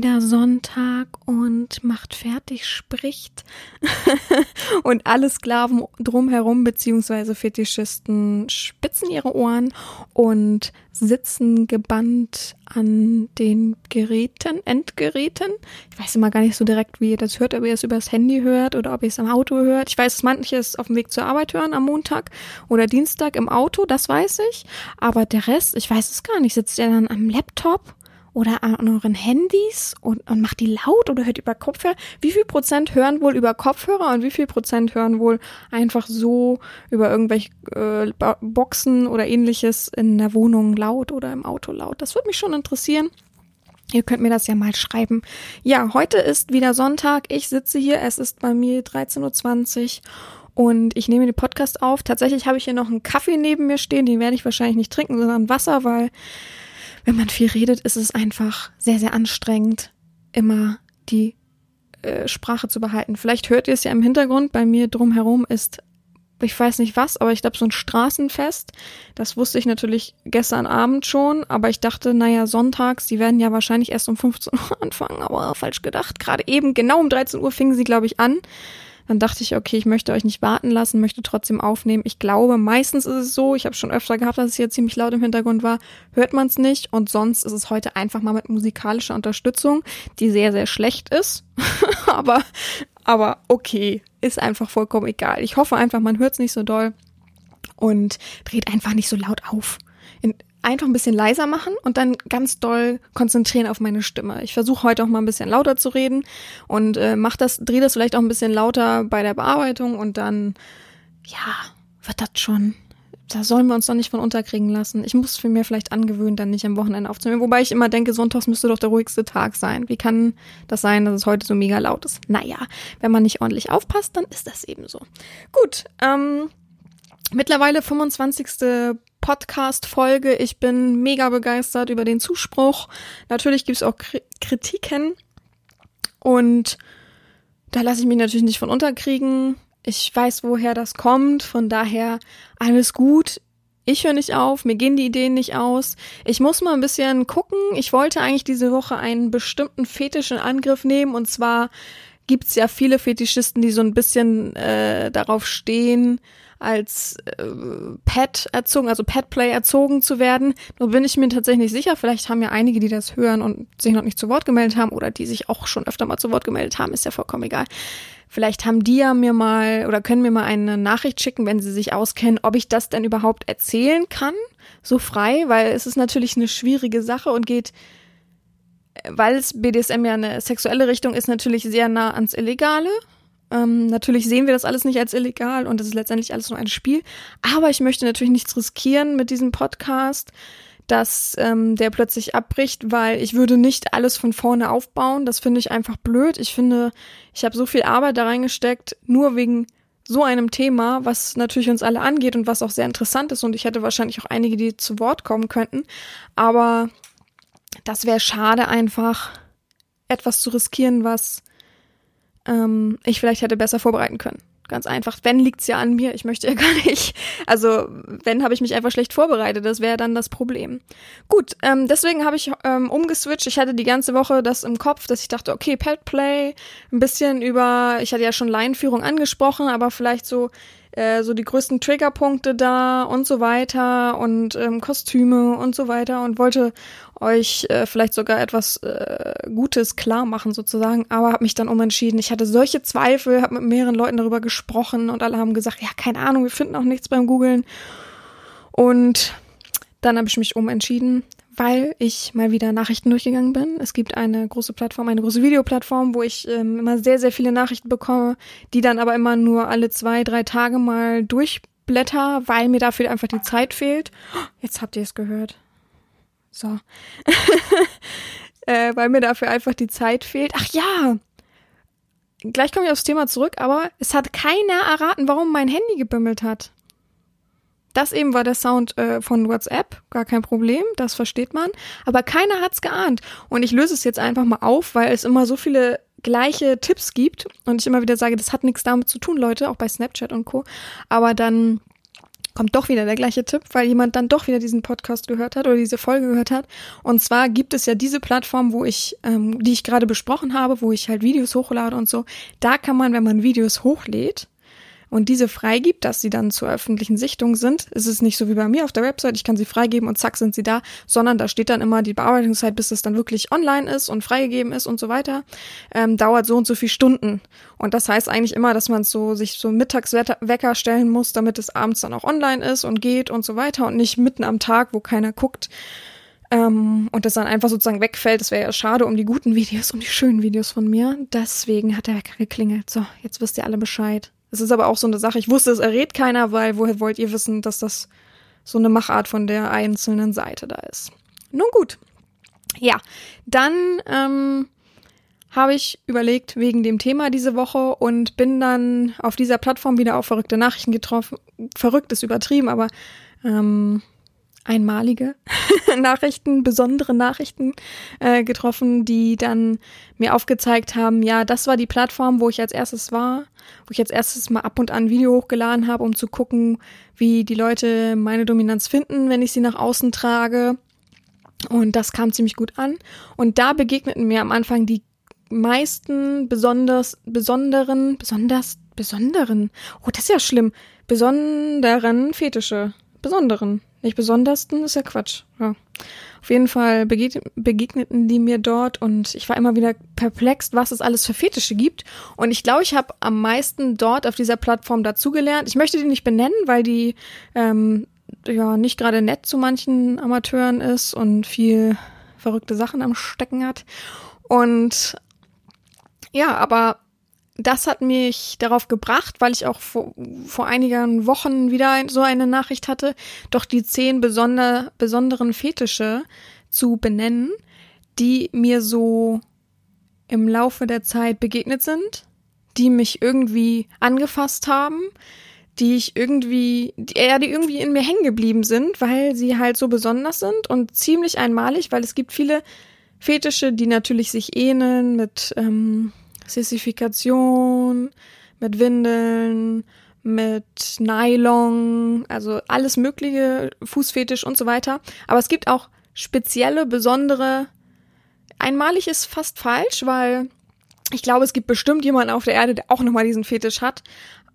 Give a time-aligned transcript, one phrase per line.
[0.00, 3.44] wieder Sonntag und macht fertig spricht
[4.82, 9.74] und alle Sklaven drumherum beziehungsweise Fetischisten spitzen ihre Ohren
[10.14, 15.52] und sitzen gebannt an den Geräten, Endgeräten.
[15.92, 18.10] Ich weiß immer gar nicht so direkt, wie ihr das hört, ob ihr es übers
[18.10, 19.90] Handy hört oder ob ihr es am Auto hört.
[19.90, 22.30] Ich weiß, dass manche es auf dem Weg zur Arbeit hören am Montag
[22.68, 24.64] oder Dienstag im Auto, das weiß ich.
[24.96, 26.54] Aber der Rest, ich weiß es gar nicht.
[26.54, 27.94] Sitzt ihr dann am Laptop
[28.32, 31.96] oder an euren Handys und, und macht die laut oder hört über Kopfhörer?
[32.20, 36.58] Wie viel Prozent hören wohl über Kopfhörer und wie viel Prozent hören wohl einfach so
[36.90, 42.00] über irgendwelche äh, Boxen oder ähnliches in der Wohnung laut oder im Auto laut?
[42.02, 43.10] Das würde mich schon interessieren.
[43.92, 45.22] Ihr könnt mir das ja mal schreiben.
[45.64, 47.24] Ja, heute ist wieder Sonntag.
[47.28, 48.00] Ich sitze hier.
[48.00, 50.02] Es ist bei mir 13.20 Uhr
[50.54, 52.02] und ich nehme den Podcast auf.
[52.02, 54.06] Tatsächlich habe ich hier noch einen Kaffee neben mir stehen.
[54.06, 56.10] Den werde ich wahrscheinlich nicht trinken, sondern Wasser, weil
[57.04, 59.92] wenn man viel redet, ist es einfach sehr, sehr anstrengend,
[60.32, 61.34] immer die
[62.02, 63.16] äh, Sprache zu behalten.
[63.16, 64.52] Vielleicht hört ihr es ja im Hintergrund.
[64.52, 65.82] Bei mir drumherum ist,
[66.42, 68.72] ich weiß nicht was, aber ich glaube so ein Straßenfest.
[69.14, 73.52] Das wusste ich natürlich gestern Abend schon, aber ich dachte, naja, sonntags, die werden ja
[73.52, 76.18] wahrscheinlich erst um 15 Uhr anfangen, aber falsch gedacht.
[76.20, 78.38] Gerade eben, genau um 13 Uhr fingen sie, glaube ich, an.
[79.10, 82.04] Dann dachte ich, okay, ich möchte euch nicht warten lassen, möchte trotzdem aufnehmen.
[82.06, 84.94] Ich glaube, meistens ist es so, ich habe schon öfter gehabt, dass es hier ziemlich
[84.94, 85.80] laut im Hintergrund war,
[86.12, 86.92] hört man es nicht.
[86.92, 89.82] Und sonst ist es heute einfach mal mit musikalischer Unterstützung,
[90.20, 91.42] die sehr, sehr schlecht ist.
[92.06, 92.44] aber,
[93.02, 95.42] aber okay, ist einfach vollkommen egal.
[95.42, 96.94] Ich hoffe einfach, man hört es nicht so doll
[97.74, 99.78] und dreht einfach nicht so laut auf.
[100.62, 104.42] In, einfach ein bisschen leiser machen und dann ganz doll konzentrieren auf meine Stimme.
[104.42, 106.24] Ich versuche heute auch mal ein bisschen lauter zu reden
[106.68, 110.16] und äh, mach das, drehe das vielleicht auch ein bisschen lauter bei der Bearbeitung und
[110.16, 110.54] dann,
[111.26, 111.54] ja,
[112.02, 112.74] wird das schon.
[113.28, 115.04] Da sollen wir uns doch nicht von unterkriegen lassen.
[115.04, 117.40] Ich muss mir vielleicht angewöhnen, dann nicht am Wochenende aufzunehmen.
[117.40, 119.88] Wobei ich immer denke, sonntags müsste doch der ruhigste Tag sein.
[119.88, 120.34] Wie kann
[120.66, 122.20] das sein, dass es heute so mega laut ist?
[122.26, 122.58] Naja,
[122.98, 125.00] wenn man nicht ordentlich aufpasst, dann ist das eben so.
[125.52, 126.50] Gut, ähm,
[127.30, 128.98] mittlerweile 25.
[129.20, 130.34] Podcast-Folge.
[130.34, 132.88] Ich bin mega begeistert über den Zuspruch.
[133.28, 133.94] Natürlich gibt es auch
[134.40, 135.14] Kritiken.
[136.18, 136.78] Und
[137.70, 139.56] da lasse ich mich natürlich nicht von unterkriegen.
[139.84, 141.42] Ich weiß, woher das kommt.
[141.42, 142.18] Von daher
[142.58, 143.40] alles gut.
[143.86, 145.96] Ich höre nicht auf, mir gehen die Ideen nicht aus.
[146.24, 147.58] Ich muss mal ein bisschen gucken.
[147.74, 151.14] Ich wollte eigentlich diese Woche einen bestimmten Fetisch in Angriff nehmen.
[151.14, 151.70] Und zwar
[152.26, 156.20] gibt's ja viele Fetischisten, die so ein bisschen äh, darauf stehen,
[156.60, 157.44] als äh,
[158.04, 160.54] Pet erzogen, also Pet Play erzogen zu werden.
[160.78, 161.96] Nur bin ich mir tatsächlich nicht sicher.
[161.96, 164.90] Vielleicht haben ja einige, die das hören und sich noch nicht zu Wort gemeldet haben
[164.92, 167.64] oder die sich auch schon öfter mal zu Wort gemeldet haben, ist ja vollkommen egal.
[168.28, 171.72] Vielleicht haben die ja mir mal oder können mir mal eine Nachricht schicken, wenn sie
[171.72, 174.34] sich auskennen, ob ich das denn überhaupt erzählen kann,
[174.82, 177.72] so frei, weil es ist natürlich eine schwierige Sache und geht
[179.08, 182.90] weil es BDSM ja eine sexuelle Richtung ist, natürlich sehr nah ans Illegale.
[183.50, 186.58] Ähm, natürlich sehen wir das alles nicht als illegal und das ist letztendlich alles nur
[186.58, 187.02] ein Spiel.
[187.42, 190.32] Aber ich möchte natürlich nichts riskieren mit diesem Podcast,
[190.86, 195.24] dass ähm, der plötzlich abbricht, weil ich würde nicht alles von vorne aufbauen.
[195.26, 196.38] Das finde ich einfach blöd.
[196.38, 196.90] Ich finde,
[197.32, 199.66] ich habe so viel Arbeit da reingesteckt, nur wegen
[200.06, 203.44] so einem Thema, was natürlich uns alle angeht und was auch sehr interessant ist.
[203.44, 205.84] Und ich hätte wahrscheinlich auch einige, die zu Wort kommen könnten.
[206.34, 206.90] Aber
[207.84, 209.30] das wäre schade einfach,
[210.08, 211.42] etwas zu riskieren, was
[212.46, 214.42] ähm, ich vielleicht hätte besser vorbereiten können.
[214.70, 215.18] Ganz einfach.
[215.24, 216.14] Wenn liegt's ja an mir.
[216.14, 217.16] Ich möchte ja gar nicht.
[217.46, 217.88] Also
[218.24, 219.64] wenn habe ich mich einfach schlecht vorbereitet.
[219.64, 220.80] Das wäre dann das Problem.
[221.28, 223.48] Gut, ähm, deswegen habe ich ähm, umgeswitcht.
[223.48, 226.54] Ich hatte die ganze Woche das im Kopf, dass ich dachte, okay, Pet Play,
[226.92, 227.98] ein bisschen über.
[228.00, 230.50] Ich hatte ja schon Laienführung angesprochen, aber vielleicht so
[230.92, 236.24] äh, so die größten Triggerpunkte da und so weiter und ähm, Kostüme und so weiter
[236.24, 236.72] und wollte
[237.20, 242.18] euch äh, vielleicht sogar etwas äh, Gutes klar machen sozusagen, aber habe mich dann umentschieden.
[242.18, 245.88] Ich hatte solche Zweifel, habe mit mehreren Leuten darüber gesprochen und alle haben gesagt, ja,
[245.96, 247.64] keine Ahnung, wir finden auch nichts beim Googlen.
[248.72, 249.34] Und
[250.00, 251.22] dann habe ich mich umentschieden,
[251.54, 253.76] weil ich mal wieder Nachrichten durchgegangen bin.
[253.80, 257.52] Es gibt eine große Plattform, eine große Videoplattform, wo ich ähm, immer sehr, sehr viele
[257.52, 258.36] Nachrichten bekomme,
[258.72, 263.28] die dann aber immer nur alle zwei, drei Tage mal durchblätter, weil mir dafür einfach
[263.28, 264.10] die Zeit fehlt.
[264.60, 265.56] Jetzt habt ihr es gehört.
[266.50, 266.78] So.
[268.66, 270.52] äh, weil mir dafür einfach die Zeit fehlt.
[270.54, 271.16] Ach ja,
[272.40, 276.42] gleich komme ich aufs Thema zurück, aber es hat keiner erraten, warum mein Handy gebimmelt
[276.42, 276.72] hat.
[277.92, 281.70] Das eben war der Sound äh, von WhatsApp, gar kein Problem, das versteht man.
[282.06, 283.20] Aber keiner hat's geahnt.
[283.48, 287.14] Und ich löse es jetzt einfach mal auf, weil es immer so viele gleiche Tipps
[287.14, 289.88] gibt und ich immer wieder sage, das hat nichts damit zu tun, Leute, auch bei
[289.88, 290.64] Snapchat und Co.
[291.08, 291.80] Aber dann
[292.54, 295.66] kommt doch wieder der gleiche Tipp, weil jemand dann doch wieder diesen Podcast gehört hat
[295.66, 296.66] oder diese Folge gehört hat.
[297.02, 300.80] Und zwar gibt es ja diese Plattform, wo ich, ähm, die ich gerade besprochen habe,
[300.80, 302.24] wo ich halt Videos hochlade und so.
[302.60, 304.48] Da kann man, wenn man Videos hochlädt,
[305.10, 308.54] und diese freigibt, dass sie dann zur öffentlichen Sichtung sind, ist es nicht so wie
[308.54, 311.36] bei mir auf der Website, ich kann sie freigeben und zack sind sie da, sondern
[311.36, 314.86] da steht dann immer die Bearbeitungszeit, bis es dann wirklich online ist und freigegeben ist
[314.86, 315.42] und so weiter,
[315.94, 317.40] ähm, dauert so und so viele Stunden.
[317.76, 321.74] Und das heißt eigentlich immer, dass man so sich so Mittagswecker stellen muss, damit es
[321.74, 324.90] abends dann auch online ist und geht und so weiter und nicht mitten am Tag,
[324.92, 325.68] wo keiner guckt.
[326.52, 328.40] Ähm, und das dann einfach sozusagen wegfällt.
[328.40, 331.16] Das wäre ja schade um die guten Videos, um die schönen Videos von mir.
[331.32, 332.90] Deswegen hat der Wecker geklingelt.
[332.90, 334.32] So, jetzt wisst ihr alle Bescheid.
[334.50, 337.18] Es ist aber auch so eine Sache, ich wusste, es errät keiner, weil woher wollt
[337.18, 338.08] ihr wissen, dass das
[338.64, 341.12] so eine Machart von der einzelnen Seite da ist.
[341.52, 341.98] Nun gut.
[342.78, 342.98] Ja,
[343.46, 343.72] dann
[344.06, 344.68] ähm,
[345.50, 350.16] habe ich überlegt wegen dem Thema diese Woche und bin dann auf dieser Plattform wieder
[350.16, 351.38] auf verrückte Nachrichten getroffen.
[351.76, 352.86] Verrückt ist übertrieben, aber
[353.44, 354.02] ähm,
[354.64, 355.34] einmalige
[355.98, 357.72] Nachrichten, besondere Nachrichten
[358.20, 359.78] äh, getroffen, die dann
[360.18, 363.44] mir aufgezeigt haben, ja, das war die Plattform, wo ich als erstes war,
[363.86, 366.78] wo ich als erstes mal ab und an Video hochgeladen habe, um zu gucken,
[367.16, 370.76] wie die Leute meine Dominanz finden, wenn ich sie nach außen trage.
[371.68, 372.96] Und das kam ziemlich gut an.
[373.36, 375.02] Und da begegneten mir am Anfang die
[375.50, 379.70] meisten besonders, besonderen, besonders, besonderen,
[380.06, 380.72] oh, das ist ja schlimm,
[381.06, 382.94] besonderen Fetische.
[383.20, 383.82] Besonderen.
[384.02, 385.42] Nicht besondersten ist ja Quatsch.
[385.58, 385.74] Ja.
[386.40, 391.02] Auf jeden Fall begegneten die mir dort und ich war immer wieder perplex, was es
[391.02, 392.04] alles für Fetische gibt.
[392.36, 395.68] Und ich glaube, ich habe am meisten dort auf dieser Plattform dazugelernt.
[395.68, 397.14] Ich möchte die nicht benennen, weil die
[397.54, 398.06] ähm,
[398.46, 401.98] ja nicht gerade nett zu manchen Amateuren ist und viel
[402.38, 403.84] verrückte Sachen am Stecken hat.
[404.48, 405.16] Und
[406.32, 407.00] ja, aber
[407.62, 410.14] das hat mich darauf gebracht, weil ich auch vor,
[410.46, 413.14] vor einigen Wochen wieder so eine Nachricht hatte,
[413.50, 416.22] doch die zehn besonder, besonderen Fetische
[416.68, 417.50] zu benennen,
[418.18, 419.40] die mir so
[420.28, 422.24] im Laufe der Zeit begegnet sind,
[422.76, 425.00] die mich irgendwie angefasst haben,
[425.78, 429.76] die ich irgendwie, die, ja, die irgendwie in mir hängen geblieben sind, weil sie halt
[429.76, 432.62] so besonders sind und ziemlich einmalig, weil es gibt viele
[433.18, 436.12] Fetische, die natürlich sich ähneln mit ähm,
[436.50, 438.10] Sissifikation,
[438.60, 439.84] mit Windeln,
[440.22, 445.00] mit Nylon, also alles mögliche, Fußfetisch und so weiter.
[445.26, 447.66] Aber es gibt auch spezielle, besondere,
[448.58, 450.50] einmalig ist fast falsch, weil
[451.12, 454.02] ich glaube, es gibt bestimmt jemanden auf der Erde, der auch nochmal diesen Fetisch hat,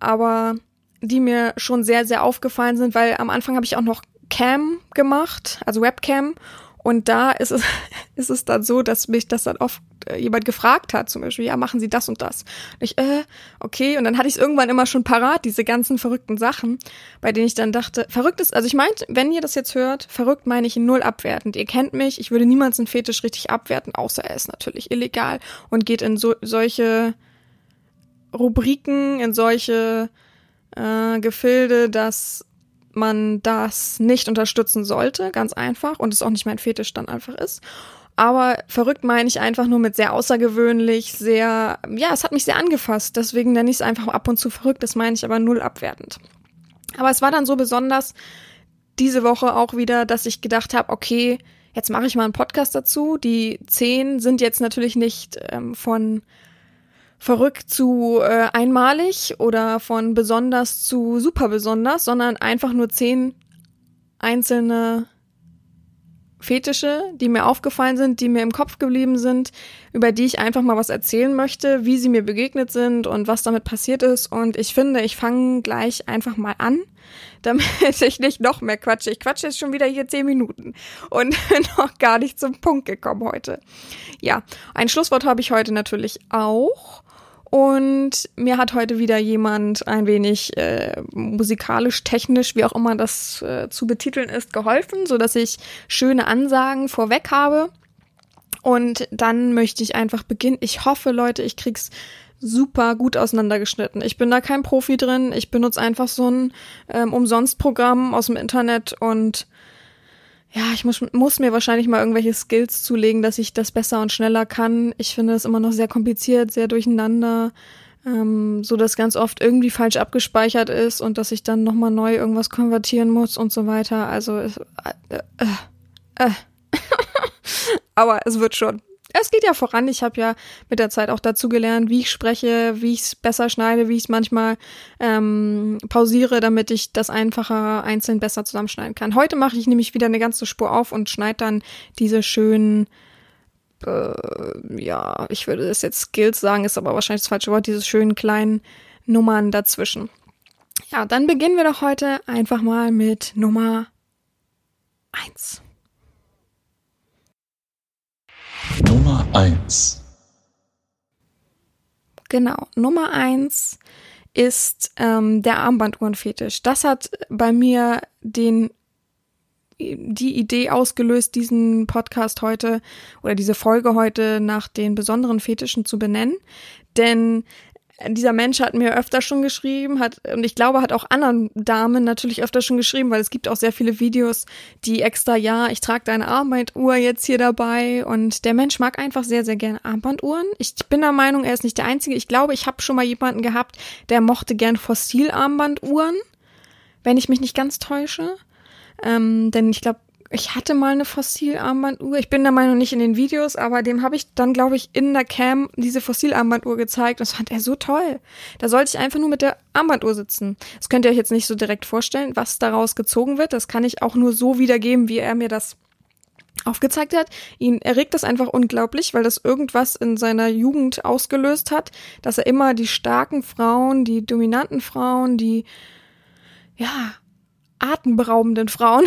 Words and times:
aber 0.00 0.54
die 1.02 1.20
mir 1.20 1.52
schon 1.56 1.84
sehr, 1.84 2.06
sehr 2.06 2.22
aufgefallen 2.22 2.76
sind, 2.76 2.94
weil 2.94 3.16
am 3.18 3.30
Anfang 3.30 3.56
habe 3.56 3.66
ich 3.66 3.76
auch 3.76 3.82
noch 3.82 4.02
Cam 4.30 4.78
gemacht, 4.94 5.60
also 5.66 5.80
Webcam 5.80 6.34
und 6.86 7.08
da 7.08 7.32
ist 7.32 7.50
es, 7.50 7.62
ist 8.14 8.30
es 8.30 8.44
dann 8.44 8.62
so, 8.62 8.80
dass 8.82 9.08
mich 9.08 9.26
das 9.26 9.42
dann 9.42 9.56
oft 9.56 9.82
äh, 10.08 10.18
jemand 10.18 10.44
gefragt 10.44 10.94
hat, 10.94 11.10
zum 11.10 11.22
Beispiel, 11.22 11.44
ja, 11.44 11.56
machen 11.56 11.80
Sie 11.80 11.90
das 11.90 12.08
und 12.08 12.22
das. 12.22 12.42
Und 12.74 12.84
ich, 12.84 12.96
äh, 12.96 13.24
okay. 13.58 13.98
Und 13.98 14.04
dann 14.04 14.16
hatte 14.16 14.28
ich 14.28 14.36
es 14.36 14.40
irgendwann 14.40 14.68
immer 14.68 14.86
schon 14.86 15.02
parat, 15.02 15.44
diese 15.44 15.64
ganzen 15.64 15.98
verrückten 15.98 16.38
Sachen, 16.38 16.78
bei 17.20 17.32
denen 17.32 17.48
ich 17.48 17.54
dann 17.54 17.72
dachte, 17.72 18.06
verrückt 18.08 18.40
ist, 18.40 18.54
also 18.54 18.68
ich 18.68 18.74
meinte, 18.74 19.04
wenn 19.08 19.32
ihr 19.32 19.40
das 19.40 19.56
jetzt 19.56 19.74
hört, 19.74 20.06
verrückt 20.08 20.46
meine 20.46 20.68
ich 20.68 20.76
null 20.76 21.02
abwertend. 21.02 21.56
Ihr 21.56 21.64
kennt 21.64 21.92
mich, 21.92 22.20
ich 22.20 22.30
würde 22.30 22.46
niemals 22.46 22.78
einen 22.78 22.86
Fetisch 22.86 23.24
richtig 23.24 23.50
abwerten, 23.50 23.92
außer 23.92 24.24
er 24.24 24.36
ist 24.36 24.46
natürlich 24.46 24.92
illegal 24.92 25.40
und 25.70 25.86
geht 25.86 26.02
in 26.02 26.16
so, 26.16 26.36
solche 26.40 27.14
Rubriken, 28.32 29.18
in 29.18 29.34
solche 29.34 30.08
äh, 30.76 31.18
Gefilde, 31.18 31.90
dass 31.90 32.45
man 32.96 33.42
das 33.42 34.00
nicht 34.00 34.28
unterstützen 34.28 34.84
sollte, 34.84 35.30
ganz 35.30 35.52
einfach, 35.52 35.98
und 35.98 36.12
es 36.12 36.22
auch 36.22 36.30
nicht 36.30 36.46
mein 36.46 36.58
Fetisch 36.58 36.92
dann 36.94 37.08
einfach 37.08 37.34
ist. 37.34 37.62
Aber 38.16 38.56
verrückt 38.66 39.04
meine 39.04 39.28
ich 39.28 39.40
einfach 39.40 39.66
nur 39.66 39.78
mit 39.78 39.94
sehr 39.94 40.14
außergewöhnlich, 40.14 41.12
sehr, 41.12 41.78
ja, 41.88 42.08
es 42.12 42.24
hat 42.24 42.32
mich 42.32 42.44
sehr 42.44 42.56
angefasst. 42.56 43.16
Deswegen 43.16 43.52
nenne 43.52 43.70
ich 43.70 43.76
es 43.76 43.82
einfach 43.82 44.08
ab 44.08 44.26
und 44.26 44.38
zu 44.38 44.48
verrückt. 44.48 44.82
Das 44.82 44.94
meine 44.94 45.14
ich 45.14 45.24
aber 45.24 45.38
null 45.38 45.60
abwertend. 45.60 46.18
Aber 46.96 47.10
es 47.10 47.20
war 47.20 47.30
dann 47.30 47.44
so 47.44 47.56
besonders 47.56 48.14
diese 48.98 49.22
Woche 49.22 49.54
auch 49.54 49.74
wieder, 49.74 50.06
dass 50.06 50.24
ich 50.24 50.40
gedacht 50.40 50.72
habe, 50.72 50.90
okay, 50.90 51.38
jetzt 51.74 51.90
mache 51.90 52.06
ich 52.06 52.16
mal 52.16 52.24
einen 52.24 52.32
Podcast 52.32 52.74
dazu. 52.74 53.18
Die 53.18 53.60
zehn 53.66 54.18
sind 54.18 54.40
jetzt 54.40 54.62
natürlich 54.62 54.96
nicht 54.96 55.38
ähm, 55.50 55.74
von 55.74 56.22
verrückt 57.18 57.70
zu 57.70 58.20
äh, 58.20 58.48
einmalig 58.52 59.34
oder 59.38 59.80
von 59.80 60.14
besonders 60.14 60.84
zu 60.84 61.18
super 61.20 61.48
besonders, 61.48 62.04
sondern 62.04 62.36
einfach 62.36 62.72
nur 62.72 62.88
zehn 62.88 63.34
einzelne 64.18 65.06
Fetische, 66.38 67.02
die 67.14 67.28
mir 67.28 67.46
aufgefallen 67.46 67.96
sind, 67.96 68.20
die 68.20 68.28
mir 68.28 68.42
im 68.42 68.52
Kopf 68.52 68.78
geblieben 68.78 69.18
sind, 69.18 69.50
über 69.92 70.12
die 70.12 70.26
ich 70.26 70.38
einfach 70.38 70.62
mal 70.62 70.76
was 70.76 70.90
erzählen 70.90 71.34
möchte, 71.34 71.84
wie 71.84 71.96
sie 71.96 72.08
mir 72.08 72.22
begegnet 72.22 72.70
sind 72.70 73.06
und 73.06 73.26
was 73.26 73.42
damit 73.42 73.64
passiert 73.64 74.02
ist. 74.02 74.30
Und 74.30 74.56
ich 74.56 74.74
finde, 74.74 75.00
ich 75.00 75.16
fange 75.16 75.62
gleich 75.62 76.08
einfach 76.08 76.36
mal 76.36 76.54
an, 76.58 76.78
damit 77.42 77.64
ich 78.00 78.18
nicht 78.18 78.40
noch 78.40 78.60
mehr 78.60 78.76
quatsche. 78.76 79.10
Ich 79.10 79.20
quatsche 79.20 79.46
jetzt 79.46 79.58
schon 79.58 79.72
wieder 79.72 79.86
hier 79.86 80.08
zehn 80.08 80.26
Minuten 80.26 80.74
und 81.10 81.36
noch 81.78 81.98
gar 81.98 82.18
nicht 82.18 82.38
zum 82.38 82.60
Punkt 82.60 82.86
gekommen 82.86 83.24
heute. 83.24 83.60
Ja, 84.20 84.42
ein 84.74 84.88
Schlusswort 84.88 85.24
habe 85.24 85.40
ich 85.40 85.50
heute 85.50 85.72
natürlich 85.72 86.18
auch. 86.30 87.02
Und 87.48 88.28
mir 88.34 88.58
hat 88.58 88.74
heute 88.74 88.98
wieder 88.98 89.18
jemand 89.18 89.86
ein 89.86 90.06
wenig 90.06 90.56
äh, 90.56 91.00
musikalisch, 91.12 92.02
technisch, 92.02 92.56
wie 92.56 92.64
auch 92.64 92.72
immer 92.72 92.96
das 92.96 93.40
äh, 93.40 93.68
zu 93.70 93.86
betiteln 93.86 94.28
ist, 94.28 94.52
geholfen, 94.52 95.06
so 95.06 95.16
dass 95.16 95.36
ich 95.36 95.58
schöne 95.86 96.26
Ansagen 96.26 96.88
vorweg 96.88 97.30
habe. 97.30 97.70
Und 98.62 99.06
dann 99.12 99.54
möchte 99.54 99.84
ich 99.84 99.94
einfach 99.94 100.24
beginnen. 100.24 100.58
Ich 100.60 100.84
hoffe, 100.84 101.12
Leute, 101.12 101.44
ich 101.44 101.56
krieg's 101.56 101.90
super 102.40 102.94
gut 102.94 103.16
auseinandergeschnitten. 103.16 104.02
Ich 104.02 104.16
bin 104.18 104.30
da 104.30 104.40
kein 104.40 104.62
Profi 104.62 104.96
drin. 104.96 105.32
Ich 105.32 105.50
benutze 105.50 105.80
einfach 105.80 106.08
so 106.08 106.30
ein 106.30 106.52
ähm, 106.88 107.12
Umsonstprogramm 107.12 108.14
aus 108.14 108.26
dem 108.26 108.36
Internet 108.36 108.94
und 109.00 109.46
ja, 110.52 110.72
ich 110.72 110.84
muss, 110.84 111.02
muss 111.12 111.38
mir 111.38 111.52
wahrscheinlich 111.52 111.88
mal 111.88 111.98
irgendwelche 111.98 112.32
Skills 112.32 112.82
zulegen, 112.82 113.20
dass 113.20 113.38
ich 113.38 113.52
das 113.52 113.72
besser 113.72 114.00
und 114.00 114.12
schneller 114.12 114.46
kann. 114.46 114.94
Ich 114.96 115.14
finde 115.14 115.34
es 115.34 115.44
immer 115.44 115.60
noch 115.60 115.72
sehr 115.72 115.88
kompliziert, 115.88 116.50
sehr 116.50 116.66
durcheinander, 116.66 117.52
ähm, 118.06 118.64
so 118.64 118.76
dass 118.76 118.96
ganz 118.96 119.16
oft 119.16 119.42
irgendwie 119.42 119.70
falsch 119.70 119.96
abgespeichert 119.96 120.70
ist 120.70 121.00
und 121.00 121.18
dass 121.18 121.32
ich 121.32 121.42
dann 121.42 121.62
nochmal 121.62 121.90
neu 121.90 122.14
irgendwas 122.14 122.48
konvertieren 122.48 123.10
muss 123.10 123.36
und 123.36 123.52
so 123.52 123.66
weiter. 123.66 124.08
Also, 124.08 124.38
äh, 124.38 124.50
äh, 125.10 125.18
äh. 126.18 126.30
aber 127.94 128.20
es 128.24 128.38
wird 128.38 128.54
schon 128.54 128.80
es 129.20 129.30
geht 129.30 129.44
ja 129.44 129.54
voran. 129.54 129.88
Ich 129.88 130.02
habe 130.02 130.20
ja 130.20 130.34
mit 130.68 130.78
der 130.78 130.90
Zeit 130.90 131.10
auch 131.10 131.20
dazu 131.20 131.48
gelernt, 131.48 131.90
wie 131.90 132.00
ich 132.00 132.10
spreche, 132.10 132.74
wie 132.80 132.92
ich 132.92 133.02
es 133.02 133.14
besser 133.14 133.48
schneide, 133.48 133.88
wie 133.88 133.96
ich 133.96 134.04
es 134.04 134.08
manchmal 134.08 134.56
ähm, 135.00 135.78
pausiere, 135.88 136.40
damit 136.40 136.70
ich 136.70 136.92
das 136.92 137.10
einfacher 137.10 137.84
einzeln 137.84 138.20
besser 138.20 138.44
zusammenschneiden 138.44 138.94
kann. 138.94 139.14
Heute 139.14 139.36
mache 139.36 139.56
ich 139.56 139.66
nämlich 139.66 139.94
wieder 139.94 140.06
eine 140.06 140.18
ganze 140.18 140.46
Spur 140.46 140.72
auf 140.72 140.92
und 140.92 141.10
schneide 141.10 141.38
dann 141.38 141.62
diese 141.98 142.22
schönen, 142.22 142.88
äh, 143.84 144.12
ja, 144.82 145.26
ich 145.28 145.46
würde 145.46 145.68
es 145.68 145.82
jetzt 145.82 146.00
Skills 146.00 146.40
sagen, 146.40 146.64
ist 146.64 146.78
aber 146.78 146.94
wahrscheinlich 146.94 147.22
das 147.22 147.28
falsche 147.28 147.50
Wort, 147.50 147.66
diese 147.66 147.82
schönen 147.82 148.14
kleinen 148.14 148.60
Nummern 149.04 149.50
dazwischen. 149.50 150.10
Ja, 150.90 151.04
dann 151.04 151.26
beginnen 151.26 151.56
wir 151.56 151.64
doch 151.64 151.80
heute 151.80 152.20
einfach 152.26 152.62
mal 152.62 152.92
mit 152.92 153.32
Nummer 153.34 153.86
eins. 155.12 155.62
Nummer 158.86 159.26
1. 159.32 160.02
Genau, 162.28 162.66
Nummer 162.74 163.12
eins 163.12 163.78
ist 164.34 164.92
ähm, 164.96 165.42
der 165.42 165.58
Armbanduhrenfetisch. 165.58 166.62
Das 166.62 166.84
hat 166.84 167.10
bei 167.28 167.52
mir 167.52 168.00
den 168.20 168.70
die 169.78 170.38
Idee 170.38 170.70
ausgelöst, 170.70 171.34
diesen 171.34 171.86
Podcast 171.86 172.40
heute 172.40 172.80
oder 173.22 173.34
diese 173.34 173.54
Folge 173.54 173.94
heute 173.94 174.40
nach 174.40 174.68
den 174.68 174.94
besonderen 174.94 175.38
Fetischen 175.38 175.84
zu 175.84 175.98
benennen. 175.98 176.36
Denn 176.96 177.44
dieser 178.08 178.32
Mensch 178.32 178.60
hat 178.60 178.74
mir 178.74 178.94
öfter 178.94 179.22
schon 179.22 179.40
geschrieben, 179.40 180.00
hat, 180.00 180.20
und 180.32 180.44
ich 180.44 180.54
glaube, 180.54 180.82
hat 180.82 180.92
auch 180.92 181.06
anderen 181.08 181.50
Damen 181.54 182.04
natürlich 182.04 182.42
öfter 182.42 182.60
schon 182.60 182.76
geschrieben, 182.76 183.10
weil 183.10 183.20
es 183.20 183.30
gibt 183.30 183.48
auch 183.48 183.56
sehr 183.56 183.72
viele 183.72 184.00
Videos, 184.00 184.44
die 184.84 185.00
extra, 185.00 185.36
ja, 185.36 185.68
ich 185.68 185.80
trage 185.80 186.04
deine 186.04 186.28
Armbanduhr 186.28 186.96
jetzt 186.96 187.24
hier 187.24 187.38
dabei 187.38 188.04
und 188.04 188.44
der 188.44 188.52
Mensch 188.52 188.78
mag 188.78 188.98
einfach 188.98 189.24
sehr, 189.24 189.44
sehr 189.44 189.56
gerne 189.56 189.82
Armbanduhren. 189.84 190.46
Ich 190.58 190.74
bin 190.88 191.00
der 191.00 191.12
Meinung, 191.12 191.44
er 191.44 191.54
ist 191.54 191.64
nicht 191.64 191.78
der 191.78 191.86
Einzige. 191.86 192.16
Ich 192.16 192.28
glaube, 192.28 192.52
ich 192.52 192.66
habe 192.66 192.82
schon 192.82 192.96
mal 192.96 193.04
jemanden 193.04 193.40
gehabt, 193.40 193.78
der 194.10 194.20
mochte 194.20 194.54
gern 194.54 194.76
Fossilarmbanduhren, 194.76 196.16
wenn 197.02 197.16
ich 197.16 197.30
mich 197.30 197.40
nicht 197.40 197.56
ganz 197.56 197.78
täusche. 197.78 198.36
Ähm, 199.02 199.50
denn 199.50 199.70
ich 199.70 199.80
glaube, 199.80 200.00
ich 200.30 200.54
hatte 200.54 200.74
mal 200.74 200.92
eine 200.92 201.04
Fossilarmbanduhr. 201.04 202.18
Ich 202.18 202.28
bin 202.28 202.42
der 202.42 202.52
Meinung 202.52 202.78
nicht 202.78 202.92
in 202.92 202.98
den 202.98 203.16
Videos, 203.16 203.56
aber 203.56 203.82
dem 203.82 204.02
habe 204.02 204.16
ich 204.16 204.34
dann, 204.34 204.52
glaube 204.52 204.76
ich, 204.76 204.90
in 204.92 205.14
der 205.14 205.24
Cam 205.24 205.68
diese 205.76 206.00
Fossilarmbanduhr 206.00 206.76
gezeigt. 206.76 207.20
Das 207.20 207.32
fand 207.32 207.50
er 207.50 207.60
so 207.60 207.76
toll. 207.76 208.20
Da 208.58 208.68
sollte 208.68 208.90
ich 208.90 208.98
einfach 208.98 209.20
nur 209.20 209.28
mit 209.28 209.42
der 209.42 209.56
Armbanduhr 209.72 210.14
sitzen. 210.14 210.56
Das 210.78 210.88
könnt 210.88 211.04
ihr 211.04 211.10
euch 211.10 211.16
jetzt 211.16 211.32
nicht 211.32 211.46
so 211.46 211.54
direkt 211.54 211.84
vorstellen, 211.84 212.34
was 212.34 212.58
daraus 212.58 212.96
gezogen 212.96 213.38
wird. 213.38 213.52
Das 213.52 213.68
kann 213.68 213.84
ich 213.84 214.02
auch 214.02 214.14
nur 214.14 214.32
so 214.32 214.58
wiedergeben, 214.58 215.08
wie 215.08 215.18
er 215.18 215.34
mir 215.34 215.48
das 215.48 215.76
aufgezeigt 216.64 217.14
hat. 217.14 217.30
Ihn 217.58 217.80
erregt 217.80 218.14
das 218.14 218.24
einfach 218.24 218.48
unglaublich, 218.48 219.14
weil 219.14 219.22
das 219.22 219.40
irgendwas 219.42 219.94
in 219.94 220.16
seiner 220.16 220.48
Jugend 220.48 221.04
ausgelöst 221.04 221.70
hat, 221.70 221.92
dass 222.22 222.38
er 222.38 222.46
immer 222.46 222.74
die 222.74 222.86
starken 222.86 223.42
Frauen, 223.42 224.04
die 224.04 224.24
dominanten 224.24 224.80
Frauen, 224.80 225.36
die 225.36 225.64
ja, 226.76 227.14
atemberaubenden 227.78 228.68
Frauen 228.68 229.04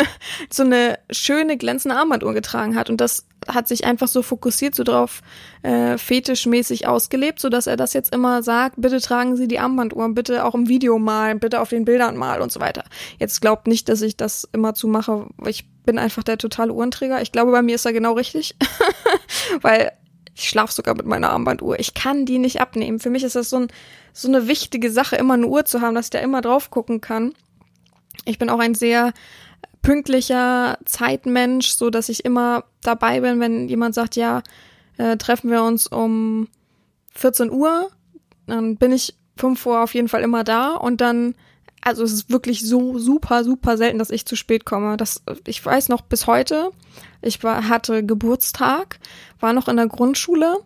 so 0.50 0.62
eine 0.62 0.98
schöne 1.10 1.56
glänzende 1.56 1.96
Armbanduhr 1.96 2.34
getragen 2.34 2.76
hat 2.76 2.88
und 2.88 3.00
das 3.00 3.26
hat 3.48 3.66
sich 3.66 3.84
einfach 3.84 4.08
so 4.08 4.22
fokussiert 4.22 4.74
so 4.74 4.84
drauf 4.84 5.20
äh, 5.62 5.98
fetischmäßig 5.98 6.86
ausgelebt, 6.86 7.40
so 7.40 7.48
dass 7.48 7.66
er 7.66 7.76
das 7.76 7.92
jetzt 7.92 8.14
immer 8.14 8.42
sagt, 8.42 8.76
bitte 8.78 9.00
tragen 9.00 9.36
Sie 9.36 9.48
die 9.48 9.58
Armbanduhr, 9.58 10.08
bitte 10.14 10.44
auch 10.44 10.54
im 10.54 10.68
Video 10.68 10.98
mal, 10.98 11.34
bitte 11.34 11.60
auf 11.60 11.70
den 11.70 11.84
Bildern 11.84 12.16
mal 12.16 12.40
und 12.40 12.52
so 12.52 12.60
weiter. 12.60 12.84
Jetzt 13.18 13.40
glaubt 13.40 13.66
nicht, 13.66 13.88
dass 13.88 14.02
ich 14.02 14.16
das 14.16 14.48
immer 14.52 14.74
zu 14.74 14.86
mache, 14.86 15.26
ich 15.46 15.68
bin 15.84 15.98
einfach 15.98 16.22
der 16.22 16.38
totale 16.38 16.72
Uhrenträger. 16.72 17.22
Ich 17.22 17.32
glaube, 17.32 17.50
bei 17.52 17.62
mir 17.62 17.74
ist 17.74 17.84
er 17.84 17.92
genau 17.92 18.12
richtig, 18.12 18.56
weil 19.62 19.92
ich 20.34 20.48
schlafe 20.48 20.72
sogar 20.72 20.94
mit 20.94 21.06
meiner 21.06 21.30
Armbanduhr. 21.30 21.78
Ich 21.78 21.94
kann 21.94 22.24
die 22.24 22.38
nicht 22.38 22.60
abnehmen. 22.60 23.00
Für 23.00 23.10
mich 23.10 23.24
ist 23.24 23.36
das 23.36 23.50
so, 23.50 23.56
ein, 23.56 23.68
so 24.12 24.28
eine 24.28 24.48
wichtige 24.48 24.90
Sache, 24.90 25.16
immer 25.16 25.34
eine 25.34 25.46
Uhr 25.46 25.64
zu 25.64 25.80
haben, 25.80 25.94
dass 25.94 26.06
ich 26.06 26.10
da 26.10 26.20
immer 26.20 26.40
drauf 26.40 26.70
gucken 26.70 27.00
kann. 27.00 27.34
Ich 28.24 28.38
bin 28.38 28.50
auch 28.50 28.58
ein 28.58 28.74
sehr 28.74 29.12
pünktlicher 29.82 30.78
Zeitmensch, 30.84 31.70
so 31.70 31.90
dass 31.90 32.08
ich 32.08 32.24
immer 32.24 32.64
dabei 32.82 33.20
bin, 33.20 33.40
wenn 33.40 33.68
jemand 33.68 33.94
sagt, 33.94 34.16
ja, 34.16 34.42
äh, 34.96 35.16
treffen 35.16 35.50
wir 35.50 35.62
uns 35.64 35.86
um 35.86 36.48
14 37.14 37.50
Uhr, 37.50 37.90
dann 38.46 38.76
bin 38.76 38.92
ich 38.92 39.14
5 39.36 39.66
Uhr 39.66 39.82
auf 39.82 39.94
jeden 39.94 40.08
Fall 40.08 40.22
immer 40.22 40.44
da 40.44 40.76
und 40.76 41.00
dann, 41.00 41.34
also 41.80 42.04
es 42.04 42.12
ist 42.12 42.30
wirklich 42.30 42.66
so 42.66 42.98
super, 42.98 43.44
super 43.44 43.76
selten, 43.76 43.98
dass 43.98 44.10
ich 44.10 44.24
zu 44.24 44.36
spät 44.36 44.64
komme. 44.64 44.96
Das, 44.96 45.22
ich 45.46 45.64
weiß 45.64 45.88
noch 45.88 46.02
bis 46.02 46.26
heute, 46.26 46.70
ich 47.20 47.42
war, 47.42 47.68
hatte 47.68 48.04
Geburtstag, 48.04 49.00
war 49.40 49.52
noch 49.52 49.68
in 49.68 49.76
der 49.76 49.88
Grundschule 49.88 50.58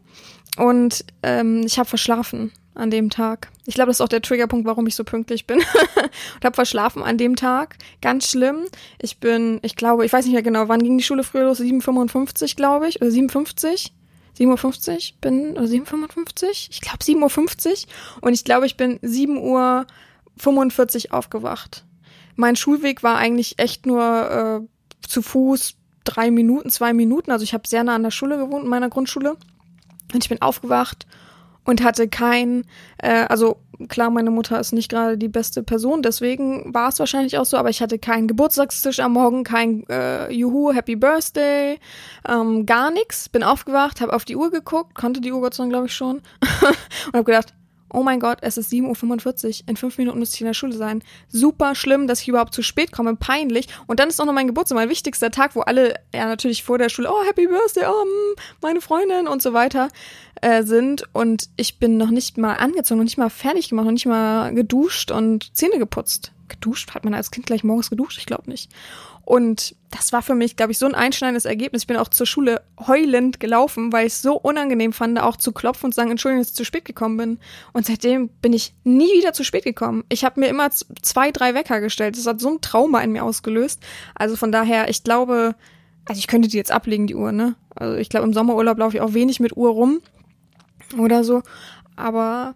und 0.59 1.05
ähm, 1.23 1.63
ich 1.65 1.79
habe 1.79 1.89
verschlafen 1.89 2.53
an 2.77 2.91
dem 2.91 3.11
Tag. 3.11 3.49
Ich 3.67 3.75
glaube, 3.75 3.89
das 3.89 3.99
ist 3.99 4.01
auch 4.01 4.09
der 4.09 4.23
Triggerpunkt, 4.23 4.67
warum 4.67 4.87
ich 4.87 4.95
so 4.95 5.05
pünktlich 5.05 5.47
bin. 5.47 5.59
und 5.59 6.45
habe 6.45 6.55
verschlafen 6.55 7.03
an 7.03 7.19
dem 7.19 7.37
Tag. 7.37 7.77
Ganz 8.01 8.31
schlimm. 8.31 8.67
Ich 9.01 9.19
bin, 9.19 9.59
ich 9.63 9.77
glaube, 9.77 10.05
ich 10.05 10.13
weiß 10.13 10.25
nicht 10.25 10.35
mehr 10.35 10.43
genau, 10.43 10.69
wann 10.69 10.83
ging 10.83 10.99
die 10.99 11.05
Schule 11.05 11.25
früher 11.25 11.45
los? 11.45 11.61
7.55, 11.61 12.57
glaube 12.57 12.89
ich. 12.89 13.01
Oder 13.01 13.11
7.50? 13.11 13.91
7.50 14.39 14.91
Uhr 14.91 14.99
bin, 15.21 15.53
oder 15.53 15.65
7.55? 15.65 16.69
Ich 16.71 16.81
glaube 16.81 16.99
7.50 16.99 17.87
Uhr. 17.87 17.93
Und 18.21 18.35
ich 18.35 18.45
glaube, 18.45 18.67
ich 18.67 18.77
bin 18.77 18.99
7.45 19.01 21.09
Uhr 21.09 21.15
aufgewacht. 21.15 21.85
Mein 22.35 22.57
Schulweg 22.57 23.03
war 23.03 23.17
eigentlich 23.17 23.59
echt 23.59 23.87
nur 23.87 24.63
äh, 24.63 25.09
zu 25.09 25.23
Fuß 25.23 25.75
drei 26.05 26.31
Minuten, 26.31 26.71
zwei 26.71 26.93
Minuten. 26.93 27.31
Also 27.31 27.45
ich 27.45 27.55
habe 27.55 27.67
sehr 27.67 27.83
nah 27.83 27.95
an 27.95 28.03
der 28.03 28.11
Schule 28.11 28.37
gewohnt, 28.37 28.65
in 28.65 28.71
meiner 28.71 28.91
Grundschule. 28.91 29.39
Und 30.13 30.23
ich 30.23 30.29
bin 30.29 30.43
aufgewacht 30.43 31.07
und 31.67 31.83
hatte 31.83 32.09
kein, 32.09 32.65
äh, 32.99 33.27
also 33.29 33.59
klar, 33.89 34.11
meine 34.11 34.31
Mutter 34.31 34.59
ist 34.59 34.73
nicht 34.73 34.89
gerade 34.89 35.19
die 35.19 35.29
beste 35.29 35.63
Person, 35.63 36.03
deswegen 36.03 36.73
war 36.73 36.89
es 36.89 36.99
wahrscheinlich 36.99 37.37
auch 37.37 37.45
so, 37.45 37.57
aber 37.57 37.69
ich 37.69 37.83
hatte 37.83 37.99
keinen 37.99 38.29
Geburtstagstisch 38.29 39.01
am 39.01 39.13
Morgen, 39.13 39.45
kein 39.45 39.85
äh, 39.89 40.33
Juhu, 40.33 40.73
Happy 40.73 40.97
Birthday, 40.97 41.79
ähm, 42.27 42.65
gar 42.65 42.91
nichts. 42.91 43.29
Bin 43.29 43.43
aufgewacht, 43.43 44.01
habe 44.01 44.15
auf 44.15 44.25
die 44.25 44.37
Uhr 44.37 44.51
geguckt, 44.51 44.95
konnte 44.95 45.21
die 45.21 45.33
Uhr 45.33 45.41
Gott 45.41 45.55
sei 45.55 45.65
Dank, 45.65 45.73
glaube 45.73 45.87
ich, 45.87 45.95
schon 45.95 46.17
und 47.07 47.15
habe 47.15 47.25
gedacht, 47.25 47.53
oh 47.97 48.03
mein 48.03 48.21
Gott, 48.21 48.39
es 48.43 48.59
ist 48.59 48.71
7.45 48.71 49.63
Uhr, 49.63 49.69
in 49.69 49.77
fünf 49.77 49.97
Minuten 49.97 50.19
müsste 50.19 50.35
ich 50.35 50.43
in 50.43 50.47
der 50.47 50.55
Schule 50.55 50.75
sein. 50.75 51.03
Super 51.29 51.75
schlimm, 51.75 52.07
dass 52.07 52.21
ich 52.21 52.29
überhaupt 52.29 52.53
zu 52.53 52.63
spät 52.63 52.93
komme, 52.93 53.17
peinlich. 53.17 53.69
Und 53.87 54.01
dann 54.01 54.11
ist 54.11 54.21
auch 54.21 54.27
noch 54.27 54.35
mein 54.35 54.47
Geburtstag, 54.47 54.77
mein 54.77 54.91
wichtigster 54.91 55.31
Tag, 55.31 55.57
wo 55.57 55.63
alle 55.63 55.95
ja 56.15 56.27
natürlich 56.27 56.63
vor 56.63 56.77
der 56.77 56.91
Schule, 56.91 57.11
oh, 57.11 57.25
Happy 57.27 57.47
Birthday, 57.47 57.87
oh, 57.89 58.05
mm, 58.05 58.35
meine 58.61 58.83
Freundin 58.83 59.27
und 59.27 59.41
so 59.41 59.55
weiter 59.55 59.89
äh, 60.43 60.63
sind. 60.63 61.05
Und 61.15 61.49
ich 61.57 61.79
bin 61.79 61.97
noch 61.97 62.11
nicht 62.11 62.37
mal 62.37 62.57
angezogen, 62.57 62.99
noch 62.99 63.05
nicht 63.05 63.17
mal 63.17 63.31
fertig 63.31 63.71
gemacht, 63.71 63.87
noch 63.87 63.93
nicht 63.93 64.05
mal 64.05 64.53
geduscht 64.53 65.11
und 65.11 65.57
Zähne 65.57 65.79
geputzt. 65.79 66.33
Geduscht? 66.49 66.95
Hat 66.95 67.05
man 67.05 67.15
als 67.15 67.31
Kind 67.31 67.47
gleich 67.47 67.65
morgens 67.65 67.89
geduscht? 67.89 68.19
Ich 68.19 68.27
glaube 68.27 68.51
nicht. 68.51 68.71
Und 69.27 69.75
das 69.91 70.13
war 70.13 70.23
für 70.23 70.37
mich, 70.37 70.55
glaube 70.55 70.71
ich, 70.71 70.79
so 70.79 70.87
ein 70.87 70.95
einschneidendes 70.95 71.47
Ergebnis. 71.47 71.83
Ich 71.83 71.87
bin 71.89 71.97
auch 71.97 72.07
zur 72.07 72.27
Schule 72.27 72.63
heulend 72.87 73.41
gelaufen, 73.41 73.93
weil 73.93 74.07
ich 74.07 74.13
es 74.13 74.23
so 74.23 74.37
unangenehm 74.37 74.93
fand, 74.93 75.19
auch 75.19 75.37
zu 75.37 75.51
klopfen 75.51 75.87
und 75.87 75.93
zu 75.93 75.97
sagen, 75.97 76.13
Entschuldigung, 76.13 76.43
dass 76.43 76.51
ich 76.51 76.57
zu 76.57 76.65
spät 76.65 76.85
gekommen 76.85 77.17
bin. 77.17 77.39
Und 77.73 77.87
seitdem 77.87 78.29
bin 78.29 78.53
ich 78.53 78.73
nie 78.85 79.13
wieder 79.19 79.33
zu 79.33 79.43
spät 79.43 79.65
gekommen. 79.65 80.05
Ich 80.11 80.25
habe 80.25 80.39
mir 80.39 80.47
immer 80.47 80.71
zwei, 80.71 81.33
drei 81.33 81.55
Wecker 81.55 81.81
gestellt. 81.81 82.17
Das 82.17 82.25
hat 82.29 82.41
so 82.41 82.51
ein 82.51 82.61
Trauma 82.61 83.01
in 83.01 83.11
mir 83.11 83.25
ausgelöst. 83.25 83.83
Also 84.15 84.37
von 84.37 84.53
daher, 84.53 84.89
ich 84.89 85.03
glaube, 85.03 85.57
also 86.05 86.21
ich 86.21 86.29
könnte 86.29 86.49
die 86.49 86.57
jetzt 86.57 86.71
ablegen, 86.71 87.09
die 87.09 87.17
Uhr, 87.17 87.33
ne? 87.33 87.57
Also 87.75 87.97
ich 87.97 88.09
glaube, 88.09 88.27
im 88.29 88.33
Sommerurlaub 88.33 88.79
laufe 88.79 88.97
ich 88.97 89.03
auch 89.03 89.13
wenig 89.13 89.41
mit 89.41 89.57
Uhr 89.57 89.71
rum 89.71 90.03
oder 90.99 91.25
so. 91.25 91.43
Aber 91.97 92.55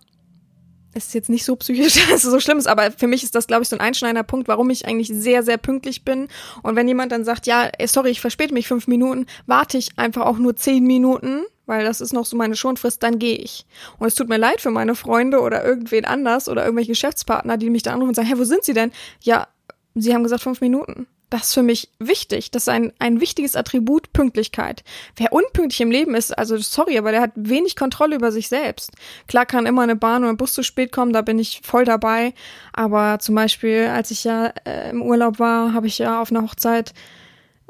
ist 0.94 1.14
jetzt 1.14 1.28
nicht 1.28 1.44
so 1.44 1.56
psychisch, 1.56 1.94
dass 2.10 2.24
es 2.24 2.30
so 2.30 2.40
schlimm 2.40 2.58
ist, 2.58 2.66
aber 2.66 2.90
für 2.90 3.06
mich 3.06 3.22
ist 3.22 3.34
das, 3.34 3.46
glaube 3.46 3.62
ich, 3.62 3.68
so 3.68 3.76
ein 3.76 3.80
einschneidender 3.80 4.22
Punkt, 4.22 4.48
warum 4.48 4.70
ich 4.70 4.86
eigentlich 4.86 5.08
sehr, 5.08 5.42
sehr 5.42 5.58
pünktlich 5.58 6.04
bin. 6.04 6.28
Und 6.62 6.76
wenn 6.76 6.88
jemand 6.88 7.12
dann 7.12 7.24
sagt, 7.24 7.46
ja, 7.46 7.70
sorry, 7.86 8.10
ich 8.10 8.20
verspäte 8.20 8.54
mich 8.54 8.68
fünf 8.68 8.86
Minuten, 8.86 9.26
warte 9.46 9.78
ich 9.78 9.98
einfach 9.98 10.26
auch 10.26 10.38
nur 10.38 10.56
zehn 10.56 10.84
Minuten, 10.84 11.42
weil 11.66 11.84
das 11.84 12.00
ist 12.00 12.12
noch 12.12 12.26
so 12.26 12.36
meine 12.36 12.56
Schonfrist, 12.56 13.02
dann 13.02 13.18
gehe 13.18 13.36
ich. 13.36 13.66
Und 13.98 14.08
es 14.08 14.14
tut 14.14 14.28
mir 14.28 14.38
leid 14.38 14.60
für 14.60 14.70
meine 14.70 14.94
Freunde 14.94 15.40
oder 15.40 15.64
irgendwen 15.64 16.04
anders 16.04 16.48
oder 16.48 16.64
irgendwelche 16.64 16.92
Geschäftspartner, 16.92 17.56
die 17.56 17.70
mich 17.70 17.82
da 17.82 17.92
anrufen 17.92 18.08
und 18.08 18.14
sagen, 18.16 18.28
hä, 18.28 18.34
wo 18.36 18.44
sind 18.44 18.64
sie 18.64 18.74
denn? 18.74 18.90
Ja, 19.22 19.46
sie 19.94 20.12
haben 20.14 20.24
gesagt 20.24 20.42
fünf 20.42 20.60
Minuten. 20.60 21.06
Das 21.30 21.48
ist 21.48 21.54
für 21.54 21.62
mich 21.62 21.88
wichtig. 21.98 22.50
Das 22.50 22.64
ist 22.64 22.68
ein, 22.68 22.92
ein 22.98 23.20
wichtiges 23.20 23.54
Attribut 23.56 24.12
Pünktlichkeit. 24.12 24.82
Wer 25.16 25.32
unpünktlich 25.32 25.80
im 25.80 25.90
Leben 25.90 26.14
ist, 26.14 26.36
also 26.36 26.56
sorry, 26.58 26.98
aber 26.98 27.12
der 27.12 27.20
hat 27.20 27.32
wenig 27.36 27.76
Kontrolle 27.76 28.16
über 28.16 28.32
sich 28.32 28.48
selbst. 28.48 28.90
Klar 29.28 29.46
kann 29.46 29.66
immer 29.66 29.82
eine 29.82 29.96
Bahn 29.96 30.22
oder 30.22 30.32
ein 30.32 30.36
Bus 30.36 30.52
zu 30.52 30.64
spät 30.64 30.90
kommen, 30.90 31.12
da 31.12 31.22
bin 31.22 31.38
ich 31.38 31.60
voll 31.62 31.84
dabei. 31.84 32.34
Aber 32.72 33.20
zum 33.20 33.36
Beispiel, 33.36 33.86
als 33.86 34.10
ich 34.10 34.24
ja 34.24 34.52
äh, 34.64 34.90
im 34.90 35.02
Urlaub 35.02 35.38
war, 35.38 35.72
habe 35.72 35.86
ich 35.86 35.98
ja 35.98 36.20
auf 36.20 36.30
einer 36.30 36.42
Hochzeit 36.42 36.92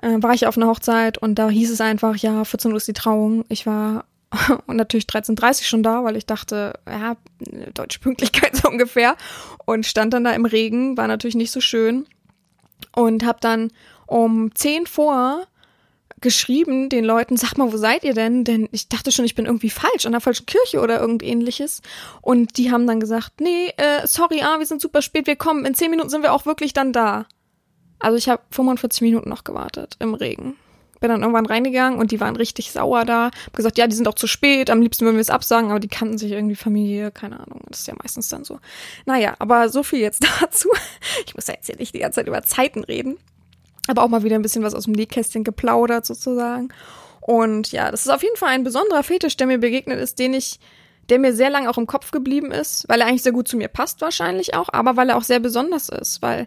äh, 0.03 0.17
war 0.23 0.33
ich 0.33 0.47
auf 0.47 0.57
einer 0.57 0.67
Hochzeit 0.67 1.19
und 1.19 1.39
da 1.39 1.51
hieß 1.51 1.71
es 1.71 1.81
einfach, 1.81 2.17
ja, 2.17 2.45
14 2.45 2.71
Uhr 2.71 2.77
ist 2.79 2.89
die 2.89 2.95
Trauung. 2.95 3.45
Ich 3.49 3.67
war 3.67 4.07
und 4.67 4.77
natürlich 4.77 5.05
13.30 5.05 5.65
schon 5.65 5.83
da, 5.83 6.05
weil 6.05 6.17
ich 6.17 6.27
dachte, 6.27 6.75
ja, 6.89 7.17
deutsche 7.75 8.01
Pünktlichkeit 8.01 8.57
so 8.63 8.69
ungefähr. 8.69 9.17
Und 9.67 9.87
stand 9.87 10.15
dann 10.15 10.25
da 10.25 10.33
im 10.33 10.45
Regen, 10.45 10.97
war 10.97 11.09
natürlich 11.09 11.37
nicht 11.37 11.53
so 11.53 11.61
schön. 11.61 12.07
Und 12.95 13.25
habe 13.25 13.39
dann 13.41 13.71
um 14.07 14.55
10 14.55 14.87
vor 14.87 15.47
geschrieben 16.21 16.89
den 16.89 17.05
Leuten, 17.05 17.37
sag 17.37 17.57
mal, 17.57 17.73
wo 17.73 17.77
seid 17.77 18.05
ihr 18.05 18.15
denn? 18.15 18.45
Denn 18.45 18.69
ich 18.73 18.89
dachte 18.89 19.11
schon, 19.11 19.25
ich 19.25 19.35
bin 19.35 19.47
irgendwie 19.47 19.71
falsch, 19.71 20.07
an 20.07 20.13
der 20.13 20.21
falschen 20.21 20.47
Kirche 20.47 20.81
oder 20.81 21.01
irgend 21.01 21.23
ähnliches. 21.23 21.81
Und 22.21 22.57
die 22.59 22.71
haben 22.71 22.87
dann 22.87 23.01
gesagt, 23.01 23.41
nee, 23.41 23.73
äh, 23.77 24.07
sorry, 24.07 24.43
ah, 24.43 24.59
wir 24.59 24.67
sind 24.67 24.83
super 24.83 25.03
spät, 25.03 25.27
wir 25.27 25.37
kommen, 25.37 25.65
in 25.65 25.75
10 25.75 25.91
Minuten 25.91 26.11
sind 26.11 26.23
wir 26.23 26.33
auch 26.33 26.47
wirklich 26.47 26.73
dann 26.73 26.93
da. 26.93 27.27
Also 27.99 28.17
ich 28.17 28.29
habe 28.29 28.43
45 28.51 29.03
Minuten 29.03 29.29
noch 29.29 29.45
gewartet 29.45 29.97
im 29.99 30.15
Regen. 30.15 30.57
Bin 31.01 31.11
dann 31.11 31.23
irgendwann 31.23 31.47
reingegangen 31.47 31.99
und 31.99 32.13
die 32.13 32.21
waren 32.21 32.37
richtig 32.37 32.73
sauer 32.73 33.05
da. 33.05 33.31
Hab 33.47 33.57
gesagt, 33.57 33.79
ja, 33.79 33.87
die 33.87 33.97
sind 33.97 34.07
auch 34.07 34.15
zu 34.15 34.27
spät, 34.27 34.71
am 34.71 34.83
liebsten 34.83 35.05
würden 35.05 35.17
wir 35.17 35.23
es 35.23 35.31
absagen, 35.31 35.71
aber 35.71 35.81
die 35.81 35.89
kannten 35.89 36.19
sich 36.19 36.33
irgendwie 36.33 36.57
Familie, 36.57 37.11
keine 37.11 37.41
Ahnung. 37.41 37.63
Das 37.69 37.81
ist 37.81 37.89
ja 37.89 37.95
meistens 38.01 38.29
dann 38.29 38.45
so. 38.45 38.61
Naja, 39.07 39.35
aber 39.39 39.69
so 39.71 39.83
viel 39.83 40.01
jetzt 40.01 40.25
dazu. 40.41 40.69
Ich 41.27 41.35
muss 41.35 41.47
ja 41.47 41.55
jetzt 41.55 41.67
hier 41.67 41.77
nicht 41.77 41.95
die 41.95 42.01
ganze 42.01 42.17
Zeit 42.17 42.29
über 42.29 42.43
Zeiten 42.43 42.85
reden 42.85 43.17
aber 43.91 44.03
auch 44.03 44.09
mal 44.09 44.23
wieder 44.23 44.37
ein 44.37 44.43
bisschen 44.43 44.63
was 44.63 44.75
aus 44.75 44.85
dem 44.85 44.93
Nähkästchen 44.93 45.45
geplaudert 45.45 46.07
sozusagen. 46.07 46.69
Und 47.21 47.73
ja, 47.73 47.91
das 47.91 48.03
ist 48.03 48.13
auf 48.13 48.23
jeden 48.23 48.37
Fall 48.37 48.51
ein 48.51 48.65
besonderer 48.65 49.03
Fetisch, 49.03 49.37
der 49.37 49.47
mir 49.47 49.59
begegnet 49.59 50.01
ist, 50.01 50.19
den 50.19 50.35
ich, 50.35 50.59
der 51.09 51.19
mir 51.19 51.35
sehr 51.35 51.51
lange 51.51 51.69
auch 51.69 51.79
im 51.79 51.87
Kopf 51.87 52.11
geblieben 52.11 52.51
ist, 52.51 52.89
weil 52.89 53.01
er 53.01 53.07
eigentlich 53.07 53.23
sehr 53.23 53.33
gut 53.33 53.49
zu 53.49 53.57
mir 53.57 53.69
passt 53.69 54.01
wahrscheinlich 54.01 54.55
auch, 54.55 54.69
aber 54.73 54.97
weil 54.97 55.11
er 55.11 55.17
auch 55.17 55.25
sehr 55.25 55.41
besonders 55.41 55.89
ist, 55.89 56.23
weil 56.23 56.47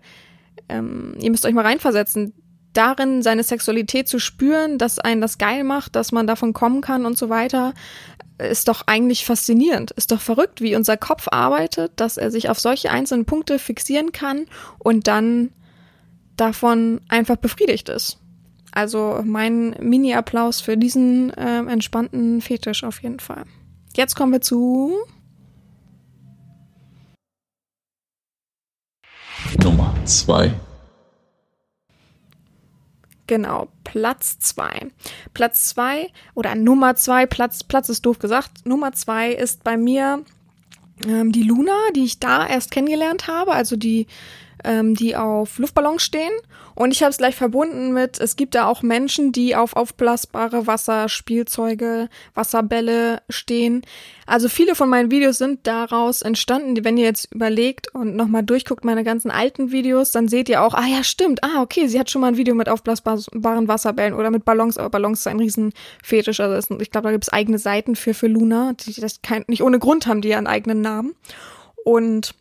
ähm, 0.70 1.16
ihr 1.20 1.30
müsst 1.30 1.46
euch 1.46 1.54
mal 1.54 1.66
reinversetzen, 1.66 2.34
darin 2.74 3.22
seine 3.22 3.44
Sexualität 3.44 4.08
zu 4.08 4.20
spüren, 4.20 4.78
dass 4.78 5.00
einen 5.00 5.22
das 5.22 5.38
geil 5.38 5.64
macht, 5.64 5.96
dass 5.96 6.12
man 6.12 6.28
davon 6.28 6.54
kommen 6.54 6.82
kann 6.82 7.06
und 7.06 7.18
so 7.18 7.30
weiter, 7.30 7.74
ist 8.38 8.68
doch 8.68 8.84
eigentlich 8.88 9.26
faszinierend, 9.26 9.92
ist 9.92 10.12
doch 10.12 10.22
verrückt, 10.22 10.62
wie 10.62 10.76
unser 10.76 10.98
Kopf 10.98 11.28
arbeitet, 11.32 11.94
dass 11.98 12.18
er 12.18 12.32
sich 12.32 12.50
auf 12.50 12.60
solche 12.60 12.92
einzelnen 12.92 13.26
Punkte 13.26 13.60
fixieren 13.60 14.12
kann 14.12 14.46
und 14.80 15.08
dann 15.08 15.52
davon 16.36 17.02
einfach 17.10 17.38
befriedigt 17.38 17.90
ist. 17.90 18.20
Also 18.72 19.22
mein 19.24 19.76
Mini-Applaus 19.80 20.62
für 20.62 20.78
diesen 20.78 21.32
äh, 21.34 21.60
entspannten 21.60 22.42
Fetisch 22.42 22.84
auf 22.84 23.04
jeden 23.04 23.20
Fall. 23.20 23.44
Jetzt 23.96 24.16
kommen 24.16 24.32
wir 24.32 24.42
zu 24.42 24.96
Nummer 29.62 29.94
2. 30.06 30.52
Genau, 33.34 33.68
Platz 33.84 34.38
2. 34.38 34.92
Platz 35.34 35.70
2 35.70 36.12
oder 36.36 36.54
Nummer 36.54 36.94
2, 36.94 37.26
Platz, 37.26 37.64
Platz 37.64 37.90
ist 37.90 38.06
doof 38.06 38.20
gesagt. 38.20 38.68
Nummer 38.68 38.92
2 38.92 39.32
ist 39.32 39.64
bei 39.64 39.76
mir 39.76 40.24
ähm, 41.08 41.32
die 41.32 41.42
Luna, 41.42 41.74
die 41.96 42.04
ich 42.04 42.20
da 42.20 42.46
erst 42.46 42.70
kennengelernt 42.70 43.26
habe, 43.26 43.54
also 43.54 43.76
die 43.76 44.06
ähm, 44.64 44.96
die 44.96 45.16
auf 45.16 45.58
Luftballons 45.58 46.02
stehen. 46.02 46.32
Und 46.76 46.92
ich 46.92 47.04
habe 47.04 47.12
es 47.12 47.18
gleich 47.18 47.36
verbunden 47.36 47.94
mit, 47.94 48.20
es 48.20 48.36
gibt 48.36 48.56
da 48.56 48.66
auch 48.66 48.82
Menschen, 48.82 49.32
die 49.32 49.56
auf 49.56 49.76
aufblasbare 49.76 50.66
Wasserspielzeuge, 50.66 52.10
Wasserbälle 52.34 53.22
stehen. 53.30 53.84
Also 54.26 54.50
viele 54.50 54.74
von 54.74 54.90
meinen 54.90 55.12
Videos 55.12 55.38
sind 55.38 55.68
daraus 55.68 56.22
entstanden. 56.22 56.84
Wenn 56.84 56.98
ihr 56.98 57.06
jetzt 57.06 57.32
überlegt 57.34 57.94
und 57.94 58.16
nochmal 58.16 58.44
durchguckt 58.44 58.86
meine 58.86 59.04
ganzen 59.04 59.30
alten 59.30 59.72
Videos, 59.72 60.12
dann 60.12 60.28
seht 60.28 60.50
ihr 60.50 60.64
auch, 60.64 60.74
ah 60.74 60.88
ja, 60.88 61.04
stimmt, 61.04 61.44
ah 61.44 61.62
okay, 61.62 61.88
sie 61.88 62.00
hat 62.00 62.10
schon 62.10 62.22
mal 62.22 62.30
ein 62.30 62.38
Video 62.38 62.56
mit 62.56 62.70
aufblasbaren 62.70 63.68
Wasserbällen 63.68 64.14
oder 64.14 64.32
mit 64.32 64.46
Ballons, 64.46 64.78
aber 64.78 64.90
Ballons 64.90 65.20
ist 65.20 65.28
ein 65.28 65.40
Riesenfetisch. 65.40 66.40
Also 66.40 66.80
ich 66.80 66.90
glaube, 66.90 67.08
da 67.08 67.12
gibt 67.12 67.26
es 67.26 67.34
eigene 67.34 67.60
Seiten 67.60 67.96
für, 67.96 68.14
für 68.14 68.28
Luna. 68.28 68.74
Die, 68.74 69.00
das 69.00 69.22
kann, 69.22 69.44
nicht 69.48 69.62
ohne 69.62 69.80
Grund 69.80 70.08
haben 70.08 70.22
die 70.22 70.30
ja 70.30 70.38
einen 70.38 70.48
eigenen 70.48 70.82
Namen. 70.82 71.14
Und 71.84 72.34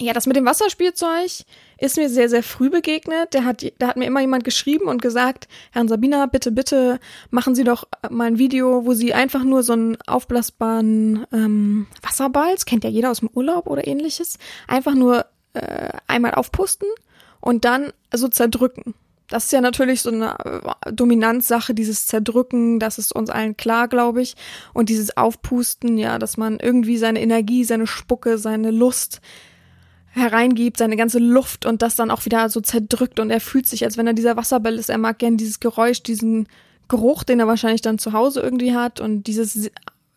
ja, 0.00 0.12
das 0.12 0.26
mit 0.26 0.36
dem 0.36 0.44
Wasserspielzeug 0.44 1.44
ist 1.78 1.96
mir 1.96 2.08
sehr, 2.08 2.28
sehr 2.28 2.42
früh 2.42 2.68
begegnet. 2.68 3.32
Der 3.32 3.44
hat, 3.44 3.64
da 3.78 3.88
hat 3.88 3.96
mir 3.96 4.06
immer 4.06 4.20
jemand 4.20 4.42
geschrieben 4.42 4.88
und 4.88 5.00
gesagt, 5.00 5.46
Herrn 5.70 5.88
Sabina, 5.88 6.26
bitte, 6.26 6.50
bitte 6.50 6.98
machen 7.30 7.54
Sie 7.54 7.62
doch 7.62 7.84
mal 8.10 8.26
ein 8.26 8.38
Video, 8.38 8.86
wo 8.86 8.94
Sie 8.94 9.14
einfach 9.14 9.44
nur 9.44 9.62
so 9.62 9.74
einen 9.74 9.96
aufblasbaren 10.06 11.26
ähm, 11.32 11.86
Wasserball, 12.02 12.54
das 12.54 12.64
kennt 12.64 12.82
ja 12.82 12.90
jeder 12.90 13.10
aus 13.10 13.20
dem 13.20 13.30
Urlaub 13.32 13.68
oder 13.68 13.86
ähnliches, 13.86 14.38
einfach 14.66 14.94
nur 14.94 15.26
äh, 15.52 15.90
einmal 16.08 16.34
aufpusten 16.34 16.88
und 17.40 17.64
dann 17.64 17.92
so 18.12 18.26
zerdrücken. 18.26 18.94
Das 19.28 19.44
ist 19.44 19.52
ja 19.52 19.60
natürlich 19.60 20.02
so 20.02 20.10
eine 20.10 20.36
äh, 20.84 20.92
Dominanzsache, 20.92 21.72
dieses 21.72 22.06
Zerdrücken, 22.06 22.80
das 22.80 22.98
ist 22.98 23.14
uns 23.14 23.30
allen 23.30 23.56
klar, 23.56 23.86
glaube 23.88 24.22
ich. 24.22 24.34
Und 24.72 24.88
dieses 24.88 25.16
Aufpusten, 25.16 25.98
ja, 25.98 26.18
dass 26.18 26.36
man 26.36 26.58
irgendwie 26.58 26.98
seine 26.98 27.20
Energie, 27.20 27.64
seine 27.64 27.86
Spucke, 27.86 28.38
seine 28.38 28.70
Lust 28.70 29.20
hereingibt, 30.14 30.78
seine 30.78 30.96
ganze 30.96 31.18
Luft 31.18 31.66
und 31.66 31.82
das 31.82 31.96
dann 31.96 32.10
auch 32.10 32.24
wieder 32.24 32.48
so 32.48 32.60
zerdrückt 32.60 33.18
und 33.18 33.30
er 33.30 33.40
fühlt 33.40 33.66
sich, 33.66 33.84
als 33.84 33.98
wenn 33.98 34.06
er 34.06 34.12
dieser 34.12 34.36
Wasserball 34.36 34.78
ist. 34.78 34.88
Er 34.88 34.98
mag 34.98 35.18
gern 35.18 35.36
dieses 35.36 35.60
Geräusch, 35.60 36.02
diesen 36.02 36.48
Geruch, 36.88 37.24
den 37.24 37.40
er 37.40 37.48
wahrscheinlich 37.48 37.82
dann 37.82 37.98
zu 37.98 38.12
Hause 38.12 38.40
irgendwie 38.40 38.74
hat 38.74 39.00
und 39.00 39.24
dieses, 39.26 39.70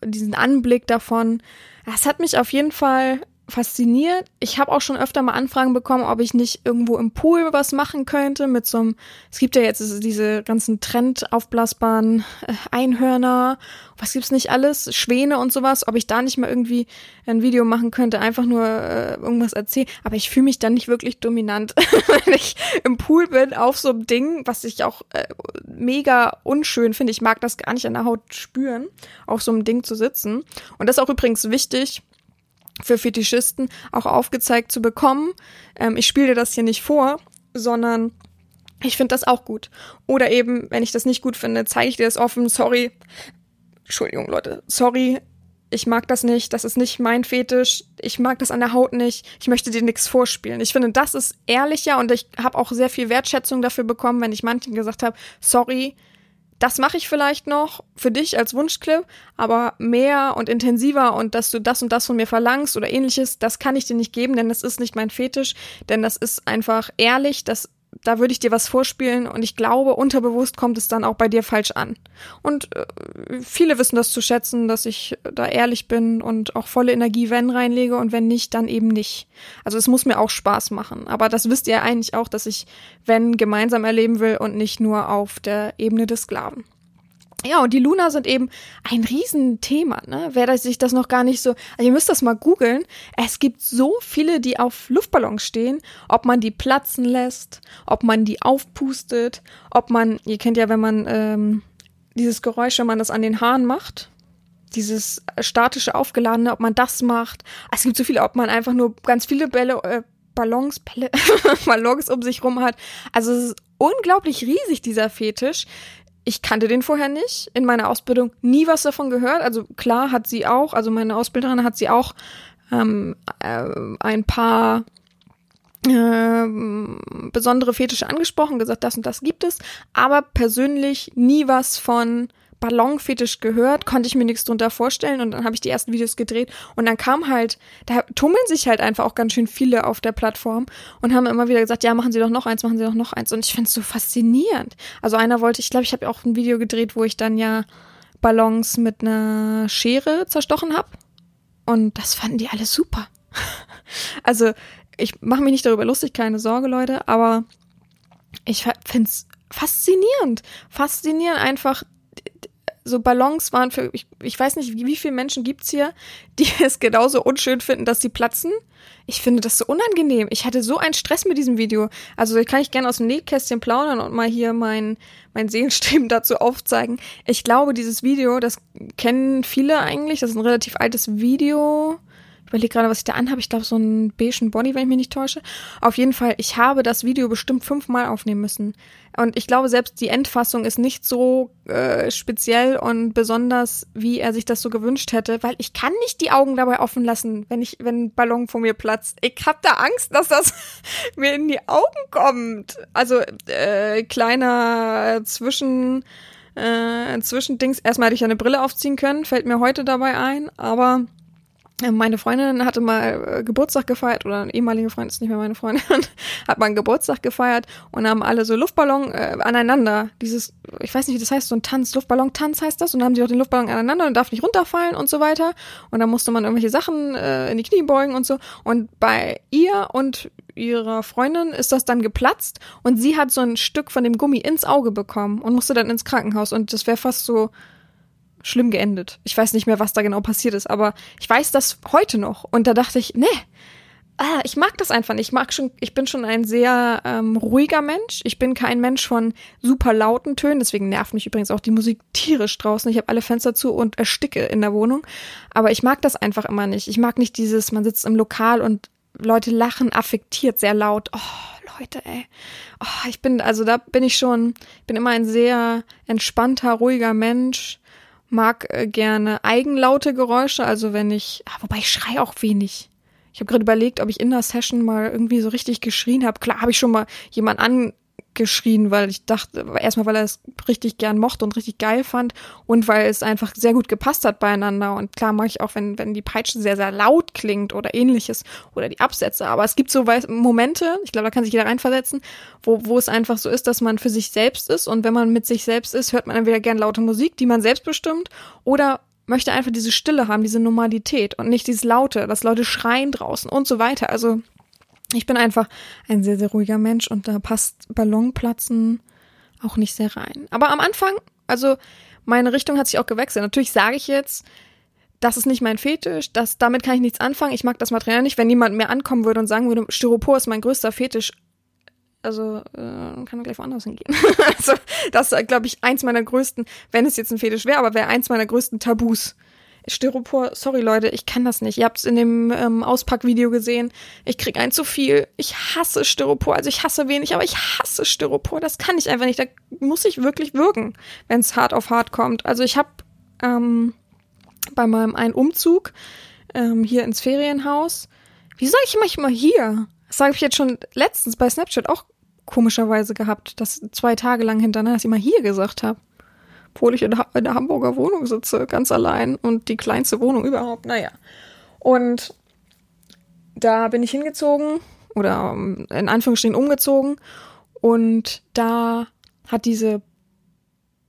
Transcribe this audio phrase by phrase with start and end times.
[0.04, 1.42] diesen Anblick davon.
[1.84, 4.26] Das hat mich auf jeden Fall fasziniert.
[4.40, 7.72] Ich habe auch schon öfter mal Anfragen bekommen, ob ich nicht irgendwo im Pool was
[7.72, 8.96] machen könnte mit so einem,
[9.32, 13.58] es gibt ja jetzt diese ganzen Trend aufblasbaren äh, Einhörner,
[13.96, 16.86] was gibt's nicht alles, Schwäne und sowas, ob ich da nicht mal irgendwie
[17.26, 20.88] ein Video machen könnte, einfach nur äh, irgendwas erzählen, aber ich fühle mich dann nicht
[20.88, 21.74] wirklich dominant,
[22.24, 25.24] wenn ich im Pool bin auf so einem Ding, was ich auch äh,
[25.66, 27.10] mega unschön finde.
[27.12, 28.88] Ich mag das gar nicht an der Haut spüren,
[29.26, 30.44] auf so einem Ding zu sitzen.
[30.78, 32.02] Und das ist auch übrigens wichtig,
[32.82, 35.32] für Fetischisten auch aufgezeigt zu bekommen.
[35.76, 37.18] Ähm, ich spiele dir das hier nicht vor,
[37.54, 38.12] sondern
[38.82, 39.70] ich finde das auch gut.
[40.06, 42.48] Oder eben, wenn ich das nicht gut finde, zeige ich dir das offen.
[42.48, 42.92] Sorry.
[43.84, 44.62] Entschuldigung, Leute.
[44.66, 45.20] Sorry.
[45.70, 46.52] Ich mag das nicht.
[46.52, 47.84] Das ist nicht mein Fetisch.
[48.00, 49.26] Ich mag das an der Haut nicht.
[49.40, 50.60] Ich möchte dir nichts vorspielen.
[50.60, 54.32] Ich finde, das ist ehrlicher und ich habe auch sehr viel Wertschätzung dafür bekommen, wenn
[54.32, 55.94] ich manchen gesagt habe, sorry,
[56.58, 59.04] das mache ich vielleicht noch für dich als Wunschclip,
[59.36, 63.38] aber mehr und intensiver und dass du das und das von mir verlangst oder ähnliches,
[63.38, 65.54] das kann ich dir nicht geben, denn das ist nicht mein Fetisch,
[65.88, 67.68] denn das ist einfach ehrlich, das
[68.04, 71.28] da würde ich dir was vorspielen und ich glaube, unterbewusst kommt es dann auch bei
[71.28, 71.96] dir falsch an.
[72.42, 72.86] Und äh,
[73.42, 77.50] viele wissen das zu schätzen, dass ich da ehrlich bin und auch volle Energie, wenn
[77.50, 79.28] reinlege und wenn nicht, dann eben nicht.
[79.64, 81.08] Also es muss mir auch Spaß machen.
[81.08, 82.66] Aber das wisst ihr eigentlich auch, dass ich,
[83.04, 86.64] wenn, gemeinsam erleben will und nicht nur auf der Ebene des Sklaven.
[87.46, 88.50] Ja, und die Luna sind eben
[88.82, 90.30] ein Riesenthema, ne?
[90.32, 92.84] Wer sich das noch gar nicht so, also ihr müsst das mal googeln.
[93.16, 98.24] Es gibt so viele, die auf Luftballons stehen, ob man die platzen lässt, ob man
[98.24, 101.62] die aufpustet, ob man, ihr kennt ja, wenn man ähm,
[102.16, 104.10] dieses Geräusch, wenn man das an den Haaren macht,
[104.74, 107.44] dieses statische aufgeladene, ob man das macht.
[107.72, 110.02] Es gibt so viele, ob man einfach nur ganz viele Bälle, äh,
[110.34, 111.10] Ballons, Bälle,
[111.66, 112.76] Ballons um sich rum hat.
[113.12, 115.66] Also es ist unglaublich riesig, dieser Fetisch.
[116.28, 117.50] Ich kannte den vorher nicht.
[117.54, 119.40] In meiner Ausbildung nie was davon gehört.
[119.40, 122.14] Also klar hat sie auch, also meine Ausbilderin hat sie auch
[122.70, 123.64] ähm, äh,
[124.00, 124.84] ein paar
[125.86, 127.00] ähm,
[127.32, 129.58] besondere Fetische angesprochen, gesagt, das und das gibt es,
[129.94, 132.28] aber persönlich nie was von
[132.60, 136.16] Ballonfetisch gehört, konnte ich mir nichts drunter vorstellen und dann habe ich die ersten Videos
[136.16, 140.00] gedreht und dann kam halt, da tummeln sich halt einfach auch ganz schön viele auf
[140.00, 140.66] der Plattform
[141.00, 143.12] und haben immer wieder gesagt, ja, machen Sie doch noch eins, machen Sie doch noch
[143.12, 144.76] eins und ich finde es so faszinierend.
[145.02, 147.64] Also einer wollte, ich glaube, ich habe auch ein Video gedreht, wo ich dann ja
[148.20, 150.88] Ballons mit einer Schere zerstochen habe
[151.66, 153.08] und das fanden die alle super.
[154.24, 154.52] also
[154.96, 157.44] ich mache mich nicht darüber lustig, keine Sorge, Leute, aber
[158.44, 160.42] ich finde es faszinierend.
[160.68, 161.84] Faszinierend einfach.
[162.88, 165.92] So Ballons waren für, ich, ich weiß nicht, wie, wie viele Menschen gibt's hier,
[166.38, 168.52] die es genauso unschön finden, dass sie platzen.
[169.06, 170.28] Ich finde das so unangenehm.
[170.30, 171.88] Ich hatte so einen Stress mit diesem Video.
[172.16, 174.96] Also kann ich gerne aus dem Nähkästchen plaudern und mal hier mein,
[175.34, 176.98] mein Seelenstreben dazu aufzeigen.
[177.26, 178.58] Ich glaube, dieses Video, das
[178.96, 180.20] kennen viele eigentlich.
[180.20, 181.98] Das ist ein relativ altes Video
[182.48, 183.40] überlege gerade, was ich da anhabe.
[183.40, 185.40] Ich glaube, so einen beigen Body, wenn ich mich nicht täusche.
[185.80, 188.74] Auf jeden Fall, ich habe das Video bestimmt fünfmal aufnehmen müssen.
[189.16, 194.32] Und ich glaube, selbst die Endfassung ist nicht so äh, speziell und besonders, wie er
[194.32, 197.62] sich das so gewünscht hätte, weil ich kann nicht die Augen dabei offen lassen, wenn
[197.62, 199.18] ich, wenn ein Ballon vor mir platzt.
[199.22, 200.52] Ich habe da Angst, dass das
[201.16, 202.78] mir in die Augen kommt.
[202.92, 206.04] Also äh, kleiner Zwischen
[206.54, 207.78] äh, Zwischendings.
[207.78, 211.06] Erstmal hätte ich eine Brille aufziehen können, fällt mir heute dabei ein, aber
[211.92, 215.54] meine Freundin hatte mal äh, Geburtstag gefeiert oder ein ehemaliger Freund ist nicht mehr meine
[215.54, 215.82] Freundin,
[216.48, 220.10] hat mal einen Geburtstag gefeiert und haben alle so Luftballon äh, aneinander.
[220.20, 222.94] Dieses, ich weiß nicht, wie das heißt, so ein Tanz, Luftballon-Tanz heißt das.
[222.94, 225.52] Und dann haben sie auch den Luftballon aneinander und darf nicht runterfallen und so weiter.
[225.90, 228.38] Und dann musste man irgendwelche Sachen äh, in die Knie beugen und so.
[228.64, 233.56] Und bei ihr und ihrer Freundin ist das dann geplatzt und sie hat so ein
[233.56, 236.52] Stück von dem Gummi ins Auge bekommen und musste dann ins Krankenhaus.
[236.52, 237.50] Und das wäre fast so
[238.42, 239.18] schlimm geendet.
[239.24, 242.44] Ich weiß nicht mehr, was da genau passiert ist, aber ich weiß das heute noch.
[242.50, 243.26] Und da dachte ich, nee,
[244.18, 245.28] ah, ich mag das einfach nicht.
[245.28, 248.20] Ich mag schon, ich bin schon ein sehr ähm, ruhiger Mensch.
[248.24, 250.58] Ich bin kein Mensch von super lauten Tönen.
[250.58, 252.90] Deswegen nervt mich übrigens auch die Musik tierisch draußen.
[252.90, 255.06] Ich habe alle Fenster zu und ersticke in der Wohnung.
[255.54, 256.88] Aber ich mag das einfach immer nicht.
[256.88, 261.08] Ich mag nicht dieses, man sitzt im Lokal und Leute lachen affektiert sehr laut.
[261.14, 262.26] Oh, Leute, ey.
[262.80, 264.54] Oh, ich bin, also da bin ich schon,
[264.86, 267.77] bin immer ein sehr entspannter, ruhiger Mensch
[268.28, 272.90] mag äh, gerne eigenlaute Geräusche, also wenn ich, ah, wobei ich schrei auch wenig.
[273.32, 276.40] Ich habe gerade überlegt, ob ich in der Session mal irgendwie so richtig geschrien habe.
[276.40, 277.92] Klar habe ich schon mal jemand an
[278.34, 282.34] geschrien, weil ich dachte, erstmal, weil er es richtig gern mochte und richtig geil fand
[282.66, 284.94] und weil es einfach sehr gut gepasst hat beieinander.
[284.94, 288.44] Und klar mache ich auch, wenn, wenn die Peitsche sehr, sehr laut klingt oder ähnliches
[288.74, 289.46] oder die Absätze.
[289.46, 292.20] Aber es gibt so Momente, ich glaube, da kann sich jeder reinversetzen,
[292.62, 295.32] wo, wo es einfach so ist, dass man für sich selbst ist und wenn man
[295.32, 298.28] mit sich selbst ist, hört man entweder gern laute Musik, die man selbst bestimmt
[298.64, 303.12] oder möchte einfach diese Stille haben, diese Normalität und nicht dieses Laute, dass Leute schreien
[303.12, 304.10] draußen und so weiter.
[304.10, 304.40] Also
[305.14, 305.68] ich bin einfach
[306.08, 309.00] ein sehr, sehr ruhiger Mensch und da passt Ballonplatzen
[309.62, 310.46] auch nicht sehr rein.
[310.50, 311.14] Aber am Anfang,
[311.46, 311.76] also
[312.24, 313.42] meine Richtung hat sich auch gewechselt.
[313.42, 314.44] Natürlich sage ich jetzt,
[315.20, 317.52] das ist nicht mein Fetisch, das, damit kann ich nichts anfangen.
[317.52, 318.38] Ich mag das Material nicht.
[318.38, 321.32] Wenn jemand mir ankommen würde und sagen würde, Styropor ist mein größter Fetisch,
[322.22, 324.14] also äh, kann er gleich woanders hingehen.
[324.56, 324.74] also
[325.12, 328.08] das ist, glaube ich, eins meiner größten, wenn es jetzt ein Fetisch wäre, aber wäre
[328.08, 329.34] eins meiner größten Tabus.
[329.88, 331.78] Styropor, sorry Leute, ich kann das nicht.
[331.78, 333.92] Ihr habt es in dem ähm, Auspackvideo gesehen.
[334.24, 335.28] Ich krieg ein zu viel.
[335.36, 336.56] Ich hasse Styropor.
[336.56, 338.60] Also ich hasse wenig, aber ich hasse Styropor.
[338.60, 339.38] Das kann ich einfach nicht.
[339.38, 339.44] Da
[339.80, 340.94] muss ich wirklich wirken,
[341.28, 342.46] wenn es hart auf hart kommt.
[342.46, 342.88] Also ich habe
[343.42, 343.94] ähm,
[344.74, 345.92] bei meinem einen Umzug
[346.54, 348.08] ähm, hier ins Ferienhaus.
[348.56, 349.86] Wie sage ich manchmal hier?
[350.06, 352.04] Das sage ich jetzt schon letztens bei Snapchat auch
[352.46, 356.00] komischerweise gehabt, dass zwei Tage lang hintereinander dass ich immer hier gesagt habe
[356.78, 360.86] obwohl ich in, in der Hamburger Wohnung sitze, ganz allein und die kleinste Wohnung überhaupt.
[360.86, 361.10] Naja.
[361.80, 362.34] Und
[363.56, 364.78] da bin ich hingezogen
[365.16, 367.16] oder ähm, in Anführungsstrichen umgezogen
[367.80, 369.08] und da
[369.48, 370.02] hat diese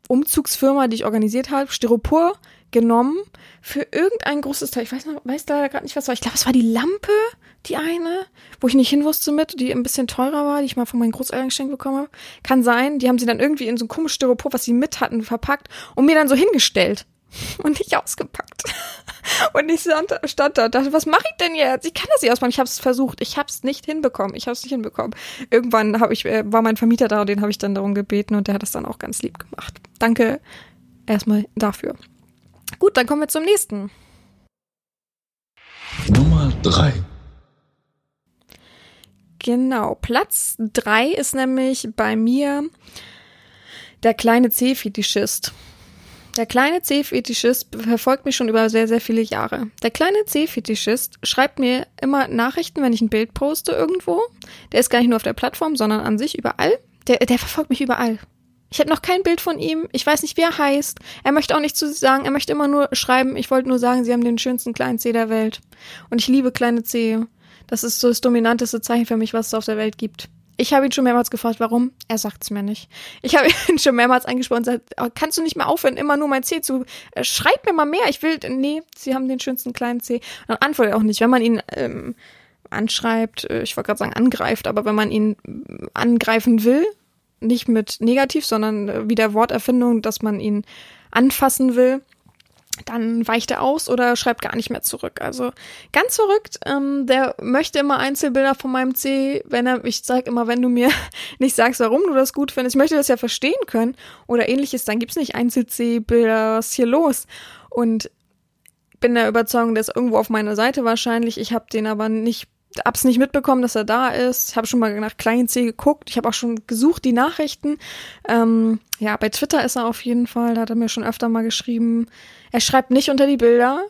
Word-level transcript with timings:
Umzugsfirma, 0.07 0.87
die 0.87 0.95
ich 0.95 1.05
organisiert 1.05 1.51
habe, 1.51 1.71
Styropor 1.71 2.33
genommen 2.71 3.17
für 3.61 3.85
irgendein 3.91 4.41
großes 4.41 4.71
Teil. 4.71 4.83
Ich 4.83 4.91
weiß 4.91 5.05
noch, 5.05 5.21
weiß 5.23 5.45
leider 5.49 5.69
gerade 5.69 5.85
nicht, 5.85 5.95
was 5.95 6.07
war. 6.07 6.13
Ich 6.13 6.21
glaube, 6.21 6.35
es 6.35 6.47
war 6.47 6.53
die 6.53 6.61
Lampe, 6.61 7.11
die 7.65 7.75
eine, 7.75 8.25
wo 8.61 8.67
ich 8.67 8.73
nicht 8.73 8.89
hin 8.89 9.03
wusste 9.03 9.31
mit, 9.31 9.59
die 9.59 9.71
ein 9.71 9.83
bisschen 9.83 10.07
teurer 10.07 10.45
war, 10.45 10.59
die 10.59 10.65
ich 10.65 10.77
mal 10.77 10.85
von 10.85 10.99
meinen 10.99 11.11
Großeltern 11.11 11.49
geschenkt 11.49 11.71
bekommen 11.71 11.97
habe. 11.97 12.09
Kann 12.43 12.63
sein. 12.63 12.99
Die 12.99 13.07
haben 13.07 13.19
sie 13.19 13.25
dann 13.25 13.39
irgendwie 13.39 13.67
in 13.67 13.77
so 13.77 13.85
ein 13.85 13.89
komisches 13.89 14.15
Styropor, 14.15 14.53
was 14.53 14.63
sie 14.63 14.73
mit 14.73 14.99
hatten, 15.01 15.21
verpackt 15.23 15.67
und 15.95 16.05
mir 16.05 16.15
dann 16.15 16.29
so 16.29 16.35
hingestellt 16.35 17.05
und 17.63 17.79
nicht 17.79 17.95
ausgepackt. 17.95 18.63
Und 19.53 19.69
ich 19.69 19.81
stand, 19.81 20.11
stand 20.23 20.57
da 20.57 20.65
und 20.65 20.75
dachte, 20.75 20.91
was 20.91 21.05
mache 21.05 21.23
ich 21.29 21.37
denn 21.45 21.55
jetzt? 21.55 21.85
Ich 21.85 21.93
kann 21.93 22.07
das 22.11 22.21
nicht 22.21 22.31
ausmachen. 22.31 22.49
Ich 22.49 22.57
habe 22.57 22.67
es 22.67 22.79
versucht. 22.79 23.21
Ich 23.21 23.37
habe 23.37 23.47
es 23.47 23.63
nicht 23.63 23.85
hinbekommen. 23.85 24.35
Ich 24.35 24.47
habe 24.47 24.53
es 24.53 24.63
nicht 24.63 24.71
hinbekommen. 24.71 25.15
Irgendwann 25.51 25.99
hab 25.99 26.11
ich, 26.11 26.25
äh, 26.25 26.43
war 26.51 26.61
mein 26.61 26.77
Vermieter 26.77 27.07
da 27.07 27.21
und 27.21 27.29
den 27.29 27.41
habe 27.41 27.51
ich 27.51 27.57
dann 27.57 27.75
darum 27.75 27.93
gebeten 27.93 28.35
und 28.35 28.47
der 28.47 28.55
hat 28.55 28.63
es 28.63 28.71
dann 28.71 28.85
auch 28.85 28.97
ganz 28.97 29.21
lieb 29.21 29.37
gemacht. 29.37 29.75
Danke 29.99 30.41
erstmal 31.05 31.45
dafür. 31.55 31.95
Gut, 32.79 32.97
dann 32.97 33.05
kommen 33.05 33.21
wir 33.21 33.27
zum 33.27 33.43
nächsten. 33.43 33.91
Nummer 36.07 36.51
3. 36.63 36.93
Genau, 39.39 39.95
Platz 39.95 40.55
3 40.59 41.07
ist 41.07 41.33
nämlich 41.33 41.87
bei 41.95 42.15
mir 42.15 42.69
der 44.03 44.13
kleine 44.13 44.49
C-Fetischist. 44.49 45.53
Der 46.37 46.45
kleine 46.45 46.81
C-Fetischist 46.81 47.75
verfolgt 47.75 48.25
mich 48.25 48.35
schon 48.35 48.49
über 48.49 48.69
sehr, 48.69 48.87
sehr 48.87 49.01
viele 49.01 49.21
Jahre. 49.21 49.67
Der 49.81 49.91
kleine 49.91 50.25
C-Fetischist 50.25 51.17
schreibt 51.23 51.59
mir 51.59 51.87
immer 52.01 52.27
Nachrichten, 52.27 52.81
wenn 52.81 52.93
ich 52.93 53.01
ein 53.01 53.09
Bild 53.09 53.33
poste 53.33 53.71
irgendwo. 53.71 54.21
Der 54.71 54.79
ist 54.79 54.89
gar 54.89 54.99
nicht 54.99 55.09
nur 55.09 55.17
auf 55.17 55.23
der 55.23 55.33
Plattform, 55.33 55.75
sondern 55.75 56.01
an 56.01 56.17
sich 56.17 56.37
überall. 56.37 56.77
Der, 57.07 57.17
der 57.17 57.39
verfolgt 57.39 57.69
mich 57.69 57.81
überall. 57.81 58.19
Ich 58.71 58.77
hätte 58.77 58.89
noch 58.89 59.01
kein 59.01 59.23
Bild 59.23 59.41
von 59.41 59.57
ihm. 59.57 59.89
Ich 59.91 60.05
weiß 60.05 60.21
nicht, 60.21 60.37
wie 60.37 60.41
er 60.41 60.57
heißt. 60.57 60.99
Er 61.23 61.31
möchte 61.31 61.55
auch 61.55 61.59
nichts 61.59 61.79
zu 61.79 61.91
sagen. 61.91 62.25
Er 62.25 62.31
möchte 62.31 62.51
immer 62.51 62.67
nur 62.67 62.89
schreiben. 62.91 63.35
Ich 63.35 63.49
wollte 63.49 63.67
nur 63.67 63.79
sagen, 63.79 64.03
sie 64.03 64.13
haben 64.13 64.23
den 64.23 64.37
schönsten 64.37 64.73
kleinen 64.73 64.99
C 64.99 65.11
der 65.11 65.29
Welt. 65.29 65.59
Und 66.11 66.21
ich 66.21 66.27
liebe 66.27 66.51
kleine 66.51 66.83
C. 66.83 67.17
Das 67.69 67.83
ist 67.83 67.99
so 67.99 68.07
das 68.07 68.21
dominanteste 68.21 68.81
Zeichen 68.81 69.05
für 69.05 69.17
mich, 69.17 69.33
was 69.33 69.47
es 69.47 69.53
auf 69.53 69.65
der 69.65 69.77
Welt 69.77 69.97
gibt. 69.97 70.29
Ich 70.57 70.73
habe 70.73 70.85
ihn 70.85 70.91
schon 70.91 71.05
mehrmals 71.05 71.31
gefragt, 71.31 71.59
warum. 71.59 71.91
Er 72.09 72.17
sagt's 72.17 72.49
mir 72.51 72.63
nicht. 72.63 72.89
Ich 73.21 73.35
habe 73.35 73.47
ihn 73.69 73.79
schon 73.79 73.95
mehrmals 73.95 74.25
angesprochen 74.25 74.59
und 74.59 74.65
gesagt, 74.65 74.93
oh, 74.99 75.07
kannst 75.13 75.37
du 75.37 75.43
nicht 75.43 75.55
mal 75.55 75.65
aufhören, 75.65 75.95
immer 75.95 76.17
nur 76.17 76.27
mein 76.27 76.43
C 76.43 76.61
zu. 76.61 76.83
Äh, 77.11 77.23
schreib 77.23 77.65
mir 77.65 77.73
mal 77.73 77.85
mehr. 77.85 78.01
Ich 78.09 78.21
will. 78.21 78.39
Nee, 78.49 78.81
sie 78.95 79.15
haben 79.15 79.29
den 79.29 79.39
schönsten 79.39 79.71
kleinen 79.71 80.01
C. 80.01 80.19
Dann 80.47 80.57
antwortet 80.57 80.93
er 80.93 80.97
auch 80.97 81.03
nicht. 81.03 81.21
Wenn 81.21 81.29
man 81.29 81.41
ihn 81.41 81.61
ähm, 81.73 82.15
anschreibt, 82.69 83.49
äh, 83.49 83.61
ich 83.61 83.77
wollte 83.77 83.87
gerade 83.87 83.99
sagen 83.99 84.13
angreift, 84.13 84.67
aber 84.67 84.83
wenn 84.83 84.95
man 84.95 85.11
ihn 85.11 85.37
äh, 85.47 85.87
angreifen 85.93 86.63
will, 86.63 86.85
nicht 87.39 87.69
mit 87.69 87.97
negativ, 88.01 88.45
sondern 88.45 89.09
wie 89.09 89.15
der 89.15 89.33
Worterfindung, 89.33 90.01
dass 90.01 90.21
man 90.21 90.39
ihn 90.39 90.65
anfassen 91.11 91.75
will, 91.75 92.01
dann 92.85 93.27
weicht 93.27 93.51
er 93.51 93.61
aus 93.61 93.89
oder 93.89 94.15
schreibt 94.15 94.41
gar 94.41 94.55
nicht 94.55 94.69
mehr 94.69 94.81
zurück. 94.81 95.21
Also 95.21 95.51
ganz 95.91 96.15
verrückt. 96.15 96.59
Ähm, 96.65 97.05
der 97.05 97.35
möchte 97.41 97.79
immer 97.79 97.97
Einzelbilder 97.97 98.55
von 98.55 98.71
meinem 98.71 98.95
C, 98.95 99.43
wenn 99.45 99.67
er, 99.67 99.83
ich 99.85 100.01
sag 100.03 100.27
immer, 100.27 100.47
wenn 100.47 100.61
du 100.61 100.69
mir 100.69 100.89
nicht 101.39 101.55
sagst, 101.55 101.79
warum 101.79 102.01
du 102.07 102.13
das 102.13 102.33
gut 102.33 102.51
findest, 102.51 102.75
ich 102.75 102.79
möchte 102.79 102.95
das 102.95 103.07
ja 103.07 103.17
verstehen 103.17 103.59
können 103.67 103.95
oder 104.27 104.49
ähnliches, 104.49 104.85
dann 104.85 104.99
gibt's 104.99 105.15
nicht 105.15 105.35
Einzel-C-Bilder, 105.35 106.57
was 106.57 106.67
ist 106.67 106.73
hier 106.73 106.85
los? 106.85 107.27
Und 107.69 108.09
bin 108.99 109.15
der 109.15 109.29
Überzeugung, 109.29 109.75
der 109.75 109.81
ist 109.81 109.95
irgendwo 109.95 110.17
auf 110.17 110.29
meiner 110.29 110.55
Seite 110.55 110.83
wahrscheinlich. 110.83 111.37
Ich 111.37 111.53
habe 111.53 111.65
den 111.71 111.87
aber 111.87 112.09
nicht 112.09 112.47
hab's 112.85 113.03
nicht 113.03 113.17
mitbekommen, 113.17 113.61
dass 113.61 113.75
er 113.75 113.83
da 113.83 114.09
ist. 114.09 114.49
Ich 114.49 114.55
habe 114.55 114.67
schon 114.67 114.79
mal 114.79 114.97
nach 114.99 115.17
Klein 115.17 115.47
C 115.47 115.65
geguckt. 115.65 116.09
Ich 116.09 116.17
habe 116.17 116.29
auch 116.29 116.33
schon 116.33 116.67
gesucht, 116.67 117.03
die 117.05 117.13
Nachrichten. 117.13 117.77
Ähm, 118.27 118.79
ja, 118.99 119.17
bei 119.17 119.29
Twitter 119.29 119.63
ist 119.63 119.75
er 119.75 119.87
auf 119.87 120.01
jeden 120.01 120.27
Fall. 120.27 120.53
Da 120.53 120.61
hat 120.61 120.69
er 120.69 120.75
mir 120.75 120.89
schon 120.89 121.03
öfter 121.03 121.29
mal 121.29 121.43
geschrieben. 121.43 122.07
Er 122.51 122.61
schreibt 122.61 122.91
nicht 122.91 123.09
unter 123.09 123.27
die 123.27 123.37
Bilder. 123.37 123.85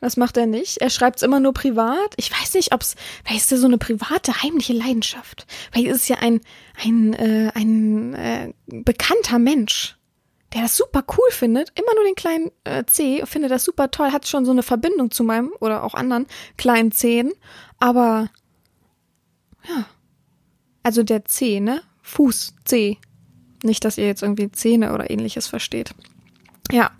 Das 0.00 0.18
macht 0.18 0.36
er 0.36 0.46
nicht. 0.46 0.78
Er 0.78 0.90
schreibt's 0.90 1.22
immer 1.22 1.40
nur 1.40 1.54
privat. 1.54 2.12
Ich 2.16 2.30
weiß 2.30 2.54
nicht, 2.54 2.74
ob's, 2.74 2.94
vielleicht 3.24 3.44
ist 3.44 3.52
er 3.52 3.58
so 3.58 3.66
eine 3.66 3.78
private, 3.78 4.42
heimliche 4.42 4.74
Leidenschaft. 4.74 5.46
Weil 5.72 5.86
ist 5.86 5.96
es 5.96 6.08
ja 6.08 6.16
ein, 6.18 6.40
ein, 6.84 7.14
äh, 7.14 7.50
ein 7.54 8.14
äh, 8.14 8.52
bekannter 8.66 9.38
Mensch, 9.38 9.96
der 10.52 10.60
das 10.60 10.76
super 10.76 11.04
cool 11.16 11.30
findet. 11.30 11.72
Immer 11.74 11.94
nur 11.94 12.04
den 12.04 12.16
kleinen 12.16 12.50
äh, 12.64 12.84
C, 12.84 13.24
findet 13.24 13.50
das 13.50 13.64
super 13.64 13.90
toll, 13.90 14.12
hat 14.12 14.28
schon 14.28 14.44
so 14.44 14.50
eine 14.50 14.62
Verbindung 14.62 15.10
zu 15.10 15.24
meinem 15.24 15.52
oder 15.60 15.82
auch 15.82 15.94
anderen 15.94 16.26
kleinen 16.58 16.92
Zehen. 16.92 17.32
Aber 17.78 18.28
ja. 19.66 19.86
Also 20.82 21.02
der 21.02 21.24
C, 21.24 21.60
ne? 21.60 21.80
Fuß, 22.02 22.54
C. 22.66 22.98
Nicht, 23.62 23.86
dass 23.86 23.96
ihr 23.96 24.06
jetzt 24.06 24.22
irgendwie 24.22 24.52
Zähne 24.52 24.92
oder 24.92 25.10
ähnliches 25.10 25.46
versteht. 25.46 25.94
Ja, 26.74 26.90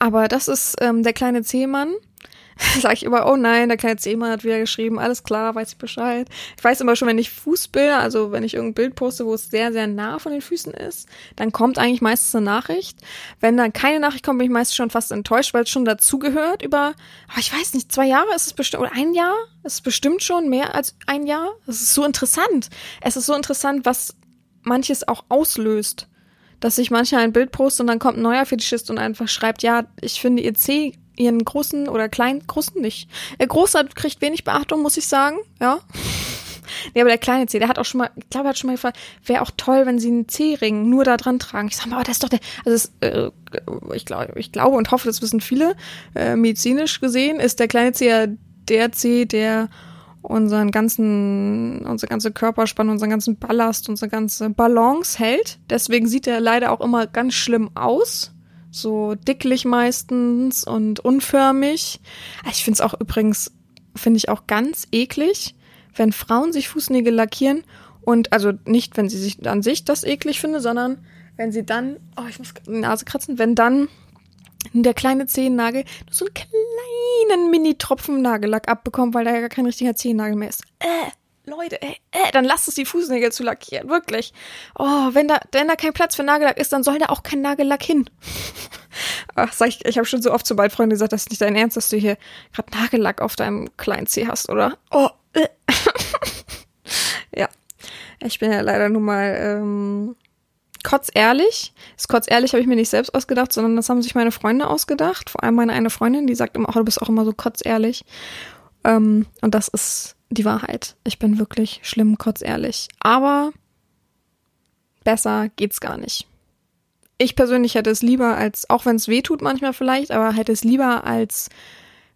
aber 0.00 0.26
das 0.26 0.48
ist 0.48 0.74
ähm, 0.80 1.04
der 1.04 1.12
kleine 1.12 1.44
C-Mann. 1.44 1.94
Sag 2.80 2.94
ich 2.94 3.04
immer, 3.04 3.30
oh 3.30 3.36
nein, 3.36 3.68
der 3.68 3.78
kleine 3.78 3.96
C-Mann 3.96 4.32
hat 4.32 4.42
wieder 4.42 4.58
geschrieben, 4.58 4.98
alles 4.98 5.22
klar, 5.22 5.54
weiß 5.54 5.70
ich 5.70 5.78
Bescheid. 5.78 6.28
Ich 6.56 6.64
weiß 6.64 6.80
immer 6.80 6.96
schon, 6.96 7.06
wenn 7.06 7.18
ich 7.18 7.30
Fußbilder, 7.30 8.00
also 8.00 8.32
wenn 8.32 8.42
ich 8.42 8.54
irgendein 8.54 8.74
Bild 8.74 8.94
poste, 8.96 9.24
wo 9.24 9.34
es 9.34 9.48
sehr, 9.48 9.72
sehr 9.72 9.86
nah 9.86 10.18
von 10.18 10.32
den 10.32 10.40
Füßen 10.40 10.74
ist, 10.74 11.08
dann 11.36 11.52
kommt 11.52 11.78
eigentlich 11.78 12.00
meistens 12.00 12.34
eine 12.34 12.46
Nachricht. 12.46 12.98
Wenn 13.38 13.56
dann 13.56 13.72
keine 13.72 14.00
Nachricht 14.00 14.24
kommt, 14.24 14.40
bin 14.40 14.46
ich 14.48 14.52
meistens 14.52 14.74
schon 14.74 14.90
fast 14.90 15.12
enttäuscht, 15.12 15.54
weil 15.54 15.62
es 15.62 15.70
schon 15.70 15.84
dazugehört 15.84 16.62
über, 16.62 16.94
aber 17.28 17.38
ich 17.38 17.56
weiß 17.56 17.74
nicht, 17.74 17.92
zwei 17.92 18.08
Jahre 18.08 18.34
ist 18.34 18.48
es 18.48 18.54
bestimmt, 18.54 18.82
oder 18.82 18.92
ein 18.92 19.14
Jahr? 19.14 19.36
Es 19.62 19.74
ist 19.74 19.82
bestimmt 19.82 20.24
schon 20.24 20.48
mehr 20.48 20.74
als 20.74 20.96
ein 21.06 21.28
Jahr. 21.28 21.50
Es 21.68 21.80
ist 21.80 21.94
so 21.94 22.04
interessant. 22.04 22.70
Es 23.00 23.16
ist 23.16 23.26
so 23.26 23.34
interessant, 23.34 23.86
was 23.86 24.16
manches 24.64 25.06
auch 25.06 25.24
auslöst 25.28 26.08
dass 26.62 26.76
sich 26.76 26.90
manchmal 26.90 27.22
ein 27.22 27.32
Bild 27.32 27.50
postet 27.50 27.80
und 27.82 27.86
dann 27.88 27.98
kommt 27.98 28.18
ein 28.18 28.22
neuer 28.22 28.46
Fetischist 28.46 28.88
und 28.88 28.98
einfach 28.98 29.28
schreibt, 29.28 29.62
ja, 29.62 29.84
ich 30.00 30.20
finde 30.20 30.42
ihr 30.42 30.54
C, 30.54 30.94
ihren 31.16 31.44
großen 31.44 31.88
oder 31.88 32.08
kleinen, 32.08 32.46
großen 32.46 32.80
nicht. 32.80 33.10
Der 33.40 33.48
Große 33.48 33.84
kriegt 33.94 34.22
wenig 34.22 34.44
Beachtung, 34.44 34.80
muss 34.80 34.96
ich 34.96 35.06
sagen, 35.06 35.38
ja. 35.60 35.80
nee, 36.94 37.00
aber 37.00 37.10
der 37.10 37.18
kleine 37.18 37.46
C, 37.46 37.58
der 37.58 37.68
hat 37.68 37.80
auch 37.80 37.84
schon 37.84 37.98
mal, 37.98 38.10
ich 38.14 38.30
glaube, 38.30 38.46
er 38.46 38.50
hat 38.50 38.58
schon 38.58 38.68
mal 38.68 38.74
gefragt, 38.74 38.96
wäre 39.26 39.42
auch 39.42 39.50
toll, 39.56 39.86
wenn 39.86 39.98
sie 39.98 40.08
einen 40.08 40.28
C-Ring 40.28 40.88
nur 40.88 41.02
da 41.02 41.16
dran 41.16 41.40
tragen. 41.40 41.66
Ich 41.66 41.76
sage 41.76 41.90
mal, 41.90 41.96
aber 41.96 42.04
das 42.04 42.14
ist 42.16 42.22
doch 42.22 42.28
der, 42.28 42.40
also 42.64 42.88
das, 43.00 43.10
äh, 43.10 43.30
ich 43.94 44.06
glaube, 44.06 44.32
ich 44.36 44.52
glaube 44.52 44.76
und 44.76 44.92
hoffe, 44.92 45.08
das 45.08 45.20
wissen 45.20 45.40
viele, 45.40 45.74
äh, 46.14 46.36
medizinisch 46.36 47.00
gesehen 47.00 47.40
ist 47.40 47.58
der 47.58 47.66
kleine 47.66 47.92
C 47.92 48.08
ja 48.08 48.26
der 48.68 48.92
C, 48.92 49.24
der 49.24 49.68
unseren 50.22 50.70
ganzen, 50.70 51.84
unsere 51.84 52.08
ganze 52.08 52.30
Körperspannung, 52.30 52.94
unseren 52.94 53.10
ganzen 53.10 53.36
Ballast, 53.36 53.88
unsere 53.88 54.08
ganze 54.08 54.50
Balance 54.50 55.18
hält. 55.18 55.58
Deswegen 55.68 56.06
sieht 56.06 56.26
er 56.26 56.40
leider 56.40 56.72
auch 56.72 56.80
immer 56.80 57.06
ganz 57.06 57.34
schlimm 57.34 57.70
aus. 57.74 58.32
So 58.70 59.14
dicklich 59.14 59.64
meistens 59.64 60.64
und 60.64 61.00
unförmig. 61.00 62.00
Ich 62.50 62.64
finde 62.64 62.76
es 62.76 62.80
auch 62.80 62.98
übrigens, 62.98 63.52
finde 63.94 64.16
ich 64.16 64.28
auch 64.30 64.46
ganz 64.46 64.86
eklig, 64.92 65.54
wenn 65.94 66.12
Frauen 66.12 66.52
sich 66.52 66.68
Fußnägel 66.68 67.12
lackieren 67.12 67.64
und, 68.00 68.32
also 68.32 68.52
nicht, 68.64 68.96
wenn 68.96 69.10
sie 69.10 69.18
sich 69.18 69.46
an 69.46 69.62
sich 69.62 69.84
das 69.84 70.04
eklig 70.04 70.40
finde, 70.40 70.60
sondern 70.60 71.04
wenn 71.36 71.52
sie 71.52 71.64
dann, 71.64 71.96
oh, 72.16 72.24
ich 72.28 72.38
muss 72.38 72.54
die 72.66 72.70
Nase 72.70 73.04
kratzen, 73.04 73.38
wenn 73.38 73.54
dann 73.54 73.88
der 74.72 74.94
kleine 74.94 75.26
Zehennagel 75.26 75.84
nur 76.06 76.14
so 76.14 76.26
einen 76.26 76.34
kleinen 76.34 77.50
Mini-Tropfen 77.50 78.22
Nagellack 78.22 78.68
abbekommt, 78.68 79.14
weil 79.14 79.24
da 79.24 79.32
ja 79.32 79.40
gar 79.40 79.48
kein 79.48 79.66
richtiger 79.66 79.94
Zehennagel 79.94 80.36
mehr 80.36 80.48
ist. 80.48 80.62
Äh, 80.78 81.10
Leute, 81.44 81.82
äh, 81.82 81.94
äh, 82.12 82.30
dann 82.32 82.44
lasst 82.44 82.68
es 82.68 82.76
die 82.76 82.84
Fußnägel 82.84 83.32
zu 83.32 83.42
lackieren, 83.42 83.88
wirklich. 83.88 84.32
Oh, 84.78 85.08
wenn 85.12 85.26
da, 85.26 85.40
wenn 85.50 85.66
da 85.66 85.74
kein 85.74 85.92
Platz 85.92 86.14
für 86.14 86.22
Nagellack 86.22 86.56
ist, 86.56 86.72
dann 86.72 86.84
soll 86.84 86.98
da 86.98 87.06
auch 87.06 87.24
kein 87.24 87.40
Nagellack 87.40 87.82
hin. 87.82 88.08
Ach, 89.34 89.52
sag 89.52 89.68
ich, 89.68 89.84
ich 89.84 89.98
habe 89.98 90.06
schon 90.06 90.22
so 90.22 90.32
oft 90.32 90.46
zu 90.46 90.54
meinen 90.54 90.70
Freunden 90.70 90.90
gesagt, 90.90 91.12
das 91.12 91.22
ist 91.22 91.30
nicht 91.30 91.42
dein 91.42 91.56
Ernst, 91.56 91.76
dass 91.76 91.88
du 91.88 91.96
hier 91.96 92.16
gerade 92.52 92.70
Nagellack 92.78 93.20
auf 93.20 93.34
deinem 93.34 93.76
kleinen 93.76 94.06
Zeh 94.06 94.28
hast, 94.28 94.50
oder? 94.50 94.78
Oh, 94.90 95.08
äh. 95.32 95.48
ja. 97.36 97.48
Ich 98.24 98.38
bin 98.38 98.52
ja 98.52 98.60
leider 98.60 98.88
nun 98.88 99.02
mal 99.02 99.36
ähm, 99.36 100.16
kotzehrlich. 100.82 101.72
Das 101.96 102.08
kotzehrlich 102.08 102.52
habe 102.52 102.60
ich 102.60 102.66
mir 102.66 102.76
nicht 102.76 102.88
selbst 102.88 103.14
ausgedacht, 103.14 103.52
sondern 103.52 103.76
das 103.76 103.88
haben 103.88 104.02
sich 104.02 104.14
meine 104.14 104.32
Freunde 104.32 104.68
ausgedacht. 104.68 105.30
Vor 105.30 105.42
allem 105.42 105.54
meine 105.54 105.72
eine 105.72 105.90
Freundin, 105.90 106.26
die 106.26 106.34
sagt 106.34 106.56
immer, 106.56 106.68
oh, 106.68 106.78
du 106.78 106.84
bist 106.84 107.00
auch 107.00 107.08
immer 107.08 107.24
so 107.24 107.32
kotzehrlich. 107.32 108.04
Ähm, 108.84 109.26
und 109.40 109.54
das 109.54 109.68
ist 109.68 110.16
die 110.30 110.44
Wahrheit. 110.44 110.96
Ich 111.04 111.18
bin 111.18 111.38
wirklich 111.38 111.80
schlimm 111.82 112.18
kotzehrlich. 112.18 112.88
Aber 113.00 113.52
besser 115.04 115.48
geht's 115.56 115.80
gar 115.80 115.98
nicht. 115.98 116.26
Ich 117.18 117.36
persönlich 117.36 117.74
hätte 117.74 117.90
es 117.90 118.02
lieber 118.02 118.36
als, 118.36 118.68
auch 118.68 118.84
wenn 118.84 118.96
es 118.96 119.08
weh 119.08 119.22
tut 119.22 119.42
manchmal 119.42 119.72
vielleicht, 119.72 120.10
aber 120.10 120.32
hätte 120.32 120.52
es 120.52 120.64
lieber 120.64 121.04
als 121.04 121.50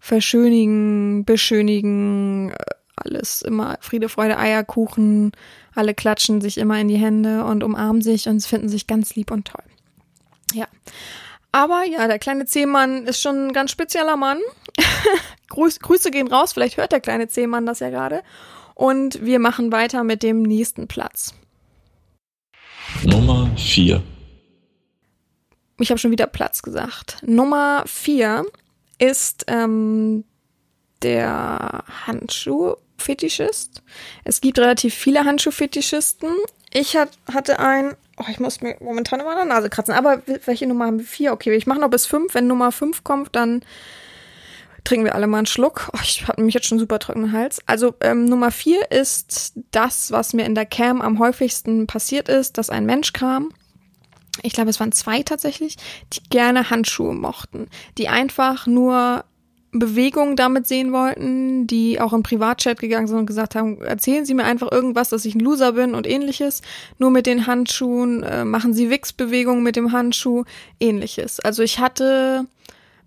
verschönigen, 0.00 1.24
beschönigen, 1.24 2.50
äh, 2.50 2.54
alles 2.96 3.42
immer 3.42 3.78
Friede, 3.80 4.08
Freude, 4.08 4.38
Eierkuchen, 4.38 5.32
alle 5.74 5.94
klatschen 5.94 6.40
sich 6.40 6.58
immer 6.58 6.78
in 6.80 6.88
die 6.88 6.96
Hände 6.96 7.44
und 7.44 7.62
umarmen 7.62 8.02
sich 8.02 8.28
und 8.28 8.44
finden 8.44 8.68
sich 8.68 8.86
ganz 8.86 9.14
lieb 9.14 9.30
und 9.30 9.46
toll. 9.46 9.64
Ja. 10.52 10.66
Aber 11.52 11.84
ja, 11.84 12.06
der 12.06 12.18
kleine 12.18 12.46
Zehmann 12.46 13.06
ist 13.06 13.20
schon 13.20 13.48
ein 13.48 13.52
ganz 13.52 13.70
spezieller 13.70 14.16
Mann. 14.16 14.38
Grüß, 15.48 15.80
Grüße 15.80 16.10
gehen 16.10 16.28
raus, 16.28 16.52
vielleicht 16.52 16.76
hört 16.76 16.92
der 16.92 17.00
kleine 17.00 17.28
Zehmann 17.28 17.66
das 17.66 17.80
ja 17.80 17.90
gerade. 17.90 18.22
Und 18.74 19.24
wir 19.24 19.38
machen 19.38 19.72
weiter 19.72 20.04
mit 20.04 20.22
dem 20.22 20.42
nächsten 20.42 20.86
Platz. 20.86 21.34
Nummer 23.04 23.50
4. 23.56 24.02
Ich 25.78 25.90
habe 25.90 25.98
schon 25.98 26.10
wieder 26.10 26.26
Platz 26.26 26.62
gesagt. 26.62 27.18
Nummer 27.22 27.84
4 27.86 28.44
ist 28.98 29.44
ähm, 29.48 30.24
der 31.02 31.84
Handschuh 32.06 32.76
Fetischist. 32.98 33.82
Es 34.24 34.40
gibt 34.40 34.58
relativ 34.58 34.94
viele 34.94 35.24
Handschuhfetischisten. 35.24 36.30
Ich 36.72 36.96
hat, 36.96 37.10
hatte 37.32 37.58
ein, 37.58 37.94
oh, 38.18 38.24
ich 38.28 38.40
muss 38.40 38.60
mir 38.60 38.76
momentan 38.80 39.20
immer 39.20 39.30
an 39.30 39.48
der 39.48 39.56
Nase 39.56 39.70
kratzen, 39.70 39.94
aber 39.94 40.22
welche 40.44 40.66
Nummer 40.66 40.86
haben 40.86 40.98
wir? 40.98 41.06
Vier? 41.06 41.32
Okay, 41.32 41.54
ich 41.54 41.66
mache 41.66 41.80
noch 41.80 41.90
bis 41.90 42.06
fünf. 42.06 42.34
Wenn 42.34 42.46
Nummer 42.46 42.72
fünf 42.72 43.04
kommt, 43.04 43.34
dann 43.36 43.62
trinken 44.84 45.04
wir 45.04 45.14
alle 45.14 45.26
mal 45.26 45.38
einen 45.38 45.46
Schluck. 45.46 45.90
Oh, 45.94 46.00
ich 46.02 46.26
habe 46.26 46.42
mich 46.42 46.54
jetzt 46.54 46.66
schon 46.66 46.78
super 46.78 46.98
trockenen 46.98 47.32
Hals. 47.32 47.60
Also 47.66 47.94
ähm, 48.00 48.24
Nummer 48.24 48.50
vier 48.50 48.90
ist 48.90 49.54
das, 49.70 50.10
was 50.12 50.32
mir 50.32 50.46
in 50.46 50.54
der 50.54 50.66
Cam 50.66 51.02
am 51.02 51.18
häufigsten 51.18 51.86
passiert 51.86 52.28
ist, 52.28 52.58
dass 52.58 52.70
ein 52.70 52.86
Mensch 52.86 53.12
kam. 53.12 53.52
Ich 54.42 54.52
glaube, 54.52 54.70
es 54.70 54.80
waren 54.80 54.92
zwei 54.92 55.22
tatsächlich, 55.22 55.76
die 56.12 56.22
gerne 56.28 56.70
Handschuhe 56.70 57.14
mochten, 57.14 57.68
die 57.98 58.08
einfach 58.08 58.66
nur 58.66 59.24
Bewegungen 59.72 60.36
damit 60.36 60.66
sehen 60.66 60.92
wollten, 60.92 61.66
die 61.66 62.00
auch 62.00 62.12
im 62.12 62.22
Privatchat 62.22 62.78
gegangen 62.78 63.08
sind 63.08 63.18
und 63.18 63.26
gesagt 63.26 63.54
haben, 63.54 63.80
erzählen 63.82 64.24
Sie 64.24 64.34
mir 64.34 64.44
einfach 64.44 64.70
irgendwas, 64.72 65.10
dass 65.10 65.24
ich 65.24 65.34
ein 65.34 65.40
Loser 65.40 65.72
bin 65.72 65.94
und 65.94 66.06
ähnliches. 66.06 66.62
Nur 66.98 67.10
mit 67.10 67.26
den 67.26 67.46
Handschuhen, 67.46 68.22
äh, 68.22 68.44
machen 68.44 68.74
Sie 68.74 68.90
Wix-Bewegungen 68.90 69.62
mit 69.62 69.76
dem 69.76 69.92
Handschuh, 69.92 70.44
ähnliches. 70.80 71.40
Also 71.40 71.62
ich 71.62 71.78
hatte 71.78 72.46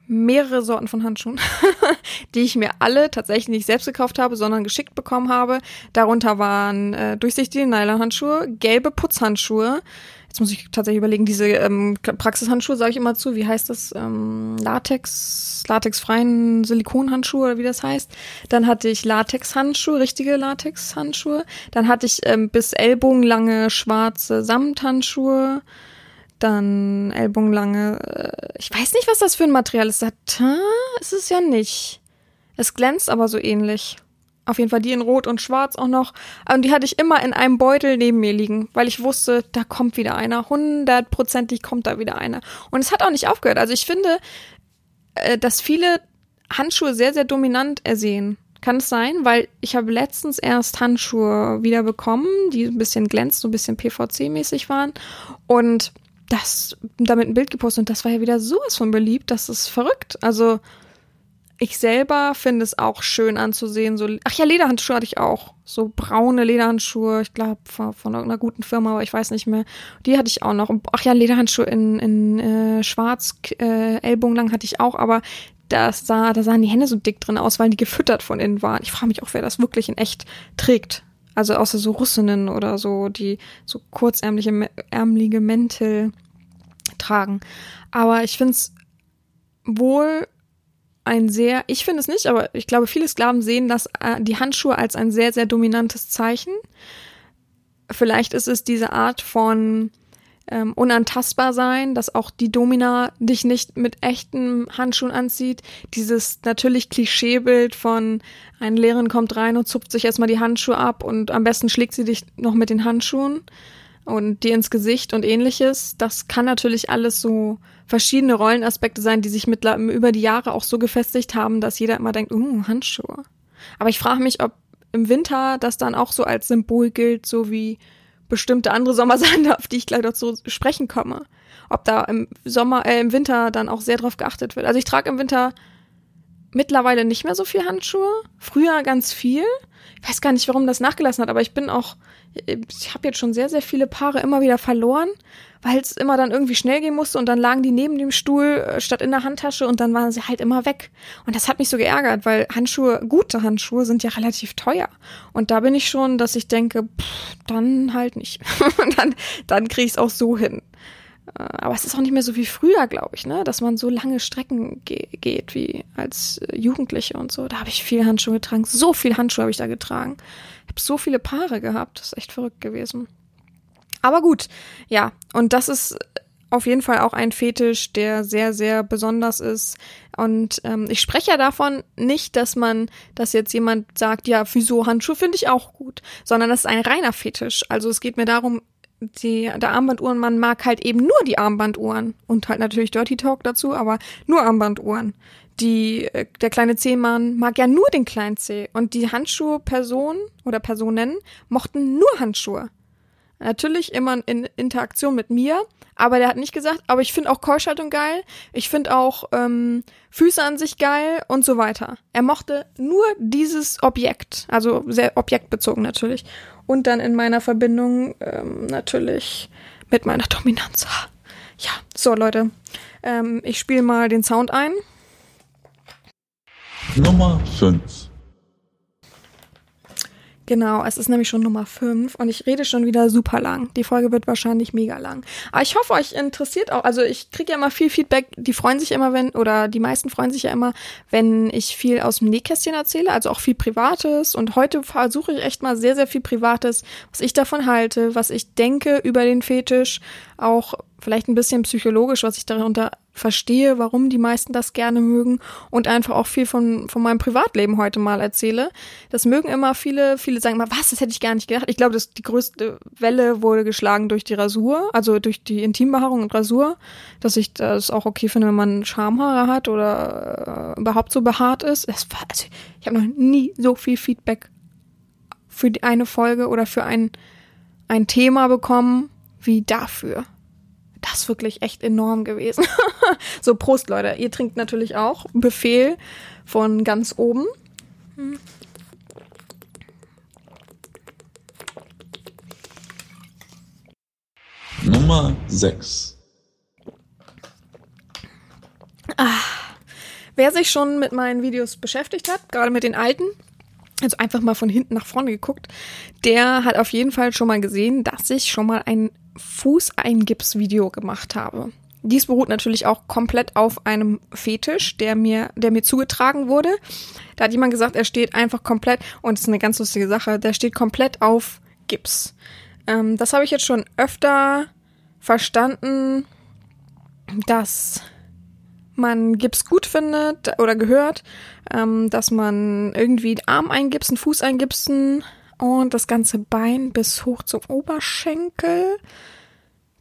mehrere 0.10 0.64
Sorten 0.64 0.88
von 0.88 1.04
Handschuhen, 1.04 1.40
die 2.36 2.42
ich 2.42 2.56
mir 2.56 2.72
alle 2.80 3.12
tatsächlich 3.12 3.48
nicht 3.48 3.66
selbst 3.68 3.86
gekauft 3.86 4.18
habe, 4.18 4.36
sondern 4.36 4.64
geschickt 4.64 4.96
bekommen 4.96 5.30
habe. 5.30 5.60
Darunter 5.94 6.40
waren 6.40 6.94
äh, 6.96 7.16
durchsichtige 7.16 7.68
Nylonhandschuhe, 7.68 8.48
gelbe 8.60 8.90
Putzhandschuhe, 8.90 9.82
jetzt 10.30 10.40
muss 10.40 10.52
ich 10.52 10.70
tatsächlich 10.72 11.00
überlegen, 11.00 11.26
diese 11.26 11.48
ähm, 11.48 11.98
Praxishandschuhe 12.02 12.76
sage 12.76 12.92
ich 12.92 12.98
immer 12.98 13.16
zu, 13.16 13.36
wie 13.36 13.48
heißt 13.48 13.70
das? 13.70 13.94
Ähm, 13.96 14.58
Latex, 14.58 15.64
latexfreien 15.68 16.64
Silikonhandschuhe 16.64 17.46
oder 17.46 17.58
wie 17.58 17.64
das 17.64 17.82
heißt. 17.82 18.12
Dann 18.48 18.68
hatte 18.68 18.90
ich 18.90 19.04
Latexhandschuhe, 19.06 20.00
richtige 20.00 20.36
Latexhandschuhe. 20.36 21.46
Dann 21.72 21.88
hatte 21.88 22.06
ich 22.06 22.20
ähm, 22.24 22.50
bis 22.50 22.74
ellbogenlange 22.74 23.72
schwarze 23.72 24.44
Samthandschuhe. 24.44 25.64
Dann 26.38 27.12
ellbogenlange, 27.12 28.00
äh, 28.00 28.48
ich 28.60 28.72
weiß 28.72 28.94
nicht, 28.94 29.08
was 29.08 29.18
das 29.18 29.36
für 29.36 29.46
ein 29.46 29.52
Material 29.52 29.90
ist. 29.90 30.00
Satin 30.00 30.60
ist 31.02 31.12
es 31.12 31.30
ja 31.30 31.42
nicht. 31.42 32.02
Es 32.56 32.76
glänzt 32.76 33.10
aber 33.10 33.28
so 33.28 33.40
ähnlich. 33.40 33.98
Auf 34.50 34.58
jeden 34.58 34.72
Fall 34.72 34.82
die 34.82 34.94
in 34.94 35.02
Rot 35.02 35.28
und 35.28 35.42
Schwarz 35.42 35.76
auch 35.76 35.88
noch. 35.88 36.14
Und 36.52 36.64
die 36.64 36.72
hatte 36.72 36.86
ich 36.86 36.98
immer 36.98 37.24
in 37.24 37.34
einem 37.34 37.60
Beutel 37.60 37.98
neben 37.98 38.20
mir 38.20 38.34
liegen, 38.34 38.68
weil 38.74 38.88
ich 38.88 39.04
wusste, 39.04 39.44
da 39.52 39.64
kommt 39.64 39.96
wieder 39.96 40.16
einer. 40.16 40.50
Hundertprozentig 40.50 41.62
kommt 41.62 41.86
da 41.86 42.00
wieder 42.00 42.18
einer. 42.18 42.42
Und 42.72 42.80
es 42.80 42.92
hat 42.92 43.04
auch 43.04 43.12
nicht 43.12 43.28
aufgehört. 43.28 43.60
Also 43.60 43.74
ich 43.74 43.86
finde, 43.86 44.18
äh, 45.14 45.38
dass 45.38 45.62
viele 45.62 46.02
Handschuhe 46.52 46.96
sehr, 46.96 47.14
sehr 47.14 47.26
dominant 47.26 47.82
ersehen. 47.84 48.38
Kann 48.60 48.78
es 48.78 48.90
sein? 48.90 49.14
Weil 49.24 49.50
ich 49.62 49.76
habe 49.76 49.92
letztens 49.92 50.40
erst 50.40 50.80
Handschuhe 50.80 51.60
wieder 51.62 51.84
bekommen, 51.84 52.28
die 52.52 52.66
ein 52.66 52.80
bisschen 52.80 53.08
glänzt, 53.08 53.42
so 53.42 53.48
ein 53.48 53.52
bisschen 53.52 53.78
PVC-mäßig 53.78 54.68
waren. 54.68 54.94
Und 55.46 55.94
das 56.28 56.76
damit 56.98 57.28
ein 57.28 57.36
Bild 57.36 57.52
gepostet 57.52 57.84
und 57.84 57.90
das 57.92 58.04
war 58.04 58.12
ja 58.12 58.22
wieder 58.22 58.40
sowas 58.40 58.76
von 58.76 58.90
beliebt, 58.90 59.30
das 59.30 59.48
ist 59.48 59.68
verrückt. 59.68 60.18
Also 60.24 60.60
ich 61.62 61.78
selber 61.78 62.34
finde 62.36 62.64
es 62.64 62.80
auch 62.80 63.04
schön 63.04 63.38
anzusehen. 63.38 63.98
So, 63.98 64.08
ach 64.24 64.34
ja, 64.34 64.46
Lederhandschuhe 64.46 64.96
hatte 64.96 65.06
ich 65.06 65.18
auch. 65.18 65.54
So 65.66 65.92
braune 65.94 66.46
Lederhandschuhe, 66.46 67.22
ich 67.22 67.34
glaube 67.34 67.60
von, 67.66 67.94
von 67.94 68.14
irgendeiner 68.14 68.40
guten 68.40 68.64
Firma, 68.64 68.92
aber 68.92 69.04
ich 69.04 69.12
weiß 69.12 69.32
nicht 69.32 69.46
mehr. 69.46 69.66
Die 70.06 70.18
hatte 70.18 70.30
ich 70.30 70.42
auch 70.42 70.54
noch. 70.54 70.72
Ach 70.94 71.02
ja, 71.02 71.12
Lederhandschuhe 71.12 71.66
in, 71.66 72.00
in 72.00 72.40
äh, 72.40 72.84
schwarz, 72.84 73.36
äh, 73.60 73.98
ellbogenlang 73.98 74.54
hatte 74.54 74.66
ich 74.66 74.80
auch, 74.80 74.96
aber 74.96 75.22
das 75.68 76.08
sah, 76.08 76.32
da 76.32 76.44
sahen 76.44 76.62
die 76.62 76.70
Hände 76.70 76.88
so 76.88 76.96
dick 76.96 77.20
drin 77.20 77.38
aus, 77.38 77.60
weil 77.60 77.70
die 77.70 77.78
gefüttert 77.78 78.24
von 78.24 78.40
innen 78.40 78.62
waren. 78.62 78.82
Ich 78.82 78.92
frage 78.92 79.08
mich 79.08 79.22
auch, 79.22 79.34
wer 79.34 79.42
das 79.42 79.60
wirklich 79.60 79.90
in 79.90 79.98
echt 79.98 80.26
trägt. 80.56 81.04
Also 81.36 81.56
außer 81.56 81.78
so 81.78 81.92
Russinnen 81.92 82.48
oder 82.48 82.78
so, 82.78 83.10
die 83.10 83.38
so 83.66 83.82
kurzärmliche, 83.92 84.70
ärmelige 84.92 85.42
Mäntel 85.42 86.12
tragen. 86.98 87.42
Aber 87.92 88.24
ich 88.24 88.38
finde 88.38 88.52
es 88.52 88.74
wohl 89.66 90.26
ein 91.10 91.28
sehr, 91.28 91.64
ich 91.66 91.84
finde 91.84 92.02
es 92.02 92.08
nicht, 92.08 92.28
aber 92.28 92.54
ich 92.54 92.68
glaube, 92.68 92.86
viele 92.86 93.08
Sklaven 93.08 93.42
sehen 93.42 93.68
das, 93.68 93.88
äh, 94.00 94.22
die 94.22 94.38
Handschuhe 94.38 94.78
als 94.78 94.96
ein 94.96 95.12
sehr, 95.12 95.34
sehr 95.34 95.48
dominantes 95.48 96.10
Zeichen. 96.10 96.54
Vielleicht 97.92 98.36
ist 98.36 98.48
es 98.48 98.64
diese 98.64 98.94
Art 98.94 99.20
von 99.20 99.90
ähm, 100.52 100.74
unantastbar 100.74 101.54
sein, 101.54 101.96
dass 101.96 102.14
auch 102.14 102.30
die 102.30 102.52
Domina 102.52 103.12
dich 103.20 103.44
nicht 103.44 103.76
mit 103.76 103.98
echten 104.02 104.68
Handschuhen 104.78 105.12
anzieht. 105.12 105.64
Dieses 105.96 106.40
natürlich 106.46 106.90
Klischeebild 106.90 107.74
von 107.74 108.22
ein 108.60 108.78
Lehrerin 108.78 109.10
kommt 109.10 109.36
rein 109.36 109.58
und 109.58 109.68
zupft 109.68 109.92
sich 109.92 110.06
erstmal 110.06 110.28
die 110.28 110.40
Handschuhe 110.40 110.78
ab 110.78 111.04
und 111.04 111.32
am 111.32 111.44
besten 111.44 111.70
schlägt 111.70 111.94
sie 111.94 112.06
dich 112.06 112.24
noch 112.38 112.54
mit 112.54 112.70
den 112.70 112.84
Handschuhen 112.84 113.42
und 114.06 114.44
dir 114.44 114.54
ins 114.54 114.70
Gesicht 114.70 115.14
und 115.14 115.26
ähnliches. 115.26 115.96
Das 115.98 116.28
kann 116.28 116.46
natürlich 116.46 116.92
alles 116.92 117.20
so 117.20 117.58
verschiedene 117.90 118.36
Rollenaspekte 118.36 119.02
sein, 119.02 119.24
die 119.24 119.30
sich 119.30 119.48
mit, 119.48 119.66
über 119.66 120.12
die 120.12 120.22
Jahre 120.22 120.54
auch 120.54 120.64
so 120.64 120.78
gefestigt 120.78 121.34
haben, 121.34 121.60
dass 121.60 121.80
jeder 121.80 121.98
immer 121.98 122.12
denkt, 122.12 122.32
uh, 122.32 122.68
Handschuhe. 122.68 123.24
Aber 123.80 123.90
ich 123.90 123.98
frage 123.98 124.22
mich, 124.22 124.44
ob 124.44 124.54
im 124.92 125.10
Winter 125.10 125.58
das 125.58 125.78
dann 125.78 125.96
auch 125.96 126.12
so 126.12 126.24
als 126.24 126.48
Symbol 126.48 126.92
gilt, 126.92 127.26
so 127.26 127.50
wie 127.50 127.80
bestimmte 128.30 128.72
andere 128.72 128.94
Sommer 128.94 129.18
sein, 129.18 129.52
auf 129.58 129.68
die 129.68 129.78
ich 129.78 129.88
gleich 129.88 130.04
noch 130.04 130.14
zu 130.14 130.38
sprechen 130.46 130.88
komme. 130.88 131.26
Ob 131.68 131.84
da 131.84 132.04
im 132.04 132.28
Sommer, 132.46 132.86
äh, 132.86 133.00
im 133.00 133.12
Winter 133.12 133.50
dann 133.50 133.70
auch 133.70 133.82
sehr 133.82 133.98
drauf 133.98 134.18
geachtet 134.18 134.56
wird. 134.56 134.68
Also 134.68 134.78
ich 134.78 134.86
trage 134.86 135.10
im 135.10 135.18
Winter 135.18 135.54
mittlerweile 136.54 137.06
nicht 137.06 137.24
mehr 137.24 137.36
so 137.36 137.46
viel 137.46 137.66
Handschuhe. 137.66 138.10
Früher 138.38 138.84
ganz 138.84 139.14
viel. 139.14 139.44
Ich 140.02 140.10
weiß 140.10 140.22
gar 140.22 140.32
nicht, 140.32 140.48
warum 140.48 140.66
das 140.66 140.80
nachgelassen 140.80 141.22
hat, 141.22 141.30
aber 141.30 141.42
ich 141.42 141.54
bin 141.54 141.70
auch, 141.70 141.96
ich 142.46 142.94
habe 142.94 143.08
jetzt 143.08 143.18
schon 143.18 143.34
sehr, 143.34 143.50
sehr 143.50 143.62
viele 143.62 143.86
Paare 143.86 144.20
immer 144.22 144.40
wieder 144.40 144.58
verloren, 144.58 145.10
weil 145.62 145.80
es 145.80 145.92
immer 145.92 146.16
dann 146.16 146.32
irgendwie 146.32 146.56
schnell 146.56 146.80
gehen 146.80 146.96
musste 146.96 147.18
und 147.18 147.26
dann 147.28 147.38
lagen 147.38 147.64
die 147.64 147.72
neben 147.72 147.98
dem 147.98 148.12
Stuhl 148.12 148.46
äh, 148.46 148.80
statt 148.80 149.02
in 149.02 149.12
der 149.12 149.24
Handtasche 149.24 149.68
und 149.68 149.82
dann 149.82 149.94
waren 149.94 150.12
sie 150.12 150.22
halt 150.22 150.40
immer 150.40 150.66
weg. 150.66 150.92
Und 151.26 151.36
das 151.36 151.50
hat 151.50 151.60
mich 151.60 151.68
so 151.68 151.78
geärgert, 151.78 152.26
weil 152.26 152.48
Handschuhe, 152.54 153.02
gute 153.08 153.42
Handschuhe 153.44 153.84
sind 153.84 154.04
ja 154.04 154.12
relativ 154.12 154.54
teuer. 154.54 154.88
Und 155.34 155.52
da 155.52 155.60
bin 155.60 155.76
ich 155.76 155.90
schon, 155.90 156.18
dass 156.18 156.36
ich 156.36 156.48
denke, 156.48 156.84
pff, 156.84 157.36
dann 157.48 157.94
halt 157.94 158.16
nicht. 158.16 158.42
dann 158.96 159.16
dann 159.48 159.68
kriege 159.68 159.86
ich 159.86 159.94
es 159.94 159.98
auch 159.98 160.10
so 160.10 160.38
hin. 160.38 160.62
Äh, 161.38 161.44
aber 161.44 161.74
es 161.74 161.86
ist 161.86 161.96
auch 161.96 162.02
nicht 162.02 162.12
mehr 162.12 162.24
so 162.24 162.36
wie 162.36 162.46
früher, 162.46 162.88
glaube 162.88 163.16
ich, 163.16 163.26
ne? 163.26 163.44
dass 163.44 163.62
man 163.62 163.78
so 163.78 163.90
lange 163.90 164.20
Strecken 164.20 164.82
ge 164.86 165.08
geht 165.12 165.56
wie 165.56 165.86
als 165.96 166.40
Jugendliche 166.54 167.18
und 167.18 167.32
so. 167.32 167.48
Da 167.48 167.60
habe 167.60 167.70
ich 167.70 167.84
viel 167.84 168.06
Handschuhe 168.06 168.36
getragen. 168.36 168.66
So 168.66 168.94
viel 168.94 169.18
Handschuhe 169.18 169.44
habe 169.44 169.52
ich 169.52 169.58
da 169.58 169.68
getragen. 169.68 170.18
Ich 170.66 170.72
habe 170.72 170.80
so 170.80 170.98
viele 170.98 171.20
Paare 171.20 171.62
gehabt. 171.62 172.00
Das 172.00 172.08
ist 172.08 172.18
echt 172.18 172.32
verrückt 172.32 172.62
gewesen. 172.62 173.08
Aber 174.02 174.22
gut, 174.22 174.48
ja. 174.88 175.12
Und 175.34 175.54
das 175.54 175.70
ist 175.70 175.98
auf 176.52 176.66
jeden 176.66 176.82
Fall 176.82 177.00
auch 177.00 177.14
ein 177.14 177.32
Fetisch, 177.32 177.94
der 177.94 178.24
sehr, 178.24 178.54
sehr 178.54 178.84
besonders 178.84 179.40
ist. 179.40 179.78
Und 180.18 180.62
ähm, 180.64 180.88
ich 180.90 181.00
spreche 181.00 181.32
ja 181.32 181.38
davon 181.38 181.84
nicht, 181.96 182.36
dass 182.36 182.56
man, 182.56 182.90
dass 183.16 183.34
jetzt 183.34 183.54
jemand 183.54 183.98
sagt, 183.98 184.28
ja, 184.28 184.44
wieso 184.54 184.86
Handschuhe 184.86 185.16
finde 185.16 185.36
ich 185.36 185.48
auch 185.48 185.74
gut, 185.74 186.02
sondern 186.24 186.50
das 186.50 186.62
ist 186.62 186.66
ein 186.66 186.82
reiner 186.82 187.14
Fetisch. 187.14 187.64
Also 187.70 187.90
es 187.90 188.02
geht 188.02 188.18
mir 188.18 188.26
darum, 188.26 188.62
die, 189.02 189.52
der 189.58 189.72
Armbanduhrenmann 189.72 190.40
mag 190.40 190.66
halt 190.66 190.86
eben 190.86 191.00
nur 191.00 191.18
die 191.26 191.38
Armbanduhren 191.38 192.16
und 192.28 192.50
halt 192.50 192.60
natürlich 192.60 192.92
Dirty 192.92 193.18
Talk 193.18 193.44
dazu, 193.44 193.74
aber 193.74 194.00
nur 194.28 194.42
Armbanduhren. 194.42 195.14
Die, 195.60 196.06
äh, 196.06 196.26
der 196.42 196.50
kleine 196.50 196.76
C-Mann 196.76 197.38
mag 197.38 197.58
ja 197.58 197.68
nur 197.68 197.88
den 197.94 198.06
kleinen 198.06 198.38
C 198.38 198.70
und 198.74 198.94
die 198.94 199.12
Handschuhe-Person 199.12 200.18
oder 200.46 200.60
Personen 200.60 201.18
mochten 201.50 201.96
nur 201.98 202.10
Handschuhe. 202.18 202.70
Natürlich 203.40 203.94
immer 203.94 204.18
in 204.26 204.50
Interaktion 204.58 205.16
mit 205.16 205.30
mir, 205.30 205.62
aber 205.96 206.20
der 206.20 206.28
hat 206.28 206.38
nicht 206.38 206.54
gesagt, 206.54 206.82
aber 206.88 207.02
ich 207.02 207.14
finde 207.14 207.32
auch 207.32 207.40
Keuschhaltung 207.40 207.90
geil, 207.90 208.24
ich 208.52 208.70
finde 208.70 208.96
auch 208.96 209.26
ähm, 209.32 209.84
Füße 210.10 210.44
an 210.44 210.58
sich 210.58 210.78
geil 210.78 211.22
und 211.30 211.46
so 211.46 211.58
weiter. 211.58 211.98
Er 212.12 212.22
mochte 212.22 212.66
nur 212.78 213.04
dieses 213.18 213.82
Objekt, 213.82 214.46
also 214.50 214.84
sehr 214.88 215.16
objektbezogen 215.16 215.84
natürlich. 215.84 216.26
Und 216.70 216.86
dann 216.86 217.00
in 217.00 217.16
meiner 217.16 217.42
Verbindung 217.42 218.14
ähm, 218.20 218.68
natürlich 218.68 219.50
mit 219.90 220.06
meiner 220.06 220.26
Dominanz. 220.30 220.86
Ja, 221.58 221.72
so 221.98 222.14
Leute, 222.14 222.52
ähm, 223.02 223.42
ich 223.44 223.58
spiele 223.58 223.82
mal 223.82 224.08
den 224.08 224.22
Sound 224.22 224.54
ein. 224.54 224.74
Nummer 226.96 227.40
5. 227.58 228.09
Genau, 230.50 230.84
es 230.84 230.98
ist 230.98 231.10
nämlich 231.10 231.30
schon 231.30 231.42
Nummer 231.42 231.68
5 231.68 232.16
und 232.16 232.28
ich 232.28 232.48
rede 232.48 232.66
schon 232.66 232.84
wieder 232.84 233.12
super 233.12 233.40
lang. 233.40 233.72
Die 233.76 233.84
Folge 233.84 234.12
wird 234.12 234.26
wahrscheinlich 234.26 234.74
mega 234.74 234.98
lang. 234.98 235.24
Aber 235.52 235.62
ich 235.62 235.76
hoffe, 235.76 235.94
euch 235.94 236.14
interessiert 236.14 236.72
auch, 236.72 236.86
also 236.86 237.04
ich 237.04 237.30
kriege 237.30 237.52
ja 237.52 237.58
immer 237.60 237.70
viel 237.70 237.92
Feedback, 237.92 238.30
die 238.36 238.54
freuen 238.54 238.80
sich 238.80 238.92
immer, 238.92 239.14
wenn, 239.14 239.30
oder 239.30 239.68
die 239.68 239.80
meisten 239.80 240.10
freuen 240.10 240.32
sich 240.32 240.42
ja 240.42 240.52
immer, 240.52 240.74
wenn 241.12 241.52
ich 241.52 241.78
viel 241.78 242.00
aus 242.00 242.18
dem 242.18 242.30
Nähkästchen 242.30 242.74
erzähle, 242.74 243.12
also 243.12 243.30
auch 243.30 243.42
viel 243.42 243.54
Privates. 243.54 244.34
Und 244.34 244.56
heute 244.56 244.82
versuche 244.82 245.34
ich 245.34 245.44
echt 245.44 245.62
mal 245.62 245.78
sehr, 245.78 245.94
sehr 245.94 246.08
viel 246.08 246.22
Privates, 246.22 246.84
was 247.12 247.22
ich 247.22 247.34
davon 247.34 247.68
halte, 247.68 248.16
was 248.16 248.32
ich 248.32 248.56
denke 248.56 249.02
über 249.04 249.26
den 249.26 249.44
Fetisch, 249.44 250.02
auch 250.36 250.74
vielleicht 251.02 251.28
ein 251.28 251.36
bisschen 251.36 251.64
psychologisch, 251.64 252.24
was 252.24 252.38
ich 252.38 252.46
darunter 252.46 252.92
verstehe, 253.12 253.78
warum 253.78 254.10
die 254.10 254.18
meisten 254.18 254.54
das 254.54 254.74
gerne 254.74 255.02
mögen 255.02 255.40
und 255.70 255.88
einfach 255.88 256.16
auch 256.16 256.28
viel 256.28 256.46
von, 256.46 256.90
von 256.90 257.02
meinem 257.02 257.18
Privatleben 257.18 257.78
heute 257.78 258.00
mal 258.00 258.22
erzähle. 258.22 258.70
Das 259.10 259.26
mögen 259.26 259.50
immer 259.50 259.76
viele, 259.76 260.18
viele 260.18 260.40
sagen 260.40 260.58
mal, 260.58 260.72
was, 260.72 260.90
das 260.92 261.02
hätte 261.02 261.12
ich 261.12 261.20
gar 261.20 261.36
nicht 261.36 261.48
gedacht. 261.48 261.66
Ich 261.68 261.78
glaube, 261.78 261.94
dass 261.94 262.12
die 262.12 262.22
größte 262.22 262.80
Welle 262.98 263.42
wurde 263.42 263.64
geschlagen 263.64 264.10
durch 264.10 264.24
die 264.24 264.34
Rasur, 264.34 264.90
also 264.94 265.20
durch 265.20 265.44
die 265.44 265.64
Intimbehaarung 265.64 266.22
und 266.22 266.34
Rasur, 266.34 266.78
dass 267.20 267.38
ich 267.38 267.54
das 267.54 267.92
auch 267.92 268.06
okay 268.06 268.30
finde, 268.30 268.48
wenn 268.48 268.56
man 268.56 268.86
Schamhaare 268.86 269.52
hat 269.52 269.68
oder 269.68 270.76
äh, 270.78 270.80
überhaupt 270.80 271.12
so 271.12 271.22
behaart 271.22 271.64
ist. 271.64 271.88
Das 271.90 272.08
war, 272.12 272.22
also 272.30 272.46
ich 272.80 272.88
habe 272.88 273.00
noch 273.00 273.16
nie 273.16 273.54
so 273.58 273.76
viel 273.76 273.98
Feedback 273.98 274.50
für 275.48 275.70
die 275.70 275.84
eine 275.84 276.06
Folge 276.06 276.48
oder 276.48 276.66
für 276.66 276.84
ein, 276.84 277.12
ein 277.88 278.08
Thema 278.08 278.48
bekommen 278.48 279.10
wie 279.42 279.62
dafür 279.62 280.26
das 281.02 281.22
ist 281.22 281.30
wirklich 281.30 281.62
echt 281.62 281.84
enorm 281.84 282.24
gewesen. 282.24 282.66
so, 283.42 283.56
Prost, 283.56 283.90
Leute. 283.90 284.16
Ihr 284.18 284.32
trinkt 284.32 284.58
natürlich 284.58 284.96
auch. 284.96 285.26
Befehl 285.34 285.98
von 286.46 286.84
ganz 286.84 287.14
oben. 287.18 287.46
Nummer 294.84 295.36
6. 295.48 296.18
Wer 300.36 300.52
sich 300.52 300.70
schon 300.72 301.00
mit 301.00 301.12
meinen 301.12 301.42
Videos 301.42 301.76
beschäftigt 301.76 302.32
hat, 302.32 302.50
gerade 302.52 302.72
mit 302.72 302.84
den 302.84 302.96
alten, 302.96 303.24
also 304.02 304.16
einfach 304.18 304.40
mal 304.40 304.56
von 304.56 304.70
hinten 304.70 304.94
nach 304.94 305.06
vorne 305.06 305.32
geguckt, 305.32 305.68
der 306.24 306.64
hat 306.64 306.78
auf 306.78 306.94
jeden 306.94 307.12
Fall 307.12 307.34
schon 307.34 307.48
mal 307.48 307.60
gesehen, 307.60 308.06
dass 308.06 308.30
ich 308.30 308.50
schon 308.50 308.66
mal 308.66 308.84
ein 308.86 309.12
Fußeingipsvideo 309.40 310.90
gemacht 310.90 311.36
habe. 311.36 311.72
Dies 312.02 312.28
beruht 312.28 312.48
natürlich 312.48 312.86
auch 312.86 313.08
komplett 313.08 313.56
auf 313.56 313.86
einem 313.86 314.22
Fetisch, 314.34 314.96
der 314.98 315.16
mir, 315.16 315.50
der 315.56 315.72
mir 315.72 315.84
zugetragen 315.84 316.48
wurde. 316.48 316.70
Da 317.36 317.46
hat 317.46 317.52
jemand 317.52 317.72
gesagt, 317.72 317.96
er 317.96 318.06
steht 318.06 318.36
einfach 318.36 318.64
komplett, 318.64 319.02
und 319.22 319.38
das 319.38 319.42
ist 319.42 319.50
eine 319.50 319.60
ganz 319.60 319.80
lustige 319.80 320.08
Sache, 320.08 320.40
der 320.40 320.54
steht 320.54 320.74
komplett 320.74 321.22
auf 321.22 321.60
Gips. 321.88 322.36
Ähm, 322.88 323.18
das 323.18 323.34
habe 323.34 323.44
ich 323.44 323.52
jetzt 323.52 323.66
schon 323.66 323.84
öfter 323.98 324.68
verstanden, 325.20 326.26
dass 327.48 328.02
man 328.96 329.38
Gips 329.38 329.66
gut 329.66 329.86
findet 329.86 330.60
oder 330.60 330.76
gehört, 330.76 331.24
ähm, 331.74 332.10
dass 332.10 332.32
man 332.32 332.94
irgendwie 332.96 333.36
den 333.36 333.48
Arm 333.48 333.72
eingipsen, 333.72 334.16
Fuß 334.16 334.42
eingipsen 334.42 335.24
und 335.60 335.94
das 335.94 336.08
ganze 336.08 336.40
Bein 336.40 336.92
bis 336.92 337.26
hoch 337.26 337.44
zum 337.44 337.62
Oberschenkel. 337.68 338.98